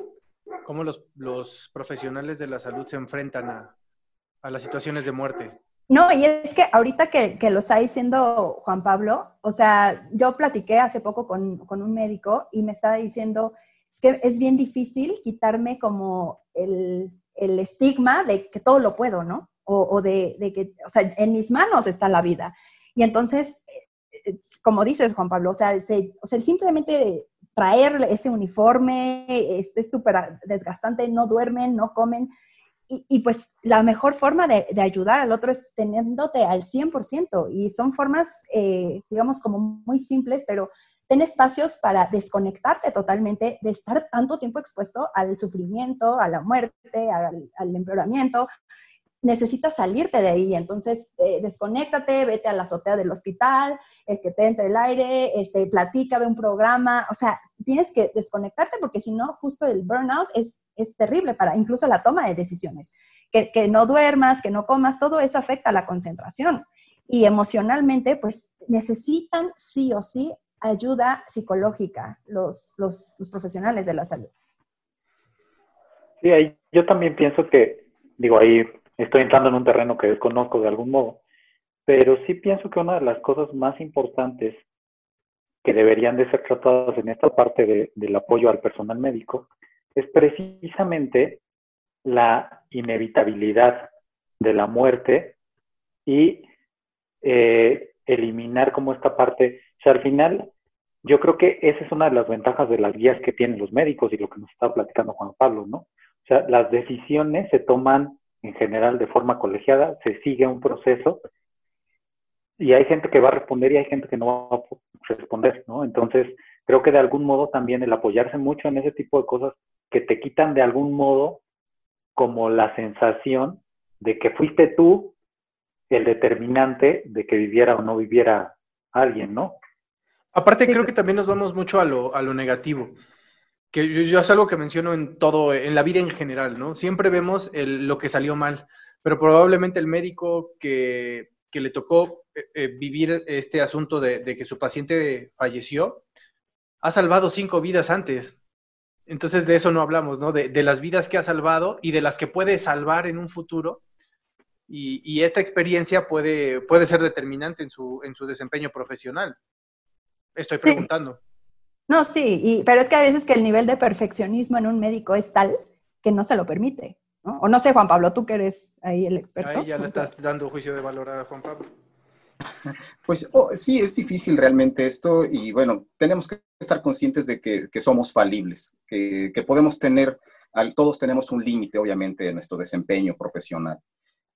cómo 0.64 0.84
los, 0.84 1.70
profesionales 1.74 2.38
de 2.38 2.46
la 2.46 2.60
salud 2.60 2.86
se 2.86 2.96
enfrentan 2.96 3.50
a, 3.50 4.50
las 4.52 4.62
situaciones 4.62 5.04
de 5.04 5.12
muerte. 5.12 5.60
No, 5.88 6.12
y 6.12 6.24
es 6.24 6.54
que 6.54 6.64
ahorita 6.72 7.10
que, 7.10 7.50
lo 7.50 7.58
está 7.58 7.78
diciendo 7.78 8.62
Juan 8.64 8.84
Pablo, 8.84 9.32
o 9.42 9.52
sea, 9.52 10.08
yo 10.12 10.38
platiqué 10.38 10.78
hace 10.80 11.02
poco 11.02 11.28
con, 11.28 11.58
con 11.58 11.82
un 11.82 11.96
médico 11.96 12.50
y 12.52 12.62
me 12.62 12.72
estaba 12.72 12.98
diciendo 12.98 13.54
es 13.92 14.00
que 14.00 14.20
es 14.24 14.40
bien 14.40 14.58
difícil 14.58 15.16
quitarme 15.24 15.80
como 15.80 16.42
el, 16.54 17.12
estigma 17.36 18.24
de 18.24 18.50
que 18.50 18.60
todo 18.60 18.80
lo 18.80 18.96
puedo, 18.96 19.24
¿no? 19.24 19.50
O, 19.64 20.02
de, 20.02 20.36
que, 20.54 20.74
o 20.84 20.90
sea, 20.90 21.14
en 21.16 21.32
mis 21.32 21.52
manos 21.52 21.86
está 21.86 22.10
la 22.10 22.24
vida. 22.24 22.56
Y 22.96 23.04
entonces, 23.04 23.62
eh, 23.68 24.32
eh, 24.32 24.42
como 24.64 24.84
dices, 24.84 25.14
Juan 25.14 25.30
Pablo, 25.30 25.52
o 25.52 25.54
sea, 25.54 25.76
o 26.22 26.28
sea 26.28 26.42
simplemente 26.42 27.28
traer 27.54 27.96
ese 28.10 28.30
uniforme 28.30 29.26
es 29.28 29.74
súper 29.92 30.40
desgastante, 30.46 31.08
no 31.08 31.28
duermen, 31.28 31.76
no 31.76 31.94
comen. 31.94 32.30
Y, 32.88 33.20
pues 33.20 33.52
la 33.62 33.84
mejor 33.84 34.16
forma 34.16 34.48
de, 34.48 34.66
ayudar 34.82 35.20
al 35.20 35.32
otro 35.32 35.52
es 35.52 35.68
teniéndote 35.76 36.44
al 36.44 36.64
100%. 36.64 37.50
Y 37.52 37.70
son 37.70 37.94
formas, 37.94 38.42
eh, 38.52 39.04
digamos, 39.12 39.40
como 39.40 39.60
muy 39.86 40.00
simples, 40.00 40.44
pero 40.48 40.72
ten 41.10 41.24
espacios 41.24 41.78
para 41.82 42.06
desconectarte 42.06 42.92
totalmente 42.92 43.58
de 43.64 43.72
estar 43.72 44.08
tanto 44.12 44.38
tiempo 44.38 44.60
expuesto 44.60 45.10
al 45.16 45.38
sufrimiento, 45.40 46.20
a 46.20 46.30
la 46.30 46.42
muerte, 46.42 47.10
al, 47.58 47.76
empeoramiento. 47.76 48.48
Necesitas 49.24 49.76
salirte 49.76 50.22
de 50.22 50.30
ahí, 50.30 50.54
entonces 50.54 51.12
eh, 51.18 51.40
desconéctate, 51.42 52.26
vete 52.26 52.48
a 52.48 52.54
la 52.54 52.64
azotea 52.64 52.96
del 52.96 53.10
hospital, 53.10 53.80
el 54.06 54.22
que 54.22 54.30
te 54.30 54.46
entre 54.46 54.68
el 54.68 54.78
aire, 54.78 55.42
este, 55.42 55.66
platica, 55.66 56.20
ve 56.20 56.28
un 56.28 56.36
programa, 56.36 57.08
o 57.10 57.16
sea, 57.16 57.42
tienes 57.66 57.92
que 57.92 58.12
desconectarte 58.14 58.78
porque 58.80 59.00
si 59.00 59.12
no, 59.12 59.36
justo 59.42 59.66
el 59.66 59.82
burnout 59.82 60.30
es, 60.36 60.60
es 60.76 60.96
terrible 60.96 61.34
para 61.34 61.56
incluso 61.56 61.88
la 61.88 62.04
toma 62.04 62.28
de 62.28 62.36
decisiones. 62.36 62.94
Que, 63.32 63.52
que 63.52 63.68
no 63.68 63.88
duermas, 63.88 64.44
que 64.44 64.52
no 64.52 64.68
comas, 64.68 65.00
todo 65.00 65.20
eso 65.20 65.40
afecta 65.40 65.72
a 65.72 65.74
la 65.74 65.88
concentración 65.88 66.66
y 67.08 67.26
emocionalmente, 67.26 68.16
pues 68.16 68.48
necesitan 68.68 69.52
sí 69.58 69.92
o 69.94 70.04
sí 70.04 70.34
ayuda 70.62 71.24
psicológica 71.28 72.20
los, 72.28 72.74
los, 72.78 73.16
profesionales 73.32 73.86
de 73.86 73.94
la 73.94 74.06
salud. 74.06 74.30
Sí, 76.22 76.32
ahí, 76.32 76.58
yo 76.72 76.86
también 76.86 77.16
pienso 77.16 77.48
que, 77.48 77.86
digo, 78.18 78.40
ahí 78.40 78.68
estoy 78.98 79.22
entrando 79.22 79.50
en 79.50 79.56
un 79.56 79.64
terreno 79.64 79.98
que 79.98 80.08
desconozco 80.08 80.60
de 80.60 80.68
algún 80.68 80.92
modo, 80.92 81.22
pero 81.86 82.18
sí 82.26 82.34
pienso 82.34 82.70
que 82.70 82.80
una 82.80 83.00
de 83.00 83.06
las 83.06 83.20
cosas 83.20 83.54
más 83.54 83.80
importantes 83.80 84.56
que 85.64 85.74
deberían 85.74 86.18
de 86.18 86.30
ser 86.30 86.44
tratadas 86.44 86.98
en 86.98 87.10
esta 87.10 87.30
parte 87.30 87.92
del 87.96 88.16
apoyo 88.16 88.50
al 88.50 88.60
personal 88.60 88.98
médico 88.98 89.48
es 89.96 90.08
precisamente 90.10 91.40
la 92.04 92.64
inevitabilidad 92.70 93.90
de 94.40 94.54
la 94.54 94.68
muerte 94.68 95.36
y 96.06 96.44
eh, 97.22 97.89
eliminar 98.14 98.72
como 98.72 98.94
esta 98.94 99.16
parte 99.16 99.62
o 99.80 99.82
sea, 99.82 99.94
al 99.94 100.02
final, 100.02 100.52
yo 101.04 101.20
creo 101.20 101.38
que 101.38 101.60
esa 101.62 101.84
es 101.86 101.92
una 101.92 102.10
de 102.10 102.16
las 102.16 102.28
ventajas 102.28 102.70
de 102.70 102.78
las 102.78 102.94
guías 102.94 103.20
que 103.22 103.32
tienen 103.32 103.60
los 103.60 103.72
médicos 103.72 104.12
y 104.12 104.18
lo 104.18 104.28
que 104.28 104.42
nos 104.42 104.50
está 104.52 104.74
platicando 104.74 105.14
Juan 105.14 105.32
Pablo, 105.38 105.66
¿no? 105.66 105.78
O 105.78 106.26
sea, 106.28 106.46
las 106.50 106.70
decisiones 106.70 107.50
se 107.50 107.60
toman 107.60 108.20
en 108.42 108.54
general 108.56 108.98
de 109.00 109.08
forma 109.08 109.40
colegiada, 109.40 109.98
se 110.04 110.20
sigue 110.22 110.46
un 110.46 110.60
proceso 110.60 111.22
y 112.58 112.74
hay 112.74 112.84
gente 112.86 113.10
que 113.10 113.22
va 113.22 113.30
a 113.30 113.32
responder 113.32 113.72
y 113.72 113.78
hay 113.78 113.86
gente 113.86 114.10
que 114.10 114.18
no 114.18 114.26
va 114.50 114.58
a 114.58 114.62
responder, 115.08 115.64
¿no? 115.66 115.86
Entonces, 115.86 116.28
creo 116.66 116.84
que 116.84 116.92
de 116.92 117.00
algún 117.00 117.24
modo 117.24 117.48
también 117.48 117.82
el 117.82 117.94
apoyarse 117.94 118.38
mucho 118.38 118.68
en 118.68 118.80
ese 118.80 118.92
tipo 118.92 119.20
de 119.20 119.26
cosas 119.26 119.54
que 119.90 120.02
te 120.02 120.20
quitan 120.20 120.54
de 120.54 120.62
algún 120.62 120.94
modo 120.94 121.40
como 122.14 122.50
la 122.50 122.76
sensación 122.76 123.62
de 124.02 124.20
que 124.20 124.32
fuiste 124.32 124.68
tú 124.76 125.16
el 125.90 126.06
determinante 126.06 127.04
de 127.06 127.26
que 127.26 127.36
viviera 127.36 127.76
o 127.76 127.82
no 127.82 127.98
viviera 127.98 128.56
alguien, 128.92 129.34
¿no? 129.34 129.56
Aparte, 130.32 130.68
creo 130.68 130.86
que 130.86 130.94
también 130.94 131.16
nos 131.16 131.28
vamos 131.28 131.56
mucho 131.56 131.80
a 131.80 131.86
lo, 131.86 132.16
a 132.16 132.22
lo 132.22 132.34
negativo, 132.34 132.94
que 133.72 134.06
yo, 134.06 134.20
es 134.20 134.30
algo 134.30 134.48
que 134.48 134.58
menciono 134.58 134.94
en 134.94 135.18
todo, 135.18 135.54
en 135.54 135.76
la 135.76 135.84
vida 135.84 136.00
en 136.00 136.10
general, 136.10 136.58
¿no? 136.58 136.76
Siempre 136.76 137.10
vemos 137.10 137.52
lo 137.54 137.98
que 137.98 138.10
salió 138.10 138.36
mal, 138.36 138.68
pero 139.02 139.20
probablemente 139.20 139.80
el 139.80 139.88
médico 139.88 140.52
que, 140.60 141.30
le 141.54 141.70
tocó 141.70 142.26
eh, 142.34 142.46
eh, 142.54 142.68
vivir 142.68 143.24
este 143.28 143.62
asunto 143.62 144.00
de, 144.00 144.24
que 144.24 144.46
su 144.46 144.58
paciente 144.58 145.32
falleció, 145.36 146.04
ha 146.82 146.92
salvado 146.92 147.30
cinco 147.30 147.62
vidas 147.62 147.90
antes. 147.90 148.42
Entonces 149.06 149.46
de 149.46 149.56
eso 149.56 149.72
no 149.72 149.82
hablamos, 149.82 150.20
¿no? 150.20 150.32
De, 150.32 150.64
las 150.64 150.82
vidas 150.82 151.10
que 151.10 151.18
ha 151.18 151.24
salvado 151.24 151.80
y 151.82 151.92
de 151.92 152.02
las 152.02 152.18
que 152.18 152.28
puede 152.28 152.58
salvar 152.58 153.08
en 153.08 153.18
un 153.18 153.30
futuro. 153.30 153.82
Y, 154.72 155.24
esta 155.24 155.42
experiencia 155.42 156.08
puede, 156.08 156.62
puede 156.62 156.86
ser 156.86 157.02
determinante 157.02 157.64
en 157.64 157.72
su, 157.72 158.02
en 158.04 158.14
su 158.14 158.28
desempeño 158.28 158.70
profesional. 158.70 159.36
Estoy 160.36 160.60
preguntando. 160.60 161.20
No, 161.88 162.06
sí, 162.06 162.40
y, 162.44 162.64
pero 162.64 162.82
es 162.82 162.88
que 162.88 162.96
a 162.96 163.02
veces 163.02 163.26
que 163.26 163.34
el 163.34 163.44
nivel 163.44 163.66
de 163.66 163.76
perfeccionismo 163.76 164.60
en 164.60 164.68
un 164.68 164.80
médico 164.80 165.16
es 165.16 165.34
tal 165.34 165.58
que 166.04 166.12
no 166.12 166.24
se 166.24 166.36
lo 166.36 166.46
permite. 166.46 167.00
¿no? 167.24 167.40
O 167.40 167.48
no 167.48 167.60
sé, 167.60 167.74
Juan 167.74 167.88
Pablo, 167.88 168.14
tú 168.14 168.28
que 168.28 168.36
eres 168.36 168.76
ahí 168.82 169.08
el 169.08 169.18
experto. 169.18 169.60
Ahí 169.60 169.66
ya 169.66 169.80
le 169.80 169.88
estás 169.88 170.22
dando 170.22 170.50
juicio 170.50 170.76
de 170.76 170.82
valor 170.82 171.10
a 171.10 171.26
Juan 171.26 171.42
Pablo. 171.42 171.68
Pues 173.06 173.28
oh, 173.34 173.50
sí, 173.58 173.80
es 173.80 173.96
difícil 173.96 174.38
realmente 174.38 174.86
esto 174.86 175.26
y 175.26 175.52
bueno, 175.52 175.88
tenemos 175.98 176.28
que 176.28 176.42
estar 176.60 176.82
conscientes 176.82 177.26
de 177.26 177.42
que, 177.42 177.82
somos 177.82 178.14
falibles, 178.14 178.78
que, 178.88 179.44
podemos 179.46 179.78
tener, 179.78 180.18
todos 180.76 181.00
tenemos 181.00 181.32
un 181.32 181.44
límite 181.44 181.78
obviamente 181.78 182.30
en 182.30 182.36
nuestro 182.36 182.58
desempeño 182.58 183.16
profesional, 183.18 183.80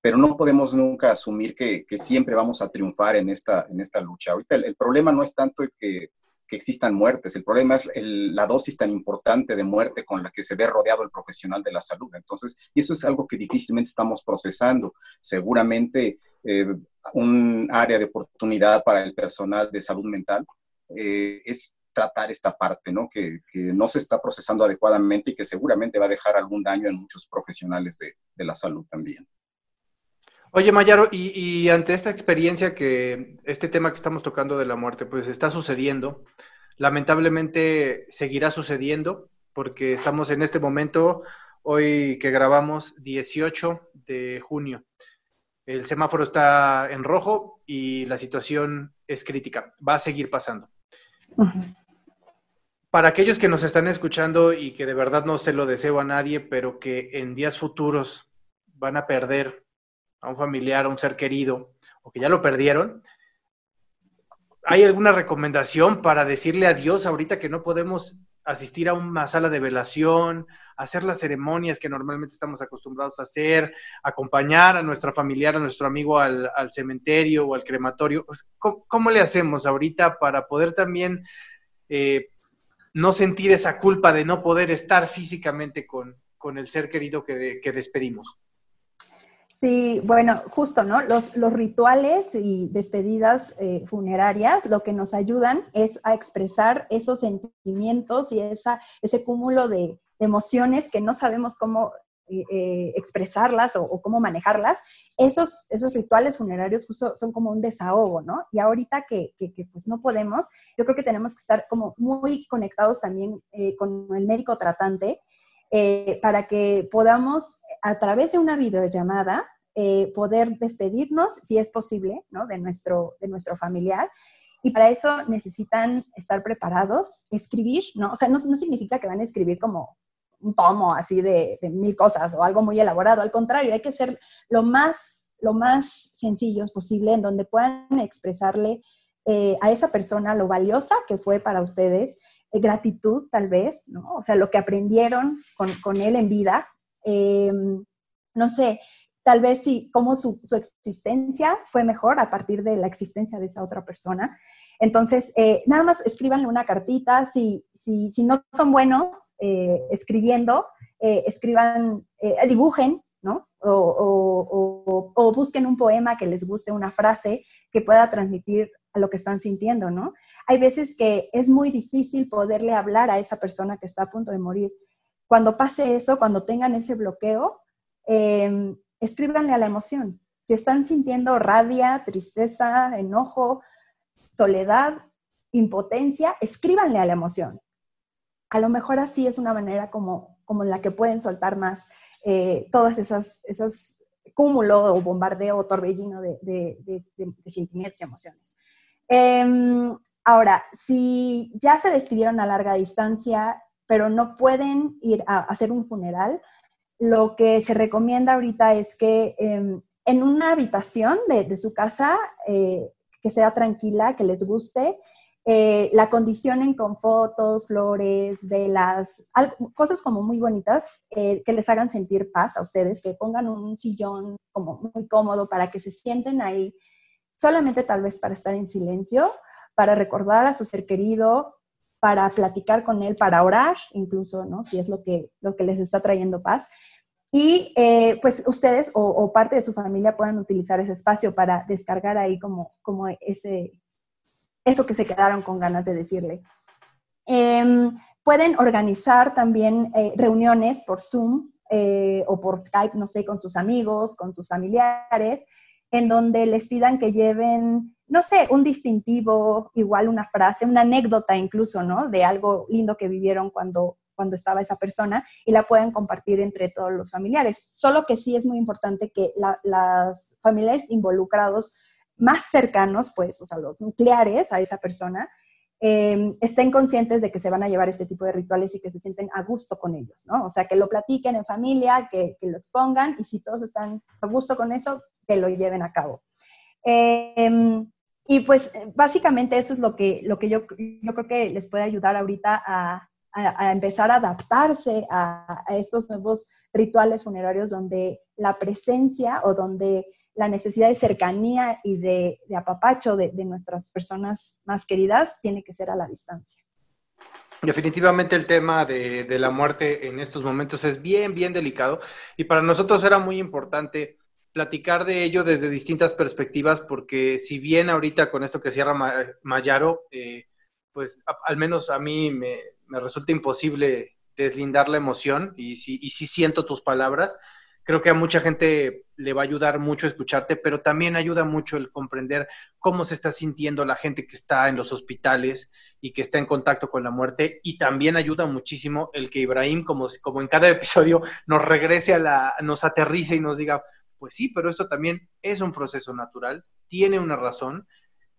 pero 0.04 0.18
no 0.18 0.36
podemos 0.36 0.74
nunca 0.74 1.12
asumir 1.12 1.56
que, 1.56 1.86
siempre 1.98 2.36
vamos 2.36 2.62
a 2.62 2.68
triunfar 2.68 3.16
en 3.16 3.30
esta, 3.30 3.66
en 3.70 3.80
esta 3.80 4.02
lucha. 4.02 4.34
Ahorita 4.34 4.56
el, 4.58 4.76
problema 4.76 5.14
no 5.14 5.24
es 5.24 5.34
tanto 5.34 5.64
que, 5.80 6.10
que 6.46 6.56
existan 6.58 6.94
muertes, 6.94 7.38
el 7.38 7.46
problema 7.46 7.78
es 7.78 7.90
la 7.96 8.46
dosis 8.46 8.76
tan 8.76 8.90
importante 8.90 9.56
de 9.56 9.64
muerte 9.64 10.04
con 10.04 10.22
la 10.22 10.30
que 10.30 10.44
se 10.44 10.56
ve 10.56 10.68
rodeado 10.68 11.04
el 11.04 11.10
profesional 11.10 11.64
de 11.64 11.72
la 11.72 11.80
salud. 11.80 12.10
Entonces, 12.16 12.70
y 12.74 12.82
eso 12.82 12.92
es 12.92 13.06
algo 13.06 13.26
que 13.26 13.38
difícilmente 13.38 13.88
estamos 13.88 14.24
procesando. 14.26 14.94
Seguramente 15.22 16.20
eh, 16.44 16.68
un 17.14 17.70
área 17.72 17.98
de 17.98 18.06
oportunidad 18.06 18.84
para 18.84 19.04
el 19.04 19.14
personal 19.14 19.72
de 19.72 19.82
salud 19.82 20.04
mental 20.04 20.46
eh, 20.90 21.42
es 21.46 21.76
tratar 21.94 22.30
esta 22.30 22.58
parte, 22.58 22.92
¿no? 22.92 23.08
Que, 23.10 23.40
no 23.54 23.88
se 23.88 24.00
está 24.00 24.22
procesando 24.22 24.66
adecuadamente 24.66 25.32
y 25.32 25.36
que 25.36 25.46
seguramente 25.46 25.98
va 25.98 26.08
a 26.08 26.10
dejar 26.10 26.36
algún 26.36 26.62
daño 26.62 26.90
en 26.90 26.96
muchos 26.96 27.26
profesionales 27.28 27.98
de, 28.00 28.44
la 28.44 28.56
salud 28.56 28.86
también. 28.90 29.26
Oye, 30.56 30.72
Mayaro, 30.72 31.10
y, 31.12 31.68
ante 31.70 31.96
esta 31.96 32.12
experiencia 32.12 32.76
que 32.76 33.40
este 33.44 33.70
tema 33.70 33.90
que 33.90 33.96
estamos 33.96 34.22
tocando 34.22 34.56
de 34.56 34.68
la 34.68 34.76
muerte, 34.76 35.08
pues 35.08 35.28
está 35.28 35.50
sucediendo, 35.50 36.26
lamentablemente 36.78 38.06
seguirá 38.08 38.52
sucediendo, 38.52 39.30
porque 39.52 39.94
estamos 39.94 40.30
en 40.30 40.44
este 40.44 40.60
momento, 40.60 41.24
hoy 41.64 42.20
que 42.20 42.30
grabamos 42.30 42.94
18 43.02 43.90
de 43.94 44.42
junio. 44.44 44.84
El 45.66 45.88
semáforo 45.88 46.24
está 46.24 46.88
en 46.92 47.04
rojo 47.04 47.64
y 47.66 48.06
la 48.06 48.20
situación 48.20 48.94
es 49.08 49.24
crítica. 49.24 49.74
Va 49.86 49.96
a 49.96 50.00
seguir 50.00 50.30
pasando. 50.30 50.70
Para 52.92 53.08
aquellos 53.08 53.40
que 53.40 53.50
nos 53.50 53.64
están 53.64 53.88
escuchando 53.88 54.54
y 54.54 54.74
que 54.74 54.86
de 54.86 54.94
verdad 54.94 55.26
no 55.26 55.40
se 55.40 55.52
lo 55.52 55.66
deseo 55.66 56.00
a 56.00 56.04
nadie, 56.04 56.42
pero 56.42 56.78
que 56.78 57.10
en 57.14 57.34
días 57.34 57.58
futuros 57.58 58.30
van 58.76 58.98
a 58.98 59.08
perder 59.08 59.63
a 60.24 60.30
un 60.30 60.38
familiar, 60.38 60.86
a 60.86 60.90
un 60.90 60.98
ser 60.98 61.16
querido, 61.16 61.74
o 62.02 62.12
que 62.12 62.20
ya 62.20 62.30
lo 62.30 62.42
perdieron, 62.42 63.04
¿hay 64.64 64.84
alguna 64.84 65.12
recomendación 65.12 66.02
para 66.02 66.26
decirle 66.26 66.66
adiós 66.66 67.06
ahorita 67.06 67.40
que 67.40 67.50
no 67.50 67.62
podemos 67.62 68.18
asistir 68.46 68.90
a 68.90 68.94
una 68.94 69.28
sala 69.28 69.50
de 69.50 69.60
velación, 69.60 70.48
hacer 70.76 71.04
las 71.04 71.20
ceremonias 71.20 71.80
que 71.80 71.90
normalmente 71.90 72.34
estamos 72.34 72.62
acostumbrados 72.62 73.20
a 73.20 73.24
hacer, 73.24 73.74
acompañar 74.02 74.76
a 74.78 74.84
nuestra 74.84 75.14
familiar, 75.14 75.56
a 75.56 75.60
nuestro 75.60 75.88
amigo 75.88 76.20
al, 76.20 76.50
cementerio 76.72 77.48
o 77.48 77.56
al 77.56 77.64
crematorio. 77.64 78.26
Pues, 78.26 78.52
¿cómo, 78.58 79.12
le 79.12 79.22
hacemos 79.22 79.66
ahorita 79.66 80.20
para 80.20 80.48
poder 80.48 80.74
también 80.74 81.26
eh, 81.90 82.30
no 82.94 83.14
sentir 83.14 83.52
esa 83.52 83.80
culpa 83.80 84.12
de 84.14 84.26
no 84.26 84.42
poder 84.42 84.72
estar 84.72 85.08
físicamente 85.08 85.86
con, 85.86 86.18
el 86.58 86.68
ser 86.68 86.90
querido 86.90 87.24
que, 87.24 87.72
despedimos? 87.74 88.38
Sí, 89.56 90.02
bueno, 90.04 90.42
justo, 90.50 90.84
¿no? 90.84 91.04
Los, 91.04 91.38
los 91.38 91.54
rituales 91.54 92.34
y 92.34 92.70
despedidas 92.70 93.54
eh, 93.60 93.86
funerarias 93.86 94.66
lo 94.66 94.82
que 94.82 94.94
nos 94.94 95.14
ayudan 95.14 95.64
es 95.74 96.00
a 96.04 96.16
expresar 96.16 96.88
esos 96.90 97.20
sentimientos 97.20 98.32
y 98.32 98.40
esa, 98.40 98.82
ese 99.04 99.24
cúmulo 99.24 99.68
de, 99.68 100.00
emociones 100.18 100.90
que 100.90 101.02
no 101.02 101.14
sabemos 101.14 101.56
cómo 101.56 101.92
eh, 102.30 102.44
eh, 102.52 102.94
expresarlas 102.96 103.76
o, 103.76 104.02
cómo 104.02 104.20
manejarlas, 104.20 104.82
esos, 105.18 105.60
esos 105.70 105.94
rituales 105.94 106.38
funerarios 106.38 106.88
son 107.16 107.32
como 107.32 107.52
un 107.52 107.62
desahogo, 107.62 108.22
¿no? 108.22 108.48
Y 108.52 108.58
ahorita 108.58 109.06
que, 109.08 109.36
pues 109.72 109.88
no 109.88 110.02
podemos, 110.02 110.48
yo 110.78 110.84
creo 110.86 110.96
que 110.96 111.04
tenemos 111.04 111.36
que 111.36 111.42
estar 111.42 111.68
como 111.70 111.94
muy 111.98 112.48
conectados 112.48 113.02
también 113.02 113.40
eh, 113.52 113.76
con 113.76 114.08
el 114.16 114.26
médico 114.26 114.58
tratante 114.58 115.22
para 116.22 116.48
que 116.48 116.88
podamos 116.92 117.60
a 117.84 117.98
través 117.98 118.32
de 118.32 118.40
una 118.40 118.56
videollamada 118.56 119.48
poder 120.14 120.58
despedirnos, 120.60 121.34
si 121.42 121.58
es 121.58 121.72
posible, 121.72 122.24
¿no? 122.30 122.48
De 122.48 122.58
nuestro, 122.60 123.16
de 123.20 123.28
nuestro 123.28 123.56
familiar 123.58 124.10
y 124.64 124.72
para 124.72 124.90
eso 124.90 125.24
necesitan 125.28 126.06
estar 126.16 126.42
preparados, 126.42 127.26
escribir, 127.30 127.84
¿no? 127.96 128.14
O 128.14 128.16
sea, 128.16 128.30
no, 128.30 128.40
no, 128.40 128.56
significa 128.56 128.98
que 128.98 129.08
van 129.08 129.20
a 129.20 129.24
escribir 129.24 129.60
como 129.60 129.98
un 130.40 130.56
tomo 130.56 130.96
así 130.96 131.22
de, 131.22 131.60
mil 131.64 131.96
cosas 131.98 132.34
o 132.34 132.44
algo 132.44 132.62
muy 132.62 132.80
elaborado. 132.80 133.22
Al 133.22 133.32
contrario, 133.32 133.74
hay 133.74 133.82
que 133.82 133.92
ser 133.92 134.18
lo 134.50 134.64
más, 134.64 135.26
lo 135.40 135.54
más 135.54 136.12
sencillos 136.16 136.72
posible 136.72 137.14
en 137.14 137.22
donde 137.22 137.44
puedan 137.44 138.00
expresarle 138.00 138.82
eh, 139.26 139.58
a 139.62 139.70
esa 139.70 139.90
persona 139.90 140.34
lo 140.34 140.48
valiosa 140.48 140.96
que 141.08 141.18
fue 141.18 141.42
para 141.42 141.62
ustedes, 141.62 142.20
eh, 142.54 142.60
gratitud 142.60 143.28
tal 143.32 143.50
vez, 143.50 143.84
¿no? 143.88 144.16
O 144.16 144.24
sea, 144.24 144.36
lo 144.36 144.50
que 144.50 144.58
aprendieron 144.58 145.42
con, 145.58 145.98
él 145.98 146.16
en 146.16 146.30
vida. 146.30 146.68
Em, 147.04 147.84
no 148.36 148.50
sé, 148.50 148.80
tal 149.24 149.42
vez 149.42 149.64
sí, 149.64 149.90
cómo 149.94 150.16
su, 150.16 150.40
su, 150.44 150.56
existencia 150.56 151.58
fue 151.66 151.84
mejor 151.84 152.20
a 152.20 152.30
partir 152.30 152.64
de 152.64 152.78
la 152.78 152.88
existencia 152.88 153.40
de 153.40 153.46
esa 153.46 153.64
otra 153.64 153.86
persona. 153.86 154.38
Entonces, 154.80 155.32
eh, 155.36 155.64
nada 155.66 155.84
más 155.84 156.06
escríbanle 156.06 156.48
una 156.48 156.66
cartita, 156.66 157.30
si, 157.32 157.66
si, 157.74 158.12
si 158.12 158.24
no 158.24 158.42
son 158.56 158.72
buenos 158.72 159.34
eh, 159.40 159.82
escribiendo, 159.92 160.66
eh, 161.00 161.24
escriban, 161.26 162.06
dibujen, 162.48 163.02
¿no? 163.22 163.48
O, 163.60 165.12
o, 165.16 165.34
busquen 165.34 165.66
un 165.66 165.78
poema 165.78 166.18
que 166.18 166.28
les 166.28 166.46
guste, 166.46 166.72
una 166.72 166.92
frase 166.92 167.46
que 167.72 167.82
pueda 167.82 168.10
transmitir 168.12 168.70
lo 168.94 169.10
que 169.10 169.18
están 169.18 169.40
sintiendo, 169.40 169.90
¿no? 169.90 170.14
Hay 170.48 170.60
veces 170.60 170.96
que 170.96 171.30
es 171.32 171.48
muy 171.48 171.70
difícil 171.72 172.30
poderle 172.30 172.74
hablar 172.74 173.10
a 173.10 173.20
esa 173.20 173.38
persona 173.38 173.78
que 173.78 173.86
está 173.86 174.04
a 174.04 174.12
punto 174.12 174.32
de 174.32 174.40
morir. 174.40 174.72
Cuando 175.28 175.58
pase 175.58 175.96
eso, 175.96 176.18
cuando 176.18 176.44
tengan 176.44 176.76
ese 176.76 176.96
bloqueo, 176.96 177.62
em, 178.06 178.78
escríbanle 179.00 179.54
a 179.54 179.58
la 179.58 179.66
emoción. 179.66 180.20
Si 180.42 180.54
están 180.54 180.86
sintiendo 180.86 181.40
rabia, 181.40 182.04
tristeza, 182.06 182.98
enojo, 183.00 183.62
soledad, 184.30 185.06
impotencia, 185.52 186.36
escríbanle 186.42 187.00
a 187.00 187.06
la 187.06 187.14
emoción. 187.14 187.62
A 188.50 188.60
lo 188.60 188.70
mejor 188.70 189.00
así 189.00 189.26
es 189.28 189.38
una 189.38 189.54
manera 189.54 189.90
como, 189.90 190.38
como 190.46 190.64
en 190.64 190.70
la 190.70 190.82
que 190.82 190.92
pueden 190.92 191.22
soltar 191.22 191.56
más 191.56 191.90
eh, 192.24 192.68
todas 192.72 192.98
esas, 192.98 193.40
esas 193.44 193.98
cúmulo 194.34 194.96
o 194.96 195.02
bombardeo 195.02 195.58
o 195.58 195.66
torbellino 195.66 196.22
de, 196.22 197.04
sentimientos 197.48 198.00
y 198.02 198.04
emociones. 198.04 198.56
Em, 199.08 199.98
ahora, 200.24 200.64
si 200.72 201.52
ya 201.56 201.78
se 201.78 201.92
despidieron 201.92 202.40
a 202.40 202.46
larga 202.46 202.74
distancia, 202.74 203.62
pero 203.94 204.10
no 204.10 204.38
pueden 204.38 204.98
ir 205.04 205.24
a 205.28 205.38
hacer 205.42 205.72
un 205.72 205.86
funeral, 205.86 206.42
lo 206.98 207.36
que 207.36 207.64
se 207.64 207.76
recomienda 207.76 208.34
ahorita 208.34 208.74
es 208.74 208.96
que 208.96 209.36
em, 209.38 209.84
en 210.04 210.24
una 210.24 210.52
habitación 210.52 211.20
de, 211.28 211.56
su 211.58 211.76
casa 211.76 212.18
eh, 212.48 212.92
que 213.22 213.30
sea 213.30 213.54
tranquila, 213.54 214.16
que 214.16 214.24
les 214.24 214.48
guste, 214.48 214.98
eh, 215.46 215.92
la 215.94 216.10
condicionen 216.10 216.74
con 216.74 216.98
fotos, 216.98 217.68
flores, 217.68 218.48
velas, 218.50 219.28
cosas 219.76 220.02
como 220.02 220.24
muy 220.24 220.40
bonitas 220.40 220.88
eh, 221.12 221.44
que 221.46 221.54
les 221.54 221.70
hagan 221.70 221.92
sentir 221.92 222.32
paz 222.32 222.58
a 222.58 222.62
ustedes, 222.62 223.00
que 223.00 223.14
pongan 223.14 223.48
un 223.48 223.78
sillón 223.78 224.38
como 224.52 224.92
muy 224.96 225.08
cómodo 225.08 225.48
para 225.48 225.70
que 225.70 225.80
se 225.80 225.92
sienten 225.92 226.42
ahí, 226.42 226.76
solamente 227.36 227.84
tal 227.84 228.02
vez 228.02 228.18
para 228.18 228.34
estar 228.34 228.56
en 228.56 228.66
silencio, 228.66 229.32
para 229.76 229.94
recordar 229.94 230.48
a 230.48 230.54
su 230.56 230.66
ser 230.66 230.88
querido, 230.88 231.58
para 232.04 232.30
platicar 232.32 232.84
con 232.84 233.02
él, 233.02 233.16
para 233.16 233.42
orar, 233.42 233.78
incluso, 233.94 234.44
¿no? 234.44 234.62
Si 234.62 234.78
es 234.78 234.90
lo 234.90 235.02
que, 235.02 235.32
lo 235.40 235.56
que 235.56 235.64
les 235.64 235.80
está 235.80 236.02
trayendo 236.02 236.42
paz. 236.42 236.70
Y 237.32 237.72
eh, 237.78 238.20
pues 238.22 238.44
ustedes 238.46 238.92
o, 238.94 239.32
parte 239.32 239.56
de 239.56 239.62
su 239.62 239.72
familia 239.72 240.18
puedan 240.18 240.38
utilizar 240.38 240.82
ese 240.82 240.92
espacio 240.92 241.34
para 241.34 241.64
descargar 241.66 242.18
ahí 242.18 242.38
como, 242.40 242.74
como 242.82 243.08
ese, 243.08 243.80
eso 244.66 244.86
que 244.86 244.94
se 244.94 245.06
quedaron 245.06 245.44
con 245.44 245.62
ganas 245.62 245.86
de 245.86 245.94
decirle. 245.94 246.42
Em, 247.26 247.98
pueden 248.22 248.60
organizar 248.60 249.34
también 249.34 249.94
eh, 249.96 250.12
reuniones 250.18 250.84
por 250.86 251.00
Zoom 251.00 251.54
eh, 251.70 252.26
o 252.28 252.38
por 252.42 252.60
Skype, 252.60 252.98
no 252.98 253.08
sé, 253.08 253.24
con 253.24 253.40
sus 253.40 253.56
amigos, 253.56 254.18
con 254.18 254.34
sus 254.34 254.50
familiares, 254.50 255.46
en 255.90 256.10
donde 256.10 256.48
les 256.48 256.68
pidan 256.68 257.00
que 257.00 257.14
lleven, 257.14 257.96
no 258.14 258.22
sé, 258.22 258.48
un 258.52 258.64
distintivo, 258.64 259.72
igual 259.74 260.08
una 260.08 260.30
frase, 260.30 260.66
una 260.66 260.82
anécdota 260.82 261.36
incluso, 261.36 261.82
¿no? 261.82 262.10
De 262.10 262.24
algo 262.24 262.68
lindo 262.70 262.96
que 262.96 263.08
vivieron 263.08 263.50
cuando, 263.50 263.98
cuando 264.14 264.36
estaba 264.36 264.62
esa 264.62 264.76
persona 264.76 265.26
y 265.48 265.52
la 265.52 265.64
pueden 265.64 265.90
compartir 265.90 266.40
entre 266.40 266.70
todos 266.70 266.92
los 266.92 267.10
familiares. 267.10 267.70
Solo 267.72 268.06
que 268.06 268.16
sí 268.16 268.36
es 268.36 268.46
muy 268.46 268.60
importante 268.60 269.12
que 269.12 269.34
las 269.64 270.38
familiares 270.44 270.92
involucrados 270.92 271.74
más 272.16 272.44
cercanos, 272.52 273.12
pues, 273.16 273.42
o 273.42 273.48
sea, 273.48 273.58
los 273.58 273.82
nucleares 273.82 274.54
a 274.54 274.60
esa 274.60 274.78
persona, 274.78 275.28
em, 275.80 276.38
estén 276.40 276.70
conscientes 276.70 277.20
de 277.20 277.32
que 277.32 277.40
se 277.40 277.50
van 277.50 277.64
a 277.64 277.68
llevar 277.68 277.90
este 277.90 278.06
tipo 278.06 278.26
de 278.26 278.34
rituales 278.34 278.76
y 278.76 278.80
que 278.80 278.92
se 278.92 279.00
sienten 279.00 279.28
a 279.34 279.42
gusto 279.42 279.80
con 279.80 279.96
ellos, 279.96 280.24
¿no? 280.28 280.46
O 280.46 280.52
sea, 280.52 280.66
que 280.66 280.76
lo 280.76 280.88
platiquen 280.88 281.36
en 281.36 281.46
familia, 281.46 282.10
que, 282.12 282.38
lo 282.42 282.60
expongan 282.60 283.16
y 283.18 283.24
si 283.24 283.42
todos 283.42 283.64
están 283.64 284.04
a 284.22 284.28
gusto 284.28 284.56
con 284.56 284.72
eso, 284.72 285.02
que 285.28 285.38
lo 285.38 285.50
lleven 285.50 285.82
a 285.82 285.92
cabo. 285.92 286.22
Em, 286.84 287.92
y 288.26 288.42
pues 288.42 288.72
básicamente 288.96 289.58
eso 289.58 289.74
es 289.74 289.80
lo 289.80 289.96
que, 289.96 290.22
lo 290.24 290.40
que 290.40 290.50
yo, 290.50 290.62
yo 291.02 291.14
creo 291.14 291.28
que 291.28 291.50
les 291.50 291.68
puede 291.68 291.84
ayudar 291.84 292.16
ahorita 292.16 292.64
a, 292.66 293.10
empezar 293.72 294.12
a 294.12 294.18
adaptarse 294.18 295.08
a, 295.10 295.64
a, 295.68 295.78
estos 295.78 296.08
nuevos 296.08 296.50
rituales 296.72 297.24
funerarios 297.24 297.72
donde 297.72 298.20
la 298.38 298.60
presencia 298.60 299.42
o 299.44 299.56
donde 299.56 300.06
la 300.36 300.48
necesidad 300.48 300.90
de 300.90 300.96
cercanía 300.96 301.80
y 301.84 301.98
de, 301.98 302.40
apapacho 302.56 303.16
de, 303.16 303.32
nuestras 303.46 303.90
personas 303.92 304.58
más 304.66 304.86
queridas 304.86 305.36
tiene 305.42 305.64
que 305.64 305.74
ser 305.74 305.90
a 305.90 305.96
la 305.96 306.08
distancia. 306.08 306.64
Definitivamente 307.62 308.36
el 308.36 308.46
tema 308.46 308.86
de, 308.86 309.26
la 309.40 309.50
muerte 309.50 310.08
en 310.08 310.20
estos 310.20 310.44
momentos 310.44 310.84
es 310.84 311.02
bien, 311.02 311.34
bien 311.34 311.54
delicado 311.54 312.02
y 312.36 312.44
para 312.44 312.62
nosotros 312.62 313.04
era 313.04 313.20
muy 313.20 313.38
importante 313.38 314.18
platicar 314.54 315.04
de 315.06 315.24
ello 315.24 315.44
desde 315.44 315.70
distintas 315.70 316.14
perspectivas 316.14 316.80
porque 316.80 317.40
si 317.40 317.60
bien 317.60 317.90
ahorita 317.90 318.32
con 318.32 318.44
esto 318.44 318.62
que 318.62 318.72
cierra 318.72 318.94
Mayaro, 319.42 320.04
eh, 320.12 320.46
pues 320.94 321.24
al 321.46 321.58
menos 321.58 321.90
a 321.90 322.00
mí 322.00 322.32
me, 322.32 322.60
resulta 322.88 323.32
imposible 323.32 324.16
deslindar 324.38 324.88
la 324.88 324.98
emoción 324.98 325.54
y 325.58 325.76
si, 325.76 326.00
y 326.02 326.12
si 326.12 326.28
siento 326.28 326.66
tus 326.66 326.82
palabras, 326.82 327.40
creo 327.84 328.02
que 328.02 328.10
a 328.10 328.14
mucha 328.14 328.40
gente 328.40 329.06
le 329.16 329.34
va 329.34 329.42
a 329.42 329.46
ayudar 329.46 329.80
mucho 329.80 330.08
escucharte, 330.08 330.56
pero 330.56 330.82
también 330.82 331.16
ayuda 331.16 331.44
mucho 331.44 331.78
el 331.78 331.92
comprender 331.92 332.48
cómo 332.80 333.06
se 333.06 333.14
está 333.14 333.32
sintiendo 333.32 333.86
la 333.86 333.96
gente 333.96 334.26
que 334.26 334.36
está 334.36 334.70
en 334.70 334.76
los 334.76 334.92
hospitales 334.92 335.72
y 336.02 336.12
que 336.12 336.22
está 336.22 336.38
en 336.38 336.46
contacto 336.46 336.90
con 336.90 337.04
la 337.04 337.12
muerte. 337.12 337.60
Y 337.64 337.78
también 337.78 338.16
ayuda 338.16 338.46
muchísimo 338.46 339.10
el 339.14 339.30
que 339.30 339.40
Ibrahim, 339.40 339.84
como, 339.84 340.08
como 340.22 340.42
en 340.42 340.48
cada 340.48 340.70
episodio, 340.70 341.22
nos 341.46 341.64
regrese 341.64 342.14
a 342.14 342.20
la, 342.20 342.54
nos 342.62 342.84
aterrice 342.84 343.36
y 343.36 343.40
nos 343.40 343.58
diga, 343.58 343.84
pues 344.24 344.36
sí, 344.36 344.48
pero 344.56 344.70
esto 344.70 344.88
también 344.88 345.28
es 345.42 345.60
un 345.60 345.74
proceso 345.74 346.14
natural, 346.14 346.64
tiene 346.88 347.20
una 347.20 347.36
razón 347.36 347.86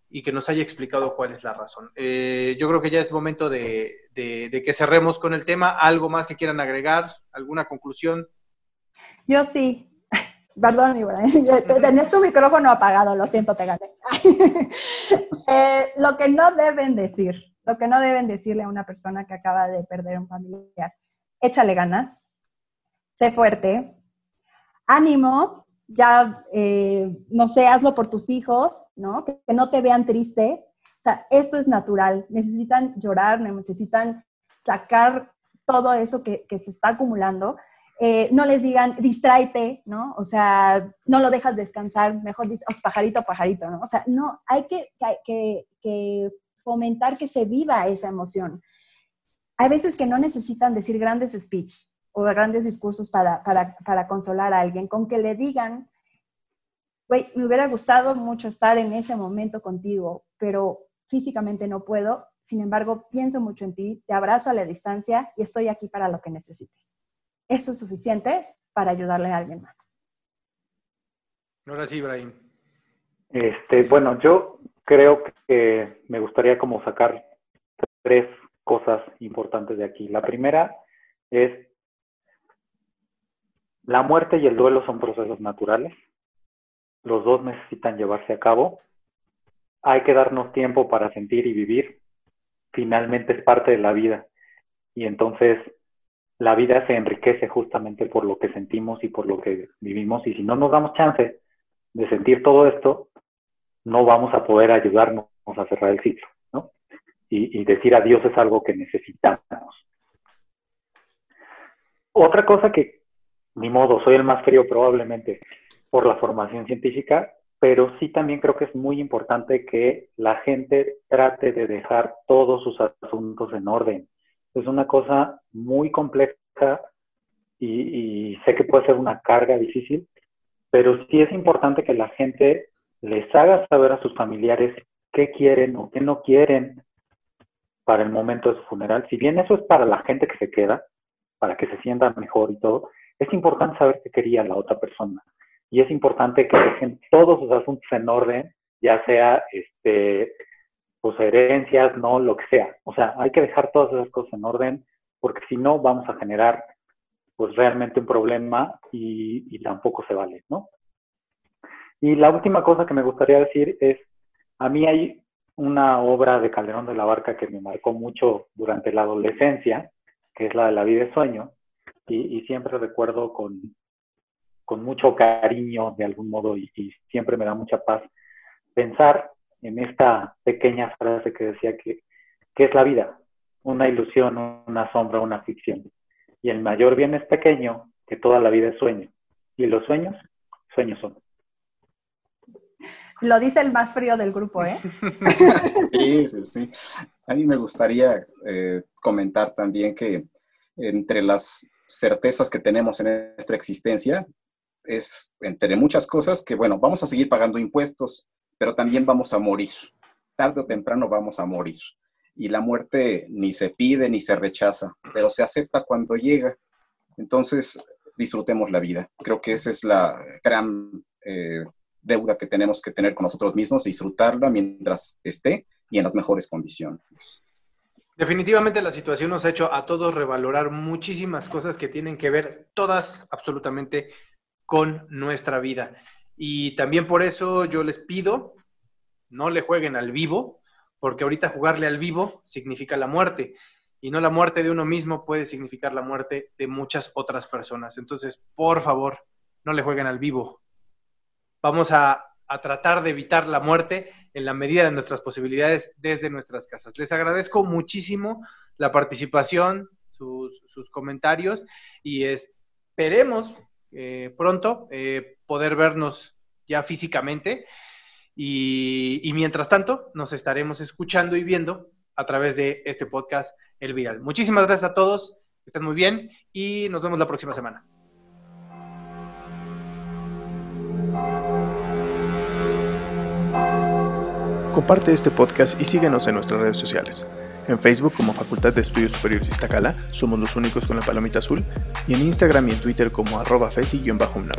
y 0.09 0.23
que 0.23 0.31
nos 0.31 0.49
haya 0.49 0.63
explicado 0.63 1.15
cuál 1.15 1.33
es 1.33 1.43
la 1.43 1.53
razón. 1.53 1.91
Eh, 1.93 2.57
yo 2.59 2.67
creo 2.67 2.81
que 2.81 2.89
ya 2.89 3.01
es 3.01 3.11
momento 3.11 3.51
de, 3.51 3.93
de 4.15 4.63
que 4.65 4.73
cerremos 4.73 5.19
con 5.19 5.35
el 5.35 5.45
tema. 5.45 5.69
¿Algo 5.69 6.09
más 6.09 6.25
que 6.25 6.35
quieran 6.35 6.59
agregar? 6.59 7.13
¿Alguna 7.31 7.65
conclusión? 7.65 8.27
Yo 9.27 9.43
sí. 9.43 9.87
Perdón, 10.59 10.97
Tenés 11.81 12.09
tu 12.09 12.19
micrófono 12.19 12.71
apagado, 12.71 13.15
lo 13.15 13.27
siento, 13.27 13.53
te 13.53 13.67
gané. 13.67 13.91
Eh, 15.47 15.93
lo 15.97 16.17
que 16.17 16.27
no 16.29 16.55
deben 16.55 16.95
decir, 16.95 17.55
lo 17.63 17.77
que 17.77 17.87
no 17.87 17.99
deben 17.99 18.27
decirle 18.27 18.63
a 18.63 18.67
una 18.67 18.87
persona 18.87 19.27
que 19.27 19.35
acaba 19.35 19.67
de 19.67 19.83
perder 19.83 20.17
un 20.17 20.27
familiar, 20.27 20.95
échale 21.39 21.75
ganas, 21.75 22.27
sé 23.13 23.29
fuerte, 23.29 23.95
ánimo, 24.87 25.64
ya, 25.87 26.43
eh, 26.51 27.15
no 27.29 27.47
sé, 27.47 27.67
hazlo 27.67 27.93
por 27.95 28.07
tus 28.07 28.29
hijos, 28.29 28.75
¿no? 28.95 29.23
Que, 29.25 29.39
no 29.53 29.69
te 29.69 29.81
vean 29.81 30.05
triste. 30.05 30.65
O 30.83 31.01
sea, 31.01 31.25
esto 31.29 31.57
es 31.57 31.67
natural. 31.67 32.25
Necesitan 32.29 32.93
llorar, 32.99 33.39
necesitan 33.41 34.25
sacar 34.59 35.31
todo 35.65 35.93
eso 35.93 36.23
que, 36.23 36.45
que 36.47 36.57
se 36.57 36.71
está 36.71 36.89
acumulando 36.89 37.55
eh, 37.97 38.27
no 38.33 38.45
les 38.45 38.61
digan 38.61 38.97
distráete, 38.99 39.81
¿no? 39.85 40.13
O 40.17 40.25
sea, 40.25 40.91
no 41.05 41.19
lo 41.19 41.29
dejas 41.31 41.55
descansar, 41.55 42.21
mejor 42.21 42.49
dices, 42.49 42.65
pajarito, 42.83 43.23
pajarito, 43.23 43.69
¿no? 43.69 43.79
O 43.79 43.87
sea, 43.87 44.03
no, 44.05 44.41
hay 44.45 44.65
que, 44.67 44.89
que, 45.81 46.29
fomentar 46.57 47.17
que 47.17 47.27
se 47.27 47.45
viva 47.45 47.87
esa 47.87 48.09
emoción. 48.09 48.61
Hay 49.55 49.69
veces 49.69 49.95
que 49.95 50.07
no 50.07 50.17
necesitan 50.17 50.73
decir 50.73 50.97
grandes 50.97 51.31
speech 51.33 51.75
o 52.15 52.23
grandes 52.23 52.63
discursos 52.63 53.09
para, 53.11 53.43
para, 53.43 53.77
para 53.85 54.07
consolar 54.07 54.53
a 54.53 54.61
alguien, 54.61 54.87
con 54.87 55.07
que 55.07 55.17
le 55.17 55.35
digan, 55.35 55.89
güey, 57.07 57.31
me 57.35 57.45
hubiera 57.45 57.67
gustado 57.67 58.15
mucho 58.15 58.47
estar 58.47 58.77
en 58.77 58.93
ese 58.93 59.15
momento 59.15 59.61
contigo, 59.61 60.25
pero 60.37 60.87
físicamente 61.07 61.67
no 61.67 61.85
puedo, 61.85 62.25
sin 62.41 62.61
embargo, 62.61 63.07
pienso 63.11 63.41
mucho 63.41 63.65
en 63.65 63.75
ti, 63.75 64.03
te 64.07 64.13
abrazo 64.13 64.49
a 64.49 64.53
la 64.53 64.65
distancia 64.65 65.31
y 65.35 65.41
estoy 65.43 65.67
aquí 65.67 65.87
para 65.87 66.09
lo 66.09 66.21
que 66.21 66.29
necesites 66.29 66.95
eso 67.47 67.71
es 67.71 67.79
suficiente 67.79 68.47
para 68.73 68.91
ayudarle 68.91 69.29
a 69.29 69.37
alguien 69.37 69.61
más. 69.61 69.89
Ahora 71.67 71.87
sí, 71.87 71.97
Ibrahim. 71.97 72.33
Este, 73.29 73.83
bueno, 73.83 74.19
yo 74.19 74.59
creo 74.83 75.23
que 75.47 76.03
me 76.07 76.19
gustaría 76.19 76.57
como 76.57 76.83
sacar 76.83 77.25
tres 78.03 78.27
cosas 78.63 79.01
importantes 79.19 79.77
de 79.77 79.83
aquí. 79.83 80.07
La 80.07 80.21
primera 80.21 80.75
es 81.31 81.67
la 83.85 84.01
muerte 84.01 84.37
y 84.37 84.47
el 84.47 84.55
duelo 84.55 84.85
son 84.85 84.99
procesos 84.99 85.39
naturales. 85.39 85.93
Los 87.03 87.23
dos 87.23 87.43
necesitan 87.43 87.97
llevarse 87.97 88.33
a 88.33 88.39
cabo. 88.39 88.79
Hay 89.83 90.03
que 90.03 90.13
darnos 90.13 90.51
tiempo 90.53 90.87
para 90.89 91.11
sentir 91.13 91.45
y 91.45 91.53
vivir. 91.53 91.99
Finalmente 92.73 93.33
es 93.33 93.43
parte 93.43 93.71
de 93.71 93.77
la 93.77 93.93
vida. 93.93 94.25
Y 94.95 95.05
entonces 95.05 95.59
la 96.39 96.55
vida 96.55 96.85
se 96.87 96.95
enriquece 96.95 97.47
justamente 97.47 98.07
por 98.07 98.25
lo 98.25 98.37
que 98.37 98.51
sentimos 98.51 99.03
y 99.03 99.09
por 99.09 99.27
lo 99.27 99.39
que 99.39 99.69
vivimos. 99.79 100.25
Y 100.27 100.33
si 100.33 100.43
no 100.43 100.55
nos 100.55 100.71
damos 100.71 100.93
chance 100.93 101.41
de 101.93 102.09
sentir 102.09 102.43
todo 102.43 102.67
esto, 102.67 103.09
no 103.85 104.03
vamos 104.03 104.33
a 104.33 104.43
poder 104.45 104.71
ayudarnos 104.71 105.27
a 105.45 105.65
cerrar 105.67 105.91
el 105.91 106.01
ciclo, 106.01 106.27
¿no? 106.51 106.71
Y, 107.29 107.63
decir 107.65 107.93
adiós 107.95 108.23
es 108.25 108.37
algo 108.37 108.63
que 108.63 108.75
necesitamos. 108.75 109.75
Otra 112.13 112.45
cosa 112.45 112.71
que, 112.71 113.01
ni 113.55 113.69
modo, 113.69 114.03
soy 114.03 114.15
el 114.15 114.23
más 114.23 114.43
frío 114.43 114.67
probablemente 114.67 115.39
por 115.89 116.05
la 116.05 116.17
formación 116.17 116.65
científica, 116.65 117.31
pero 117.59 117.97
sí 117.99 118.09
también 118.09 118.39
creo 118.39 118.55
que 118.55 118.65
es 118.65 118.75
muy 118.75 118.99
importante 118.99 119.65
que 119.65 120.09
la 120.17 120.35
gente 120.37 120.97
trate 121.07 121.51
de 121.53 121.67
dejar 121.67 122.15
todos 122.27 122.63
sus 122.63 122.77
asuntos 123.01 123.53
en 123.53 123.67
orden 123.67 124.07
es 124.55 124.67
una 124.67 124.87
cosa 124.87 125.41
muy 125.51 125.91
compleja 125.91 126.81
y, 127.59 128.37
sé 128.45 128.55
que 128.55 128.63
puede 128.63 128.85
ser 128.85 128.95
una 128.95 129.19
carga 129.19 129.57
difícil, 129.57 130.07
pero 130.69 131.05
sí 131.07 131.21
es 131.21 131.31
importante 131.31 131.83
que 131.83 131.93
la 131.93 132.09
gente 132.09 132.69
les 133.01 133.33
haga 133.35 133.65
saber 133.67 133.91
a 133.91 134.01
sus 134.01 134.13
familiares 134.15 134.75
qué 135.11 135.31
quieren 135.31 135.75
o 135.75 135.89
qué 135.91 136.01
no 136.01 136.21
quieren 136.21 136.83
para 137.83 138.03
el 138.03 138.09
momento 138.09 138.53
de 138.53 138.59
su 138.59 138.65
funeral. 138.67 139.05
Si 139.09 139.17
bien 139.17 139.39
eso 139.39 139.55
es 139.55 139.61
para 139.63 139.85
la 139.85 139.99
gente 140.03 140.27
que 140.27 140.37
se 140.37 140.51
queda, 140.51 140.83
para 141.39 141.55
que 141.55 141.67
se 141.67 141.79
sienta 141.81 142.11
mejor 142.11 142.51
y 142.51 142.59
todo, 142.59 142.89
es 143.19 143.31
importante 143.33 143.77
saber 143.77 144.01
qué 144.03 144.09
quería 144.09 144.43
la 144.43 144.55
otra 144.55 144.79
persona. 144.79 145.21
Y 145.69 145.81
es 145.81 145.89
importante 145.89 146.47
que 146.47 146.57
dejen 146.57 146.99
todos 147.11 147.39
sus 147.39 147.51
asuntos 147.51 147.87
en 147.91 148.07
orden, 148.07 148.53
ya 148.81 149.03
sea 149.05 149.43
este, 149.51 150.33
pues 151.01 151.19
herencias, 151.19 151.95
no, 151.97 152.19
lo 152.19 152.35
que 152.35 152.45
sea. 152.47 152.75
O 152.83 152.93
sea, 152.93 153.13
hay 153.17 153.31
que 153.31 153.41
dejar 153.41 153.71
todas 153.71 153.93
esas 153.93 154.09
cosas 154.09 154.33
en 154.33 154.45
orden 154.45 154.85
porque 155.19 155.41
si 155.49 155.57
no 155.57 155.79
vamos 155.79 156.07
a 156.07 156.15
generar 156.15 156.63
pues 157.35 157.55
realmente 157.55 157.99
un 157.99 158.05
problema 158.05 158.79
y, 158.91 159.59
tampoco 159.59 160.05
se 160.07 160.13
vale, 160.13 160.43
¿no? 160.49 160.69
Y 161.99 162.15
la 162.15 162.29
última 162.29 162.63
cosa 162.63 162.85
que 162.85 162.93
me 162.93 163.01
gustaría 163.01 163.39
decir 163.39 163.77
es, 163.81 163.99
a 164.59 164.69
mí 164.69 164.85
hay 164.85 165.21
una 165.55 166.01
obra 166.01 166.39
de 166.39 166.51
Calderón 166.51 166.85
de 166.85 166.93
la 166.93 167.05
Barca 167.05 167.35
que 167.35 167.47
me 167.47 167.61
marcó 167.61 167.93
mucho 167.93 168.47
durante 168.53 168.93
la 168.93 169.01
adolescencia, 169.01 169.91
que 170.35 170.47
es 170.47 170.55
la 170.55 170.67
de 170.67 170.73
la 170.73 170.83
vida 170.83 171.05
y 171.05 171.13
sueño, 171.13 171.51
y, 172.07 172.41
siempre 172.41 172.77
recuerdo 172.77 173.33
con, 173.33 173.75
con 174.63 174.83
mucho 174.83 175.15
cariño 175.15 175.95
de 175.97 176.05
algún 176.05 176.29
modo 176.29 176.57
y, 176.57 176.69
siempre 177.09 177.37
me 177.37 177.45
da 177.45 177.53
mucha 177.53 177.83
paz 177.83 178.03
pensar 178.73 179.31
en 179.61 179.79
esta 179.79 180.35
pequeña 180.43 180.95
frase 180.97 181.33
que 181.33 181.45
decía 181.45 181.77
que, 181.77 182.03
que 182.53 182.65
es 182.65 182.73
la 182.73 182.83
vida, 182.83 183.17
una 183.63 183.87
ilusión, 183.87 184.37
una 184.67 184.91
sombra, 184.91 185.19
una 185.21 185.41
ficción. 185.41 185.91
Y 186.41 186.49
el 186.49 186.61
mayor 186.61 186.95
bien 186.95 187.15
es 187.15 187.25
pequeño, 187.25 187.89
que 188.05 188.17
toda 188.17 188.39
la 188.39 188.49
vida 188.49 188.69
es 188.69 188.77
sueño. 188.77 189.09
Y 189.57 189.65
los 189.65 189.83
sueños, 189.85 190.15
sueños 190.75 190.99
son. 190.99 191.17
Lo 193.21 193.39
dice 193.39 193.61
el 193.61 193.71
más 193.71 193.93
frío 193.93 194.17
del 194.17 194.33
grupo, 194.33 194.63
¿eh? 194.63 194.77
sí, 195.93 196.27
sí, 196.27 196.45
sí. 196.45 196.71
A 197.27 197.33
mí 197.33 197.45
me 197.45 197.55
gustaría 197.55 198.27
eh, 198.45 198.83
comentar 199.01 199.55
también 199.55 199.95
que 199.95 200.25
entre 200.75 201.21
las 201.21 201.67
certezas 201.87 202.49
que 202.49 202.59
tenemos 202.59 202.99
en 202.99 203.33
nuestra 203.35 203.55
existencia 203.55 204.25
es, 204.83 205.31
entre 205.41 205.75
muchas 205.75 206.07
cosas, 206.07 206.43
que, 206.43 206.55
bueno, 206.55 206.79
vamos 206.79 207.01
a 207.03 207.07
seguir 207.07 207.29
pagando 207.29 207.57
impuestos, 207.57 208.27
pero 208.57 208.75
también 208.75 209.05
vamos 209.05 209.33
a 209.33 209.39
morir. 209.39 209.71
Tarde 210.35 210.61
o 210.61 210.65
temprano 210.65 211.09
vamos 211.09 211.39
a 211.39 211.45
morir. 211.45 211.79
Y 212.35 212.49
la 212.49 212.61
muerte 212.61 213.27
ni 213.29 213.53
se 213.53 213.69
pide 213.69 214.09
ni 214.09 214.21
se 214.21 214.35
rechaza, 214.35 214.93
pero 215.13 215.29
se 215.29 215.43
acepta 215.43 215.83
cuando 215.83 216.15
llega. 216.15 216.55
Entonces, 217.17 217.79
disfrutemos 218.17 218.69
la 218.71 218.79
vida. 218.79 219.09
Creo 219.17 219.41
que 219.41 219.53
esa 219.53 219.69
es 219.69 219.83
la 219.83 220.21
gran 220.43 220.91
eh, 221.25 221.63
deuda 222.01 222.37
que 222.37 222.47
tenemos 222.47 222.81
que 222.81 222.91
tener 222.91 223.15
con 223.15 223.23
nosotros 223.23 223.55
mismos, 223.55 223.83
disfrutarla 223.83 224.49
mientras 224.49 225.19
esté 225.23 225.65
y 225.89 225.97
en 225.97 226.03
las 226.03 226.15
mejores 226.15 226.47
condiciones. 226.47 227.44
Definitivamente 228.17 228.81
la 228.81 228.91
situación 228.91 229.29
nos 229.29 229.43
ha 229.43 229.49
hecho 229.49 229.73
a 229.73 229.85
todos 229.85 230.15
revalorar 230.15 230.71
muchísimas 230.71 231.49
cosas 231.49 231.77
que 231.77 231.89
tienen 231.89 232.17
que 232.17 232.29
ver 232.29 232.69
todas 232.73 233.27
absolutamente 233.29 234.09
con 234.65 235.05
nuestra 235.09 235.59
vida. 235.59 235.95
Y 236.37 236.75
también 236.77 237.07
por 237.07 237.23
eso 237.23 237.65
yo 237.65 237.83
les 237.83 237.99
pido, 237.99 238.55
no 239.29 239.49
le 239.49 239.61
jueguen 239.61 239.97
al 239.97 240.13
vivo, 240.13 240.61
porque 240.99 241.23
ahorita 241.23 241.49
jugarle 241.49 241.87
al 241.87 241.97
vivo 241.97 242.41
significa 242.43 242.95
la 242.95 243.07
muerte 243.07 243.53
y 243.99 244.11
no 244.11 244.21
la 244.21 244.29
muerte 244.29 244.63
de 244.63 244.71
uno 244.71 244.85
mismo 244.85 245.25
puede 245.25 245.45
significar 245.45 245.93
la 245.93 246.01
muerte 246.01 246.53
de 246.57 246.67
muchas 246.67 247.11
otras 247.15 247.47
personas. 247.47 247.97
Entonces, 247.97 248.41
por 248.55 248.79
favor, 248.79 249.19
no 249.63 249.73
le 249.73 249.83
jueguen 249.83 250.07
al 250.07 250.19
vivo. 250.19 250.61
Vamos 251.61 251.91
a, 251.91 252.34
tratar 252.61 253.03
de 253.03 253.09
evitar 253.09 253.47
la 253.47 253.59
muerte 253.59 254.11
en 254.33 254.45
la 254.45 254.53
medida 254.53 254.83
de 254.83 254.91
nuestras 254.91 255.21
posibilidades 255.21 255.91
desde 255.97 256.29
nuestras 256.29 256.67
casas. 256.67 256.97
Les 256.97 257.11
agradezco 257.11 257.63
muchísimo 257.63 258.45
la 258.77 258.91
participación, 258.91 259.89
sus, 260.11 260.51
comentarios 260.91 261.65
y 262.03 262.25
esperemos 262.25 263.53
eh, 263.93 264.33
pronto 264.37 264.87
eh, 264.91 265.37
poder 265.45 265.75
vernos 265.75 266.35
ya 266.67 266.83
físicamente. 266.83 267.65
y 268.35 269.31
mientras 269.33 269.69
tanto, 269.69 270.11
nos 270.13 270.33
estaremos 270.33 270.81
escuchando 270.81 271.37
y 271.37 271.43
viendo 271.43 271.91
a 272.15 272.25
través 272.25 272.55
de 272.55 272.81
este 272.85 273.05
podcast 273.05 273.57
El 273.79 273.93
Viral. 273.93 274.21
Muchísimas 274.21 274.67
gracias 274.67 274.91
a 274.91 274.93
todos, 274.93 275.37
estén 275.65 275.83
muy 275.83 275.95
bien 275.95 276.29
y 276.51 276.87
nos 276.89 277.01
vemos 277.01 277.19
la 277.19 277.27
próxima 277.27 277.53
semana. 277.53 277.85
Comparte 284.75 285.13
este 285.13 285.31
podcast 285.31 285.79
y 285.79 285.85
síguenos 285.85 286.27
en 286.27 286.35
nuestras 286.35 286.59
redes 286.59 286.75
sociales. 286.75 287.25
En 287.69 287.79
Facebook 287.79 288.11
como 288.11 288.33
Facultad 288.33 288.73
de 288.73 288.81
Estudios 288.81 289.13
Superiores 289.13 289.47
Iztacala, 289.47 289.95
somos 290.11 290.37
los 290.37 290.57
únicos 290.57 290.85
con 290.85 290.97
la 290.97 291.01
palomita 291.01 291.39
azul, 291.39 291.63
y 292.09 292.13
en 292.13 292.19
Instagram 292.19 292.67
y 292.67 292.71
en 292.73 292.79
Twitter 292.81 293.09
como 293.09 293.39
arroba 293.39 293.71
fesi-unam. 293.71 294.51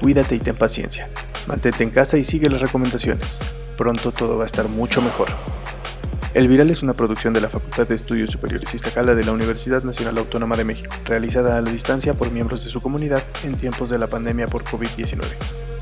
Cuídate 0.00 0.34
y 0.34 0.40
ten 0.40 0.56
paciencia. 0.56 1.08
Mantente 1.46 1.84
en 1.84 1.90
casa 1.90 2.18
y 2.18 2.24
sigue 2.24 2.50
las 2.50 2.60
recomendaciones. 2.60 3.38
Pronto 3.76 4.10
todo 4.10 4.36
va 4.36 4.42
a 4.42 4.46
estar 4.46 4.68
mucho 4.68 5.00
mejor. 5.00 5.28
El 6.34 6.48
Viral 6.48 6.72
es 6.72 6.82
una 6.82 6.94
producción 6.94 7.32
de 7.32 7.40
la 7.40 7.48
Facultad 7.48 7.86
de 7.86 7.94
Estudios 7.94 8.30
Superiores 8.30 8.74
Iztacala 8.74 9.14
de 9.14 9.22
la 9.22 9.30
Universidad 9.30 9.84
Nacional 9.84 10.18
Autónoma 10.18 10.56
de 10.56 10.64
México, 10.64 10.92
realizada 11.04 11.56
a 11.56 11.60
la 11.60 11.70
distancia 11.70 12.14
por 12.14 12.32
miembros 12.32 12.64
de 12.64 12.70
su 12.72 12.80
comunidad 12.80 13.22
en 13.44 13.54
tiempos 13.54 13.90
de 13.90 13.98
la 13.98 14.08
pandemia 14.08 14.48
por 14.48 14.64
COVID-19. 14.64 15.75